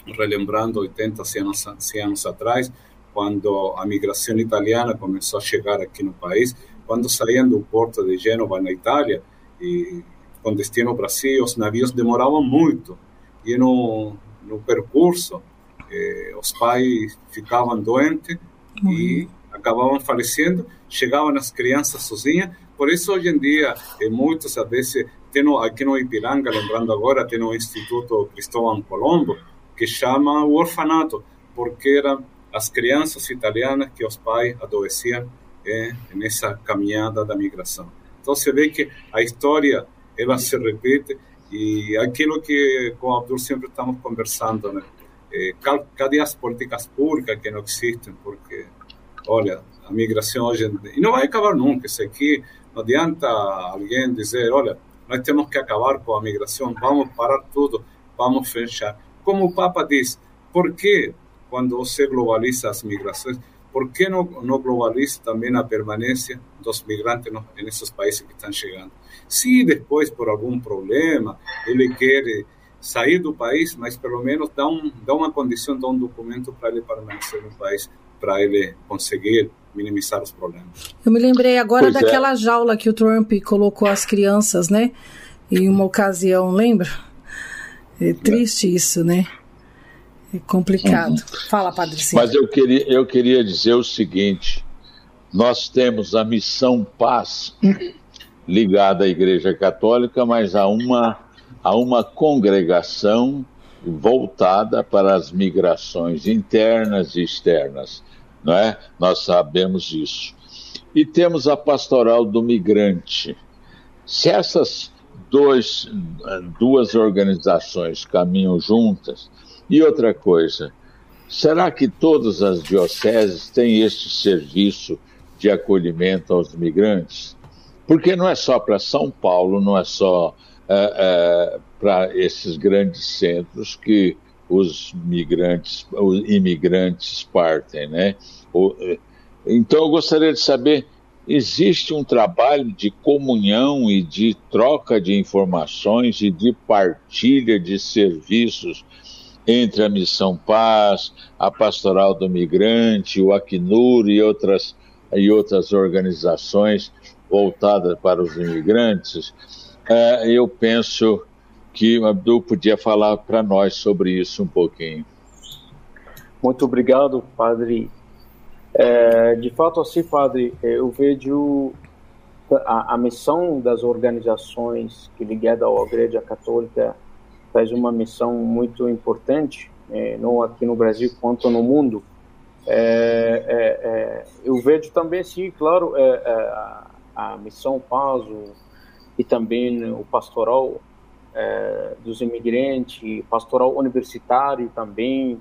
relembrando 0.07 0.81
80, 0.81 1.25
100 1.25 1.43
anos, 1.43 1.67
100 1.79 2.03
anos 2.03 2.27
atrás, 2.27 2.73
quando 3.13 3.75
a 3.77 3.85
migração 3.87 4.39
italiana 4.39 4.97
começou 4.97 5.39
a 5.39 5.43
chegar 5.43 5.81
aqui 5.81 6.03
no 6.03 6.13
país, 6.13 6.55
quando 6.87 7.09
saíam 7.09 7.49
do 7.49 7.61
porto 7.61 8.05
de 8.05 8.17
Gênova, 8.19 8.61
na 8.61 8.73
Itália, 8.73 9.23
e 9.61 10.03
com 10.43 10.55
destino 10.55 10.91
ao 10.91 10.97
Brasil, 10.97 11.43
os 11.45 11.57
navios 11.57 11.93
demoravam 11.93 12.43
muito. 12.43 12.99
E 13.45 13.57
no, 13.57 14.17
no 14.43 14.59
percurso, 14.59 15.41
eh, 15.91 16.35
os 16.39 16.53
pais 16.53 17.19
ficavam 17.31 17.81
doentes 17.81 18.37
uhum. 18.83 18.93
e 18.93 19.29
acabavam 19.53 20.01
falecendo, 20.01 20.67
chegavam 20.89 21.37
as 21.37 21.51
crianças 21.51 22.03
sozinhas. 22.03 22.51
Por 22.77 22.91
isso, 22.91 23.13
hoje 23.13 23.29
em 23.29 23.39
dia, 23.39 23.75
eh, 24.01 24.09
muitas 24.09 24.55
vezes, 24.69 25.07
tem 25.31 25.45
aqui 25.65 25.85
no 25.85 25.97
Ipiranga, 25.97 26.51
lembrando 26.51 26.93
agora, 26.93 27.27
tem 27.27 27.41
o 27.41 27.55
Instituto 27.55 28.29
Cristóvão 28.35 28.83
Colombo, 28.83 29.37
que 29.77 29.87
chama 29.87 30.45
o 30.45 30.55
orfanato, 30.55 31.25
porque 31.55 31.89
era 31.91 32.19
as 32.53 32.69
crianças 32.69 33.29
italianas 33.31 33.91
que 33.95 34.05
os 34.05 34.17
pais 34.17 34.57
adoeciam 34.61 35.31
é, 35.65 35.93
nessa 36.15 36.55
caminhada 36.65 37.25
da 37.25 37.35
migração. 37.35 37.91
Então 38.21 38.35
você 38.35 38.53
vê 38.53 38.69
que 38.69 38.91
a 39.13 39.23
história 39.23 39.87
ela 40.19 40.39
se 40.39 40.57
repete 40.57 41.19
e 41.51 41.97
aquilo 41.99 42.41
que 42.41 42.95
com 43.01 43.09
o 43.09 43.17
Abdul 43.17 43.39
sempre 43.39 43.69
estamos 43.69 44.01
conversando, 44.01 44.73
né? 44.73 44.83
É, 45.33 45.55
cadê 45.97 46.21
as 46.21 46.35
políticas 46.35 46.87
públicas 46.87 47.39
que 47.41 47.51
não 47.51 47.61
existem? 47.61 48.15
Porque, 48.23 48.67
olha, 49.27 49.63
a 49.85 49.91
migração 49.91 50.45
hoje 50.45 50.71
e 50.95 51.01
não 51.01 51.13
vai 51.13 51.25
acabar 51.25 51.55
nunca. 51.55 51.87
Isso 51.87 52.03
aqui 52.03 52.45
não 52.75 52.83
adianta 52.83 53.29
alguém 53.29 54.13
dizer, 54.13 54.53
olha, 54.53 54.77
nós 55.09 55.21
temos 55.23 55.49
que 55.49 55.59
acabar 55.59 55.99
com 56.01 56.15
a 56.15 56.23
migração, 56.23 56.75
vamos 56.79 57.09
parar 57.17 57.43
tudo, 57.53 57.85
vamos 58.17 58.51
fechar. 58.51 58.99
Como 59.25 59.47
o 59.47 59.55
Papa 59.55 59.85
diz, 59.85 60.19
por 60.53 60.73
que 60.75 61.15
quando 61.53 61.77
você 61.77 62.07
globaliza 62.07 62.71
as 62.71 62.83
migrações, 62.83 63.39
por 63.71 63.93
que 63.93 64.09
não, 64.09 64.25
não 64.43 64.59
globaliza 64.59 65.21
também 65.23 65.55
a 65.55 65.63
permanência 65.63 66.41
dos 66.63 66.83
migrantes 66.83 67.31
no, 67.31 67.45
nesses 67.63 67.91
países 67.91 68.23
que 68.23 68.33
estão 68.33 68.51
chegando? 68.51 68.91
Se 69.29 69.63
depois, 69.63 70.09
por 70.09 70.31
algum 70.31 70.59
problema, 70.59 71.39
ele 71.67 71.95
quer 71.95 72.47
sair 72.81 73.19
do 73.19 73.35
país, 73.35 73.77
mas 73.77 73.99
pelo 73.99 74.25
menos 74.25 74.49
dá, 74.57 74.67
um, 74.67 74.91
dá 75.05 75.13
uma 75.13 75.31
condição, 75.31 75.79
dá 75.79 75.89
um 75.89 75.99
documento 75.99 76.55
para 76.55 76.71
ele 76.71 76.81
permanecer 76.81 77.43
no 77.43 77.51
país, 77.51 77.91
para 78.19 78.41
ele 78.41 78.75
conseguir 78.89 79.51
minimizar 79.75 80.23
os 80.23 80.33
problemas. 80.33 80.95
Eu 81.05 81.13
me 81.13 81.21
lembrei 81.21 81.59
agora 81.59 81.83
pois 81.83 81.97
é. 81.97 82.01
daquela 82.01 82.33
é. 82.33 82.37
jaula 82.37 82.79
que 82.79 82.89
o 82.89 82.95
Trump 82.95 83.31
colocou 83.45 83.87
as 83.87 84.07
crianças, 84.07 84.71
né? 84.71 84.93
Em 85.51 85.69
uma 85.69 85.85
ocasião, 85.85 86.51
lembra? 86.51 86.89
É 88.01 88.15
triste 88.15 88.75
isso, 88.75 89.05
né? 89.05 89.27
É 90.35 90.39
complicado. 90.39 91.13
Uhum. 91.13 91.49
Fala, 91.49 91.73
Padre 91.73 91.97
Cícero. 91.97 92.23
Mas 92.23 92.35
eu 92.35 92.49
queria, 92.49 92.89
eu 92.89 93.07
queria 93.07 93.45
dizer 93.45 93.75
o 93.75 93.85
seguinte: 93.85 94.65
nós 95.33 95.69
temos 95.69 96.15
a 96.15 96.25
missão 96.25 96.85
paz 96.99 97.57
ligada 98.47 99.05
à 99.05 99.09
Igreja 99.09 99.55
Católica, 99.55 100.25
mas 100.25 100.55
a 100.55 100.67
uma, 100.67 101.19
a 101.63 101.77
uma 101.77 102.03
congregação 102.03 103.45
voltada 103.85 104.83
para 104.83 105.15
as 105.15 105.33
migrações 105.33 106.27
internas 106.27 107.17
e 107.17 107.23
externas, 107.23 108.03
não 108.45 108.55
é? 108.55 108.79
Nós 108.99 109.25
sabemos 109.25 109.93
isso. 109.93 110.35
E 110.95 111.05
temos 111.05 111.49
a 111.49 111.57
pastoral 111.57 112.25
do 112.25 112.43
migrante. 112.43 113.37
Se 114.07 114.29
essas 114.29 114.93
dois, 115.31 115.91
duas 116.59 116.95
organizações 116.95 118.05
caminham 118.05 118.61
juntas, 118.61 119.31
e 119.73 119.83
outra 119.83 120.13
coisa, 120.13 120.71
será 121.27 121.71
que 121.71 121.89
todas 121.89 122.43
as 122.43 122.63
dioceses 122.63 123.49
têm 123.49 123.81
este 123.81 124.11
serviço 124.11 124.99
de 125.39 125.51
acolhimento 125.51 126.35
aos 126.35 126.55
migrantes? 126.55 127.35
Porque 127.87 128.15
não 128.15 128.29
é 128.29 128.35
só 128.35 128.59
para 128.59 128.79
São 128.79 129.11
Paulo, 129.11 129.63
não 129.63 129.79
é 129.79 129.83
só 129.83 130.37
é, 130.69 130.93
é, 130.95 131.59
para 131.81 132.15
esses 132.15 132.59
grandes 132.59 133.03
centros 133.17 133.75
que 133.75 134.15
os 134.47 134.93
migrantes, 134.93 135.87
os 135.91 136.19
imigrantes 136.29 137.27
partem, 137.33 137.89
né? 137.89 138.15
Então 139.47 139.85
eu 139.85 139.89
gostaria 139.89 140.35
de 140.35 140.39
saber, 140.39 140.87
existe 141.27 141.95
um 141.95 142.05
trabalho 142.05 142.71
de 142.73 142.91
comunhão 142.91 143.91
e 143.91 144.03
de 144.03 144.37
troca 144.51 145.01
de 145.01 145.19
informações 145.19 146.21
e 146.21 146.31
de 146.31 146.53
partilha 146.69 147.59
de 147.59 147.79
serviços 147.79 148.85
entre 149.47 149.85
a 149.85 149.89
Missão 149.89 150.37
Paz, 150.37 151.13
a 151.39 151.51
Pastoral 151.51 152.15
do 152.15 152.29
Migrante, 152.29 153.21
o 153.21 153.33
Acnur 153.33 154.09
e 154.09 154.23
outras, 154.23 154.77
e 155.13 155.31
outras 155.31 155.73
organizações 155.73 156.93
voltadas 157.31 157.99
para 157.99 158.23
os 158.23 158.37
imigrantes, 158.37 159.35
é, 159.89 160.31
eu 160.31 160.47
penso 160.47 161.25
que 161.73 161.99
o 161.99 162.07
Abdul 162.07 162.43
podia 162.43 162.77
falar 162.77 163.17
para 163.17 163.43
nós 163.43 163.75
sobre 163.75 164.13
isso 164.13 164.43
um 164.43 164.47
pouquinho. 164.47 165.05
Muito 166.43 166.65
obrigado, 166.65 167.25
Padre. 167.37 167.91
É, 168.75 169.35
de 169.37 169.51
fato, 169.51 169.81
assim, 169.81 170.03
Padre, 170.03 170.53
eu 170.63 170.91
vejo 170.91 171.73
a, 172.67 172.95
a 172.95 172.99
missão 172.99 173.61
das 173.61 173.83
organizações 173.83 175.11
que 175.17 175.25
ligada 175.25 175.67
à 175.67 175.83
Igreja 175.87 176.21
Católica 176.21 176.95
faz 177.53 177.71
uma 177.71 177.93
missão 177.93 178.33
muito 178.35 178.89
importante, 178.89 179.71
é, 179.91 180.17
não 180.17 180.43
aqui 180.43 180.65
no 180.65 180.75
Brasil 180.75 181.11
quanto 181.21 181.51
no 181.51 181.63
mundo. 181.63 182.03
É, 182.67 183.45
é, 183.47 183.89
é 183.89 184.27
eu 184.45 184.57
vejo 184.61 184.91
também, 184.93 185.23
sim, 185.23 185.51
claro, 185.51 185.97
é, 185.97 186.17
a, 186.27 186.87
a, 187.15 187.37
missão 187.37 187.79
Paz 187.79 188.25
e 189.19 189.23
também 189.23 189.91
o 189.93 190.05
pastoral 190.11 190.81
dos 192.05 192.21
imigrantes, 192.21 193.25
pastoral 193.31 193.75
universitário 193.75 194.71
também, 194.75 195.39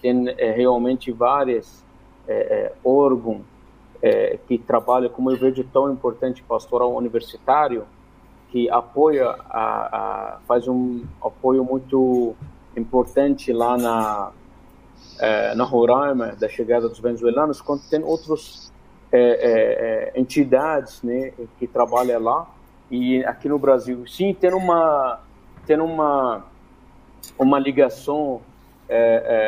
tem 0.00 0.24
realmente 0.54 1.12
várias 1.12 1.84
órgãos 2.82 3.42
que 4.48 4.56
trabalha, 4.56 5.10
como 5.10 5.30
eu 5.30 5.36
vejo 5.36 5.64
tão 5.64 5.92
importante, 5.92 6.42
pastoral 6.42 6.94
universitário, 6.94 7.84
que 8.52 8.68
apoia, 8.68 9.30
a, 9.48 10.34
a, 10.36 10.38
faz 10.46 10.68
um 10.68 11.02
apoio 11.24 11.64
muito 11.64 12.36
importante 12.76 13.50
lá 13.50 13.78
na, 13.78 14.30
é, 15.18 15.54
na 15.54 15.64
Roraima, 15.64 16.36
da 16.38 16.50
chegada 16.50 16.86
dos 16.86 17.00
venezuelanos, 17.00 17.62
quando 17.62 17.80
tem 17.88 18.04
outras 18.04 18.70
é, 19.10 20.12
é, 20.14 20.20
entidades 20.20 21.02
né, 21.02 21.32
que 21.58 21.66
trabalham 21.66 22.22
lá, 22.22 22.46
e 22.90 23.24
aqui 23.24 23.48
no 23.48 23.58
Brasil. 23.58 24.06
Sim, 24.06 24.34
tem 24.34 24.52
uma, 24.52 25.20
tem 25.66 25.80
uma, 25.80 26.44
uma 27.38 27.58
ligação, 27.58 28.42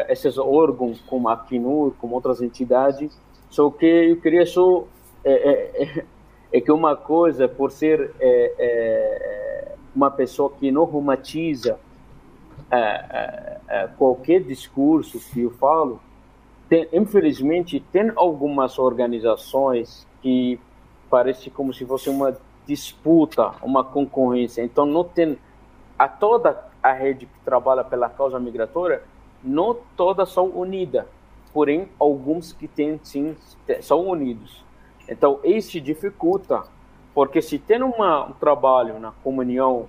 esses 0.09 0.39
órgãos, 0.39 1.03
como 1.03 1.29
a 1.29 1.35
Acnur, 1.35 1.93
com 2.01 2.09
outras 2.09 2.41
entidades, 2.41 3.13
só 3.51 3.69
que 3.69 3.85
eu 3.85 4.17
queria 4.17 4.47
só 4.47 4.85
é, 6.55 6.59
é, 6.59 6.59
é, 6.59 6.59
é 6.59 6.61
que 6.61 6.73
uma 6.73 6.97
coisa, 6.97 7.49
por 7.49 7.71
ser 7.71 8.13
é, 8.21 8.55
é 8.59 9.75
uma 9.95 10.11
pessoa 10.11 10.51
que 10.51 10.71
não 10.71 10.85
romantiza 10.85 11.79
é, 12.71 13.89
qualquer 13.99 14.43
discurso 14.43 15.21
que 15.33 15.43
eu 15.43 15.51
falo, 15.51 16.01
tem, 16.69 16.89
infelizmente 16.93 17.81
tem 17.93 18.13
algumas 18.17 18.79
organizações 18.79 20.07
que 20.23 20.59
parece 21.11 21.51
como 21.51 21.73
se 21.73 21.85
fosse 21.85 22.09
uma 22.09 22.37
disputa, 22.67 23.53
uma 23.63 23.85
concorrência. 23.85 24.63
Então 24.63 24.87
não 24.87 25.05
tem 25.05 25.39
a 25.99 26.09
toda 26.09 26.65
a 26.83 26.93
rede 26.93 27.27
que 27.27 27.41
trabalha 27.45 27.85
pela 27.85 28.09
causa 28.09 28.39
migratória, 28.41 29.03
não 29.43 29.77
todas 29.97 30.31
são 30.31 30.47
unidas 30.49 31.05
porém 31.55 31.89
alguns 32.01 32.53
que 32.53 32.67
têm 32.67 32.99
sim 33.05 33.37
são 33.81 34.09
unidos. 34.09 34.64
Então 35.09 35.41
isso 35.45 35.81
dificulta, 35.81 36.63
porque 37.15 37.41
se 37.43 37.59
tem 37.59 37.83
uma, 37.83 38.27
um 38.27 38.33
trabalho 38.33 38.99
na 38.99 39.13
comunhão, 39.23 39.87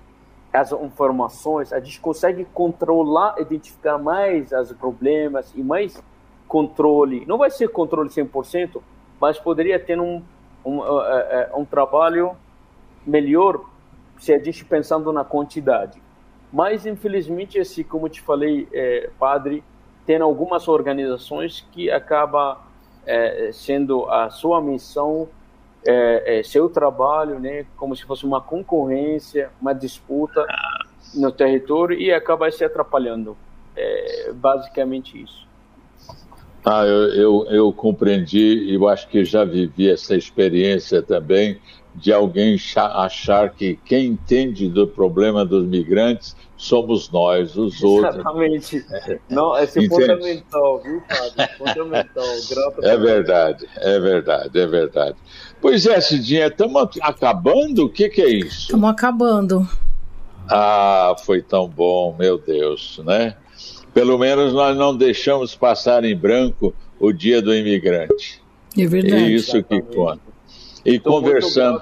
as 0.54 0.72
informações, 0.72 1.74
a 1.74 1.80
gente 1.80 2.00
consegue 2.00 2.46
controlar, 2.46 3.36
identificar 3.40 3.98
mais 3.98 4.52
os 4.52 4.72
problemas 4.74 5.52
e 5.54 5.62
mais 5.62 6.02
controle. 6.48 7.26
Não 7.26 7.38
vai 7.38 7.50
ser 7.50 7.68
controle 7.68 8.10
100%, 8.10 8.82
mas 9.20 9.38
poderia 9.38 9.78
ter 9.80 10.00
um, 10.00 10.22
um, 10.64 10.80
uh, 10.80 10.84
uh, 10.84 11.60
um 11.60 11.66
trabalho 11.66 12.38
melhor 13.06 13.66
se 14.18 14.34
a 14.34 14.40
gente 14.42 14.64
pensando 14.64 15.12
na 15.12 15.24
quantidade. 15.24 16.02
Mas, 16.52 16.86
infelizmente, 16.86 17.60
assim 17.60 17.84
como 17.84 18.08
te 18.08 18.22
falei, 18.22 18.68
eh, 18.72 19.10
padre, 19.20 19.62
tem 20.06 20.22
algumas 20.22 20.68
organizações 20.70 21.68
que 21.72 21.92
acaba 21.92 22.62
é, 23.06 23.52
sendo 23.54 24.10
a 24.10 24.30
sua 24.30 24.62
missão, 24.62 25.28
é, 25.86 26.40
é, 26.40 26.44
seu 26.44 26.70
trabalho, 26.70 27.40
né, 27.40 27.66
como 27.78 27.96
se 27.96 28.04
fosse 28.04 28.26
uma 28.26 28.42
concorrência, 28.42 29.50
uma 29.62 29.74
disputa 29.74 30.46
no 31.14 31.32
território 31.32 31.98
e 31.98 32.12
acaba 32.12 32.50
se 32.52 32.64
atrapalhando. 32.64 33.38
É, 33.76 34.32
basicamente 34.34 35.22
isso. 35.22 35.46
Ah, 36.64 36.84
eu, 36.84 37.14
eu, 37.14 37.46
eu 37.50 37.74
compreendi 37.74 38.64
e 38.70 38.74
eu 38.74 38.88
acho 38.88 39.08
que 39.08 39.24
já 39.24 39.46
vivi 39.46 39.90
essa 39.90 40.16
experiência 40.16 41.02
também 41.02 41.60
de 41.96 42.12
alguém 42.12 42.58
achar 42.76 43.50
que 43.52 43.80
quem 43.86 44.08
entende 44.08 44.68
do 44.68 44.86
problema 44.86 45.46
dos 45.46 45.66
migrantes 45.66 46.36
somos 46.58 47.10
nós, 47.10 47.56
os 47.56 47.82
outros. 47.82 48.16
Exatamente. 48.16 48.86
Não, 49.30 49.58
esse 49.58 49.86
é 49.86 49.88
fundamental, 49.88 50.82
viu, 50.82 51.02
Padre? 51.08 51.54
Fundamental. 51.58 52.26
Grato 52.50 52.86
é 52.86 52.98
verdade, 52.98 53.68
é 53.78 54.00
verdade, 54.00 54.60
é 54.60 54.68
verdade. 54.68 55.16
Pois 55.62 55.86
é, 55.86 56.00
Cidinha, 56.02 56.48
estamos 56.48 56.90
acabando? 57.02 57.86
O 57.86 57.90
que, 57.90 58.10
que 58.10 58.22
é 58.22 58.30
isso? 58.30 58.62
Estamos 58.64 58.90
acabando. 58.90 59.68
Ah, 60.50 61.16
foi 61.26 61.42
tão 61.42 61.68
bom, 61.68 62.16
meu 62.18 62.38
Deus, 62.38 63.02
né? 63.06 63.36
Pelo 63.94 64.18
menos 64.18 64.54
nós 64.54 64.78
não 64.78 64.96
deixamos 64.96 65.56
passar 65.56 66.04
em 66.04 66.16
branco 66.16 66.74
o 67.00 67.14
dia 67.14 67.42
do 67.42 67.56
imigrante. 67.56 68.44
É 68.78 68.86
verdade. 68.86 69.24
É 69.24 69.30
isso 69.30 69.64
que 69.64 69.82
conta. 69.82 70.25
E 70.86 71.00
conversamos, 71.00 71.82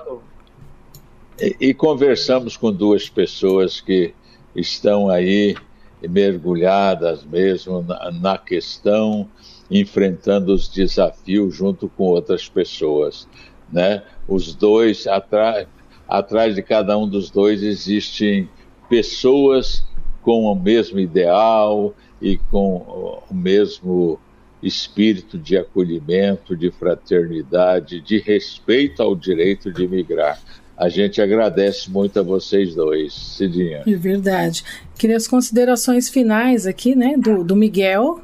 e, 1.40 1.56
e 1.60 1.74
conversamos 1.74 2.56
com 2.56 2.72
duas 2.72 3.10
pessoas 3.10 3.82
que 3.82 4.14
estão 4.56 5.10
aí 5.10 5.56
mergulhadas 6.02 7.24
mesmo 7.26 7.82
na, 7.82 8.12
na 8.12 8.38
questão, 8.38 9.28
enfrentando 9.70 10.54
os 10.54 10.68
desafios 10.68 11.56
junto 11.56 11.90
com 11.90 12.06
outras 12.06 12.48
pessoas, 12.48 13.28
né? 13.72 14.04
Os 14.28 14.56
dois 14.56 15.06
atrás 15.08 15.68
atrás 16.08 16.54
de 16.54 16.62
cada 16.62 16.98
um 16.98 17.08
dos 17.08 17.30
dois 17.30 17.64
existem 17.64 18.48
pessoas 18.90 19.84
com 20.22 20.44
o 20.44 20.56
mesmo 20.56 21.00
ideal 21.00 21.94
e 22.22 22.38
com 22.38 23.22
o 23.30 23.34
mesmo 23.34 24.20
espírito 24.64 25.38
de 25.38 25.58
acolhimento, 25.58 26.56
de 26.56 26.72
fraternidade, 26.72 28.02
de 28.02 28.18
respeito 28.20 29.04
ao 29.04 29.16
direito 29.16 29.72
de 29.72 29.88
migrar. 29.88 30.40
A 30.76 30.90
gente 30.90 31.22
agradece 31.22 31.92
muito 31.92 32.20
a 32.20 32.24
vocês 32.24 32.74
dois, 32.74 33.14
Cidinha. 33.14 33.84
É 33.86 33.96
verdade. 33.96 34.64
Queria 34.98 35.18
as 35.18 35.28
considerações 35.28 36.10
finais 36.10 36.66
aqui, 36.66 36.96
né, 36.96 37.16
do, 37.18 37.44
do 37.44 37.56
Miguel. 37.56 38.22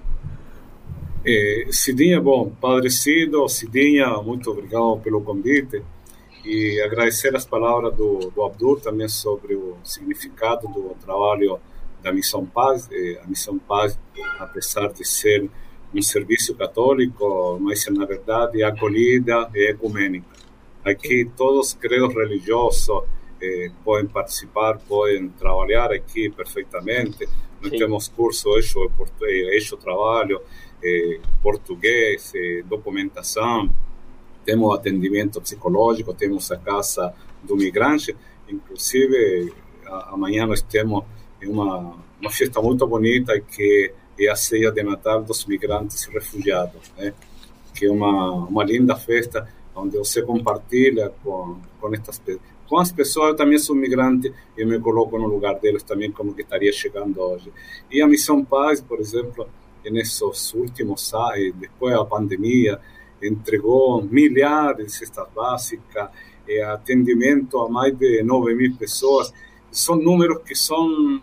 É, 1.26 1.68
Cidinha, 1.70 2.20
bom, 2.20 2.52
Padre 2.62 2.90
Cido, 2.90 3.48
Cidinha, 3.48 4.08
muito 4.24 4.50
obrigado 4.50 5.00
pelo 5.04 5.22
convite 5.22 5.84
e 6.44 6.82
agradecer 6.82 7.36
as 7.36 7.46
palavras 7.46 7.94
do, 7.96 8.32
do 8.34 8.44
Abdur 8.44 8.80
também 8.80 9.08
sobre 9.08 9.56
o 9.56 9.76
significado 9.84 10.68
do 10.70 10.96
trabalho 11.04 11.60
da 12.02 12.12
Missão 12.12 12.46
Paz. 12.46 12.88
É, 12.92 13.20
a 13.24 13.28
Missão 13.28 13.60
Paz, 13.60 14.00
apesar 14.40 14.88
de 14.92 15.06
ser 15.06 15.50
um 15.94 16.02
serviço 16.02 16.56
católico, 16.56 17.58
mas 17.60 17.86
na 17.88 18.06
verdade 18.06 18.64
acolhida 18.64 19.50
e 19.56 19.70
ecumênica 19.72 20.40
Aqui 20.84 21.30
todos 21.36 21.68
os 21.68 21.74
credos 21.74 22.16
religiosos 22.16 23.04
eh, 23.42 23.70
podem 23.84 24.08
participar, 24.08 24.80
podem 24.80 25.28
trabalhar 25.30 25.92
aqui 25.92 26.30
perfeitamente. 26.30 27.28
Nós 27.62 27.72
temos 27.72 28.08
curso 28.08 28.56
eixo, 28.56 28.90
eixo 29.22 29.76
trabalho, 29.76 30.42
eh, 30.82 31.20
português, 31.44 32.32
eh, 32.34 32.64
documentação, 32.66 33.70
temos 34.46 34.74
atendimento 34.74 35.42
psicológico, 35.42 36.14
temos 36.14 36.50
a 36.50 36.58
casa 36.58 37.14
do 37.44 37.58
migrante, 37.58 38.16
inclusive 38.48 39.54
amanhã 40.08 40.48
nós 40.48 40.62
temos 40.62 41.04
uma, 41.44 41.98
uma 42.22 42.30
festa 42.32 42.62
muito 42.62 42.88
bonita 42.88 43.40
que 43.42 43.94
é 44.28 44.32
a 44.32 44.36
ceia 44.36 44.72
de 44.72 44.84
Natal 44.84 45.24
dos 45.24 45.46
migrantes 45.46 46.04
e 46.04 46.12
refugiados, 46.12 46.92
né? 46.98 47.14
que 47.74 47.86
é 47.86 47.92
uma, 47.92 48.32
uma 48.32 48.64
linda 48.64 48.96
festa 48.96 49.48
onde 49.76 49.98
você 49.98 50.22
compartilha 50.22 51.12
com, 51.24 51.58
com 51.80 51.94
estas 51.94 52.22
com 52.68 52.78
as 52.78 52.92
pessoas, 52.92 53.30
eu 53.30 53.36
também 53.36 53.58
sou 53.58 53.76
migrante 53.76 54.32
e 54.56 54.64
me 54.64 54.80
coloco 54.80 55.18
no 55.18 55.26
lugar 55.26 55.56
deles 55.60 55.82
também 55.82 56.12
como 56.12 56.36
que 56.36 56.44
estaria 56.44 56.72
chegando 56.72 57.20
hoje. 57.20 57.52
E 57.90 58.00
a 58.00 58.08
Missão 58.08 58.46
Paz, 58.46 58.80
por 58.80 59.00
exemplo, 59.00 59.50
nesses 59.84 60.54
últimos 60.54 61.12
anos, 61.12 61.56
depois 61.56 61.96
da 61.96 62.06
pandemia, 62.06 62.80
entregou 63.24 64.04
milhares 64.04 64.86
de 64.86 64.92
cestas 64.92 65.28
básicas, 65.36 66.10
e 66.50 66.62
atendimento 66.62 67.60
a 67.60 67.70
mais 67.70 67.96
de 67.96 68.24
9 68.24 68.56
mil 68.56 68.76
pessoas. 68.76 69.32
São 69.72 69.96
números 69.96 70.42
que 70.44 70.56
são 70.56 71.22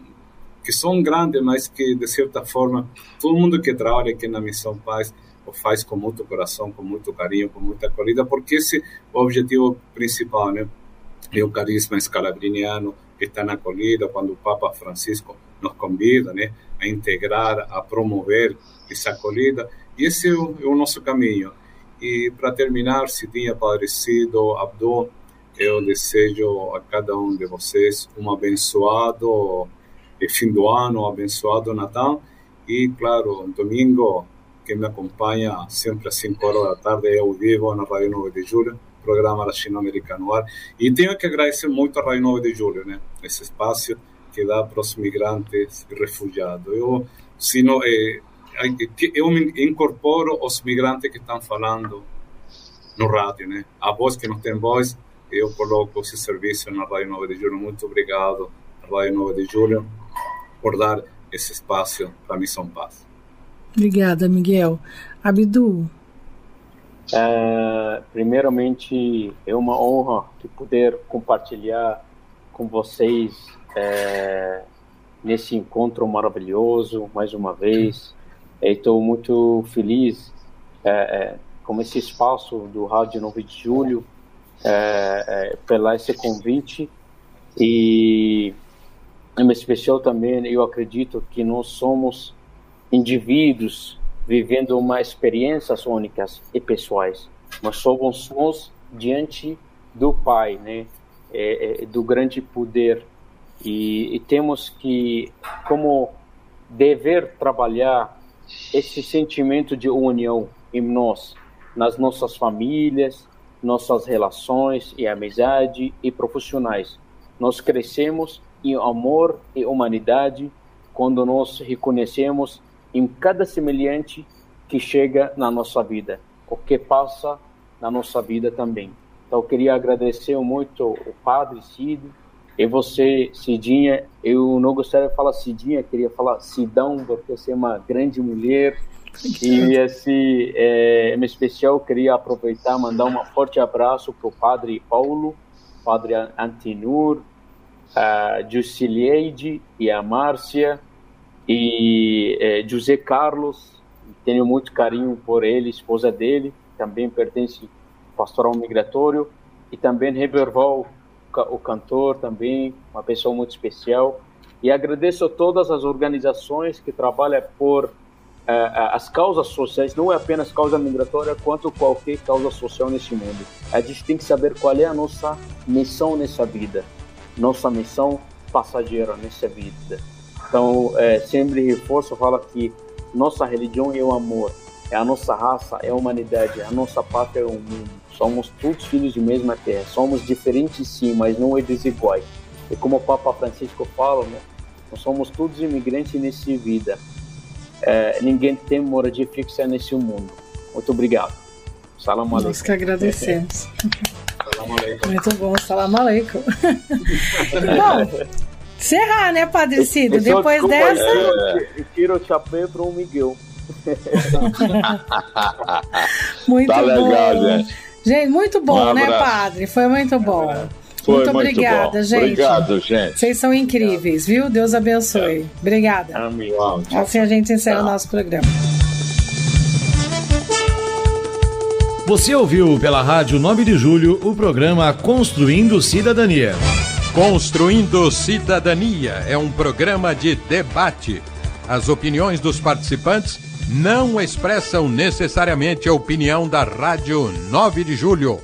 que 0.67 0.73
são 0.73 1.01
grandes, 1.01 1.41
mas 1.41 1.69
que 1.69 1.95
de 1.95 2.09
certa 2.09 2.45
forma 2.45 2.91
todo 3.21 3.39
mundo 3.39 3.63
que 3.63 3.73
trabalha 3.73 4.13
aqui 4.13 4.27
na 4.27 4.41
Missão 4.41 4.77
Paz 4.77 5.15
o 5.47 5.53
faz 5.53 5.85
com 5.85 5.95
muito 5.95 6.25
coração, 6.25 6.73
com 6.73 6.83
muito 6.83 7.13
carinho, 7.13 7.49
com 7.49 7.61
muita 7.61 7.87
acolhida, 7.87 8.25
porque 8.25 8.57
esse 8.57 8.79
é 8.79 8.83
o 9.13 9.21
objetivo 9.21 9.77
principal, 9.95 10.51
né? 10.51 10.69
É 11.33 11.45
o 11.45 11.49
carisma 11.49 11.97
escalabriniano 11.97 12.97
que 13.17 13.27
está 13.27 13.45
na 13.45 13.53
acolhida, 13.53 14.09
quando 14.09 14.33
o 14.33 14.37
Papa 14.37 14.73
Francisco 14.73 15.37
nos 15.63 15.73
convida, 15.75 16.35
né? 16.35 16.53
a 16.81 16.89
integrar, 16.89 17.61
a 17.71 17.81
promover 17.81 18.57
essa 18.91 19.11
acolhida. 19.11 19.71
E 19.97 20.05
esse 20.05 20.29
é 20.29 20.33
o, 20.33 20.57
é 20.61 20.67
o 20.67 20.75
nosso 20.75 21.01
caminho. 21.01 21.53
E 22.03 22.33
para 22.37 22.51
terminar, 22.51 23.09
Cidinha 23.09 23.55
Padrecido, 23.55 24.57
Abdô, 24.59 25.09
eu 25.57 25.81
desejo 25.81 26.75
a 26.75 26.81
cada 26.81 27.17
um 27.17 27.37
de 27.37 27.47
vocês 27.47 28.09
um 28.19 28.33
abençoado 28.33 29.69
fim 30.29 30.53
do 30.53 30.69
ano, 30.69 31.07
abençoado 31.07 31.75
Natal. 31.75 32.23
E, 32.67 32.89
claro, 32.99 33.53
domingo, 33.57 34.27
quem 34.65 34.77
me 34.77 34.87
acompanha 34.87 35.67
sempre 35.69 36.09
às 36.09 36.17
5 36.17 36.45
horas 36.45 36.63
da 36.63 36.77
tarde, 36.77 37.19
ao 37.19 37.33
vivo 37.33 37.75
na 37.75 37.85
Rádio 37.85 38.11
9 38.11 38.31
de 38.31 38.43
Julho, 38.49 38.79
programa 39.03 39.45
latino-americano. 39.45 40.29
E 40.79 40.91
tenho 40.91 41.17
que 41.17 41.27
agradecer 41.27 41.69
muito 41.69 41.99
a 42.01 42.03
Rádio 42.03 42.23
9 42.23 42.41
de 42.41 42.55
Julho, 42.55 42.85
né? 42.85 43.01
Esse 43.23 43.45
espaço 43.45 43.97
que 44.33 44.45
dá 44.45 44.63
para 44.65 44.81
os 44.81 44.97
migrantes 44.97 45.87
e 45.91 45.95
refugiados. 45.95 46.67
Eu, 46.77 47.07
se 47.39 47.63
não, 47.63 47.81
é, 47.83 48.21
eu 49.15 49.31
me 49.31 49.53
incorporo 49.57 50.39
os 50.43 50.61
migrantes 50.63 51.11
que 51.11 51.19
estão 51.19 51.41
falando 51.41 52.03
no 52.99 53.07
rádio, 53.07 53.49
né? 53.49 53.65
A 53.81 53.93
voz 53.93 54.17
que 54.17 54.27
não 54.27 54.39
tem 54.39 54.55
voz, 54.55 54.97
eu 55.31 55.51
coloco 55.53 56.01
esse 56.01 56.17
serviço 56.17 56.71
na 56.71 56.85
Rádio 56.85 57.11
9 57.11 57.35
de 57.35 57.41
Julho. 57.41 57.57
Muito 57.57 57.87
obrigado, 57.87 58.51
Rádio 58.91 59.15
9 59.15 59.43
de 59.43 59.53
Julho, 59.53 59.87
por 60.61 60.77
dar 60.79 61.03
esse 61.33 61.53
espaço 61.53 62.11
para 62.27 62.37
a 62.37 62.39
Missão 62.39 62.67
Paz. 62.67 63.07
Obrigada, 63.77 64.29
Miguel. 64.29 64.79
Abdu. 65.23 65.89
É, 67.13 68.03
primeiramente, 68.13 69.33
é 69.47 69.55
uma 69.55 69.81
honra 69.81 70.27
de 70.41 70.49
poder 70.49 70.99
compartilhar 71.09 72.05
com 72.53 72.67
vocês 72.67 73.33
é, 73.77 74.63
nesse 75.23 75.55
encontro 75.55 76.07
maravilhoso, 76.09 77.11
mais 77.15 77.35
uma 77.35 77.53
vez. 77.53 78.15
Estou 78.63 79.01
muito 79.01 79.65
feliz 79.69 80.33
é, 80.83 80.91
é, 80.91 81.37
com 81.63 81.81
esse 81.81 81.99
espaço 81.99 82.69
do 82.73 82.87
Rádio 82.87 83.21
9 83.21 83.43
de 83.43 83.63
Julho, 83.63 84.05
é, 84.65 85.25
é, 85.53 85.57
pela 85.67 85.95
esse 85.95 86.15
convite 86.15 86.89
e 87.59 88.55
em 89.39 89.51
especial 89.53 90.01
também 90.01 90.47
eu 90.47 90.63
acredito 90.63 91.23
que 91.31 91.45
nós 91.45 91.69
somos 91.69 92.35
indivíduos 92.91 93.99
vivendo 94.27 94.79
uma 94.79 95.01
experiências 95.01 95.87
únicas 95.87 96.43
e 96.53 96.61
pessoais. 96.61 97.29
Mas 97.63 97.77
somos 97.77 98.31
nós 98.31 98.73
diante 98.93 99.59
do 99.95 100.13
Pai 100.13 100.57
né? 100.57 100.87
É, 101.33 101.83
é, 101.83 101.87
do 101.87 102.03
grande 102.03 102.41
poder. 102.41 103.05
E, 103.65 104.15
e 104.15 104.21
temos 104.21 104.69
que 104.69 105.33
como 105.67 106.11
dever 106.69 107.35
trabalhar 107.39 108.21
esse 108.73 109.03
sentimento 109.03 109.77
de 109.77 109.89
união 109.89 110.49
em 110.73 110.81
nós 110.81 111.35
nas 111.75 111.99
nossas 111.99 112.37
famílias 112.37 113.27
nossas 113.63 114.07
relações 114.07 114.95
e 114.97 115.07
amizade 115.07 115.93
e 116.03 116.11
profissionais. 116.11 116.99
Nós 117.39 117.61
crescemos 117.61 118.41
em 118.73 118.77
amor 118.77 119.39
e 119.55 119.65
humanidade 119.65 120.51
quando 120.93 121.25
nós 121.27 121.61
reconhecemos 121.61 122.61
em 122.93 123.07
cada 123.07 123.45
semelhante 123.45 124.27
que 124.69 124.81
chega 124.81 125.33
na 125.37 125.51
nossa 125.51 125.83
vida, 125.83 126.21
o 126.49 126.57
que 126.57 126.79
passa 126.79 127.39
na 127.81 127.91
nossa 127.91 128.23
vida 128.23 128.51
também. 128.51 128.91
Então, 129.27 129.41
eu 129.41 129.43
queria 129.43 129.75
agradecer 129.75 130.37
muito 130.39 130.87
o 130.87 131.15
Padre 131.25 131.61
Cid 131.63 132.01
e 132.59 132.67
você, 132.67 133.31
Cidinha. 133.35 134.05
Eu 134.23 134.59
não 134.61 134.75
gostaria 134.75 135.09
de 135.09 135.15
falar 135.15 135.33
Cidinha, 135.33 135.83
queria 135.83 136.09
falar 136.09 136.41
Sidão, 136.41 137.05
porque 137.07 137.37
você 137.37 137.53
é 137.53 137.55
uma 137.55 137.79
grande 137.79 138.21
mulher. 138.21 138.81
E 139.43 139.75
esse, 139.77 140.53
é, 140.55 141.15
em 141.15 141.25
especial, 141.25 141.81
queria 141.81 142.15
aproveitar 142.15 142.79
mandar 142.79 143.07
um 143.07 143.25
forte 143.27 143.59
abraço 143.59 144.13
para 144.13 144.29
o 144.29 144.33
Padre 144.33 144.83
Paulo, 144.89 145.35
Padre 145.85 146.15
Antinur, 146.39 147.21
a 147.95 148.43
Jusilieide 148.49 149.61
e 149.79 149.91
a 149.91 150.03
Márcia 150.03 150.81
e 151.49 152.37
é, 152.41 152.67
José 152.67 152.97
Carlos, 152.97 153.71
tenho 154.25 154.45
muito 154.45 154.73
carinho 154.73 155.17
por 155.25 155.45
ele, 155.45 155.71
esposa 155.71 156.11
dele, 156.11 156.53
também 156.77 157.09
pertence 157.09 157.61
ao 157.63 158.27
pastoral 158.27 158.57
migratório, 158.57 159.29
e 159.71 159.77
também 159.77 160.21
Heberval, 160.21 160.87
o 161.51 161.59
cantor, 161.59 162.17
também 162.17 162.75
uma 162.93 163.03
pessoa 163.03 163.35
muito 163.35 163.51
especial. 163.51 164.21
E 164.63 164.71
agradeço 164.71 165.25
a 165.27 165.29
todas 165.29 165.71
as 165.71 165.85
organizações 165.85 166.81
que 166.81 166.91
trabalham 166.91 167.43
por 167.59 167.85
uh, 167.85 167.93
as 168.93 169.09
causas 169.09 169.49
sociais, 169.49 169.95
não 169.95 170.13
é 170.13 170.17
apenas 170.17 170.51
causa 170.51 170.79
migratória, 170.79 171.37
quanto 171.45 171.71
qualquer 171.71 172.19
causa 172.19 172.51
social 172.51 172.91
nesse 172.91 173.15
mundo. 173.15 173.47
A 173.73 173.81
gente 173.81 174.03
tem 174.03 174.17
que 174.17 174.25
saber 174.25 174.59
qual 174.59 174.75
é 174.75 174.85
a 174.85 174.95
nossa 174.95 175.39
missão 175.69 176.17
nessa 176.17 176.45
vida 176.47 176.85
nossa 177.37 177.71
missão 177.71 178.21
passageira 178.53 179.17
nessa 179.17 179.49
vida. 179.49 180.01
Então, 180.49 180.93
é, 180.97 181.21
sempre 181.21 181.65
reforço, 181.67 182.17
fala 182.17 182.39
que 182.39 182.73
nossa 183.15 183.45
religião 183.45 183.93
é 183.95 184.03
o 184.03 184.13
amor, 184.13 184.53
é 184.91 184.97
a 184.97 185.05
nossa 185.05 185.35
raça, 185.35 185.79
é 185.83 185.91
a 185.91 185.95
humanidade, 185.95 186.61
a 186.63 186.71
nossa 186.71 187.03
pátria 187.03 187.43
é 187.43 187.45
o 187.45 187.53
mundo. 187.53 187.91
Somos 188.13 188.51
todos 188.61 188.85
filhos 188.87 189.13
de 189.13 189.21
mesma 189.21 189.57
terra, 189.57 189.85
somos 189.87 190.25
diferentes 190.25 190.89
sim, 190.89 191.15
mas 191.15 191.39
não 191.39 191.57
é 191.59 191.63
desiguais. 191.63 192.25
E 192.71 192.77
como 192.77 192.97
o 192.97 193.01
Papa 193.01 193.33
Francisco 193.33 193.87
fala, 193.97 194.25
né, 194.25 194.39
nós 194.91 195.01
somos 195.01 195.31
todos 195.31 195.61
imigrantes 195.61 196.21
nessa 196.21 196.57
vida. 196.57 196.99
É, 197.83 198.21
ninguém 198.23 198.57
tem 198.57 198.81
moradia 198.81 199.27
fixa 199.27 199.67
nesse 199.67 199.95
mundo. 199.95 200.33
Muito 200.73 200.93
obrigado. 200.93 201.35
Salam. 201.99 202.27
Nós 202.27 202.63
que 202.63 202.73
agradecemos. 202.73 203.69
Muito 205.07 205.35
bom, 205.37 205.55
salam 205.59 205.97
aleikum. 205.97 206.43
bom, 207.77 208.07
encerrar, 208.79 209.33
né, 209.33 209.47
Padre 209.47 209.85
Cido? 209.85 210.21
Depois 210.21 210.63
desculpa, 210.63 210.77
dessa. 210.77 211.05
Eu 211.77 211.85
tiro 211.95 212.17
o 212.17 212.25
chapéu 212.25 212.69
para 212.69 212.83
o 212.83 212.93
Miguel. 212.93 213.37
muito 216.47 216.69
tá 216.69 216.83
bom. 216.83 216.87
Legal, 216.87 217.43
gente. 217.43 217.75
gente. 218.05 218.29
muito 218.29 218.61
bom, 218.61 218.91
um 218.91 218.95
né, 218.95 219.07
Padre? 219.07 219.67
Foi 219.67 219.89
muito 219.89 220.21
bom. 220.21 220.55
Foi 221.05 221.17
muito, 221.17 221.33
muito 221.33 221.49
obrigada, 221.49 221.99
bom. 221.99 222.03
gente. 222.03 222.23
Obrigado, 222.23 222.79
gente. 222.81 223.19
Vocês 223.19 223.39
são 223.39 223.53
incríveis, 223.55 224.27
viu? 224.27 224.51
Deus 224.51 224.75
abençoe. 224.75 225.47
Obrigada. 225.61 226.19
Amém. 226.19 226.53
Assim 226.95 227.21
a 227.21 227.27
gente 227.27 227.53
encerra 227.53 227.81
o 227.81 227.85
nosso 227.85 228.09
programa. 228.09 228.47
Você 232.07 232.37
ouviu 232.37 232.79
pela 232.79 233.03
Rádio 233.03 233.37
9 233.37 233.65
de 233.65 233.77
Julho 233.77 234.21
o 234.23 234.33
programa 234.33 234.93
Construindo 234.93 235.83
Cidadania. 235.83 236.55
Construindo 237.13 238.09
Cidadania 238.13 239.25
é 239.27 239.37
um 239.37 239.51
programa 239.51 240.15
de 240.15 240.37
debate. 240.37 241.21
As 241.67 241.89
opiniões 241.89 242.39
dos 242.39 242.61
participantes 242.61 243.41
não 243.69 244.21
expressam 244.21 244.89
necessariamente 244.89 245.89
a 245.89 245.93
opinião 245.93 246.49
da 246.49 246.63
Rádio 246.63 247.33
9 247.51 247.83
de 247.83 247.97
Julho. 247.97 248.41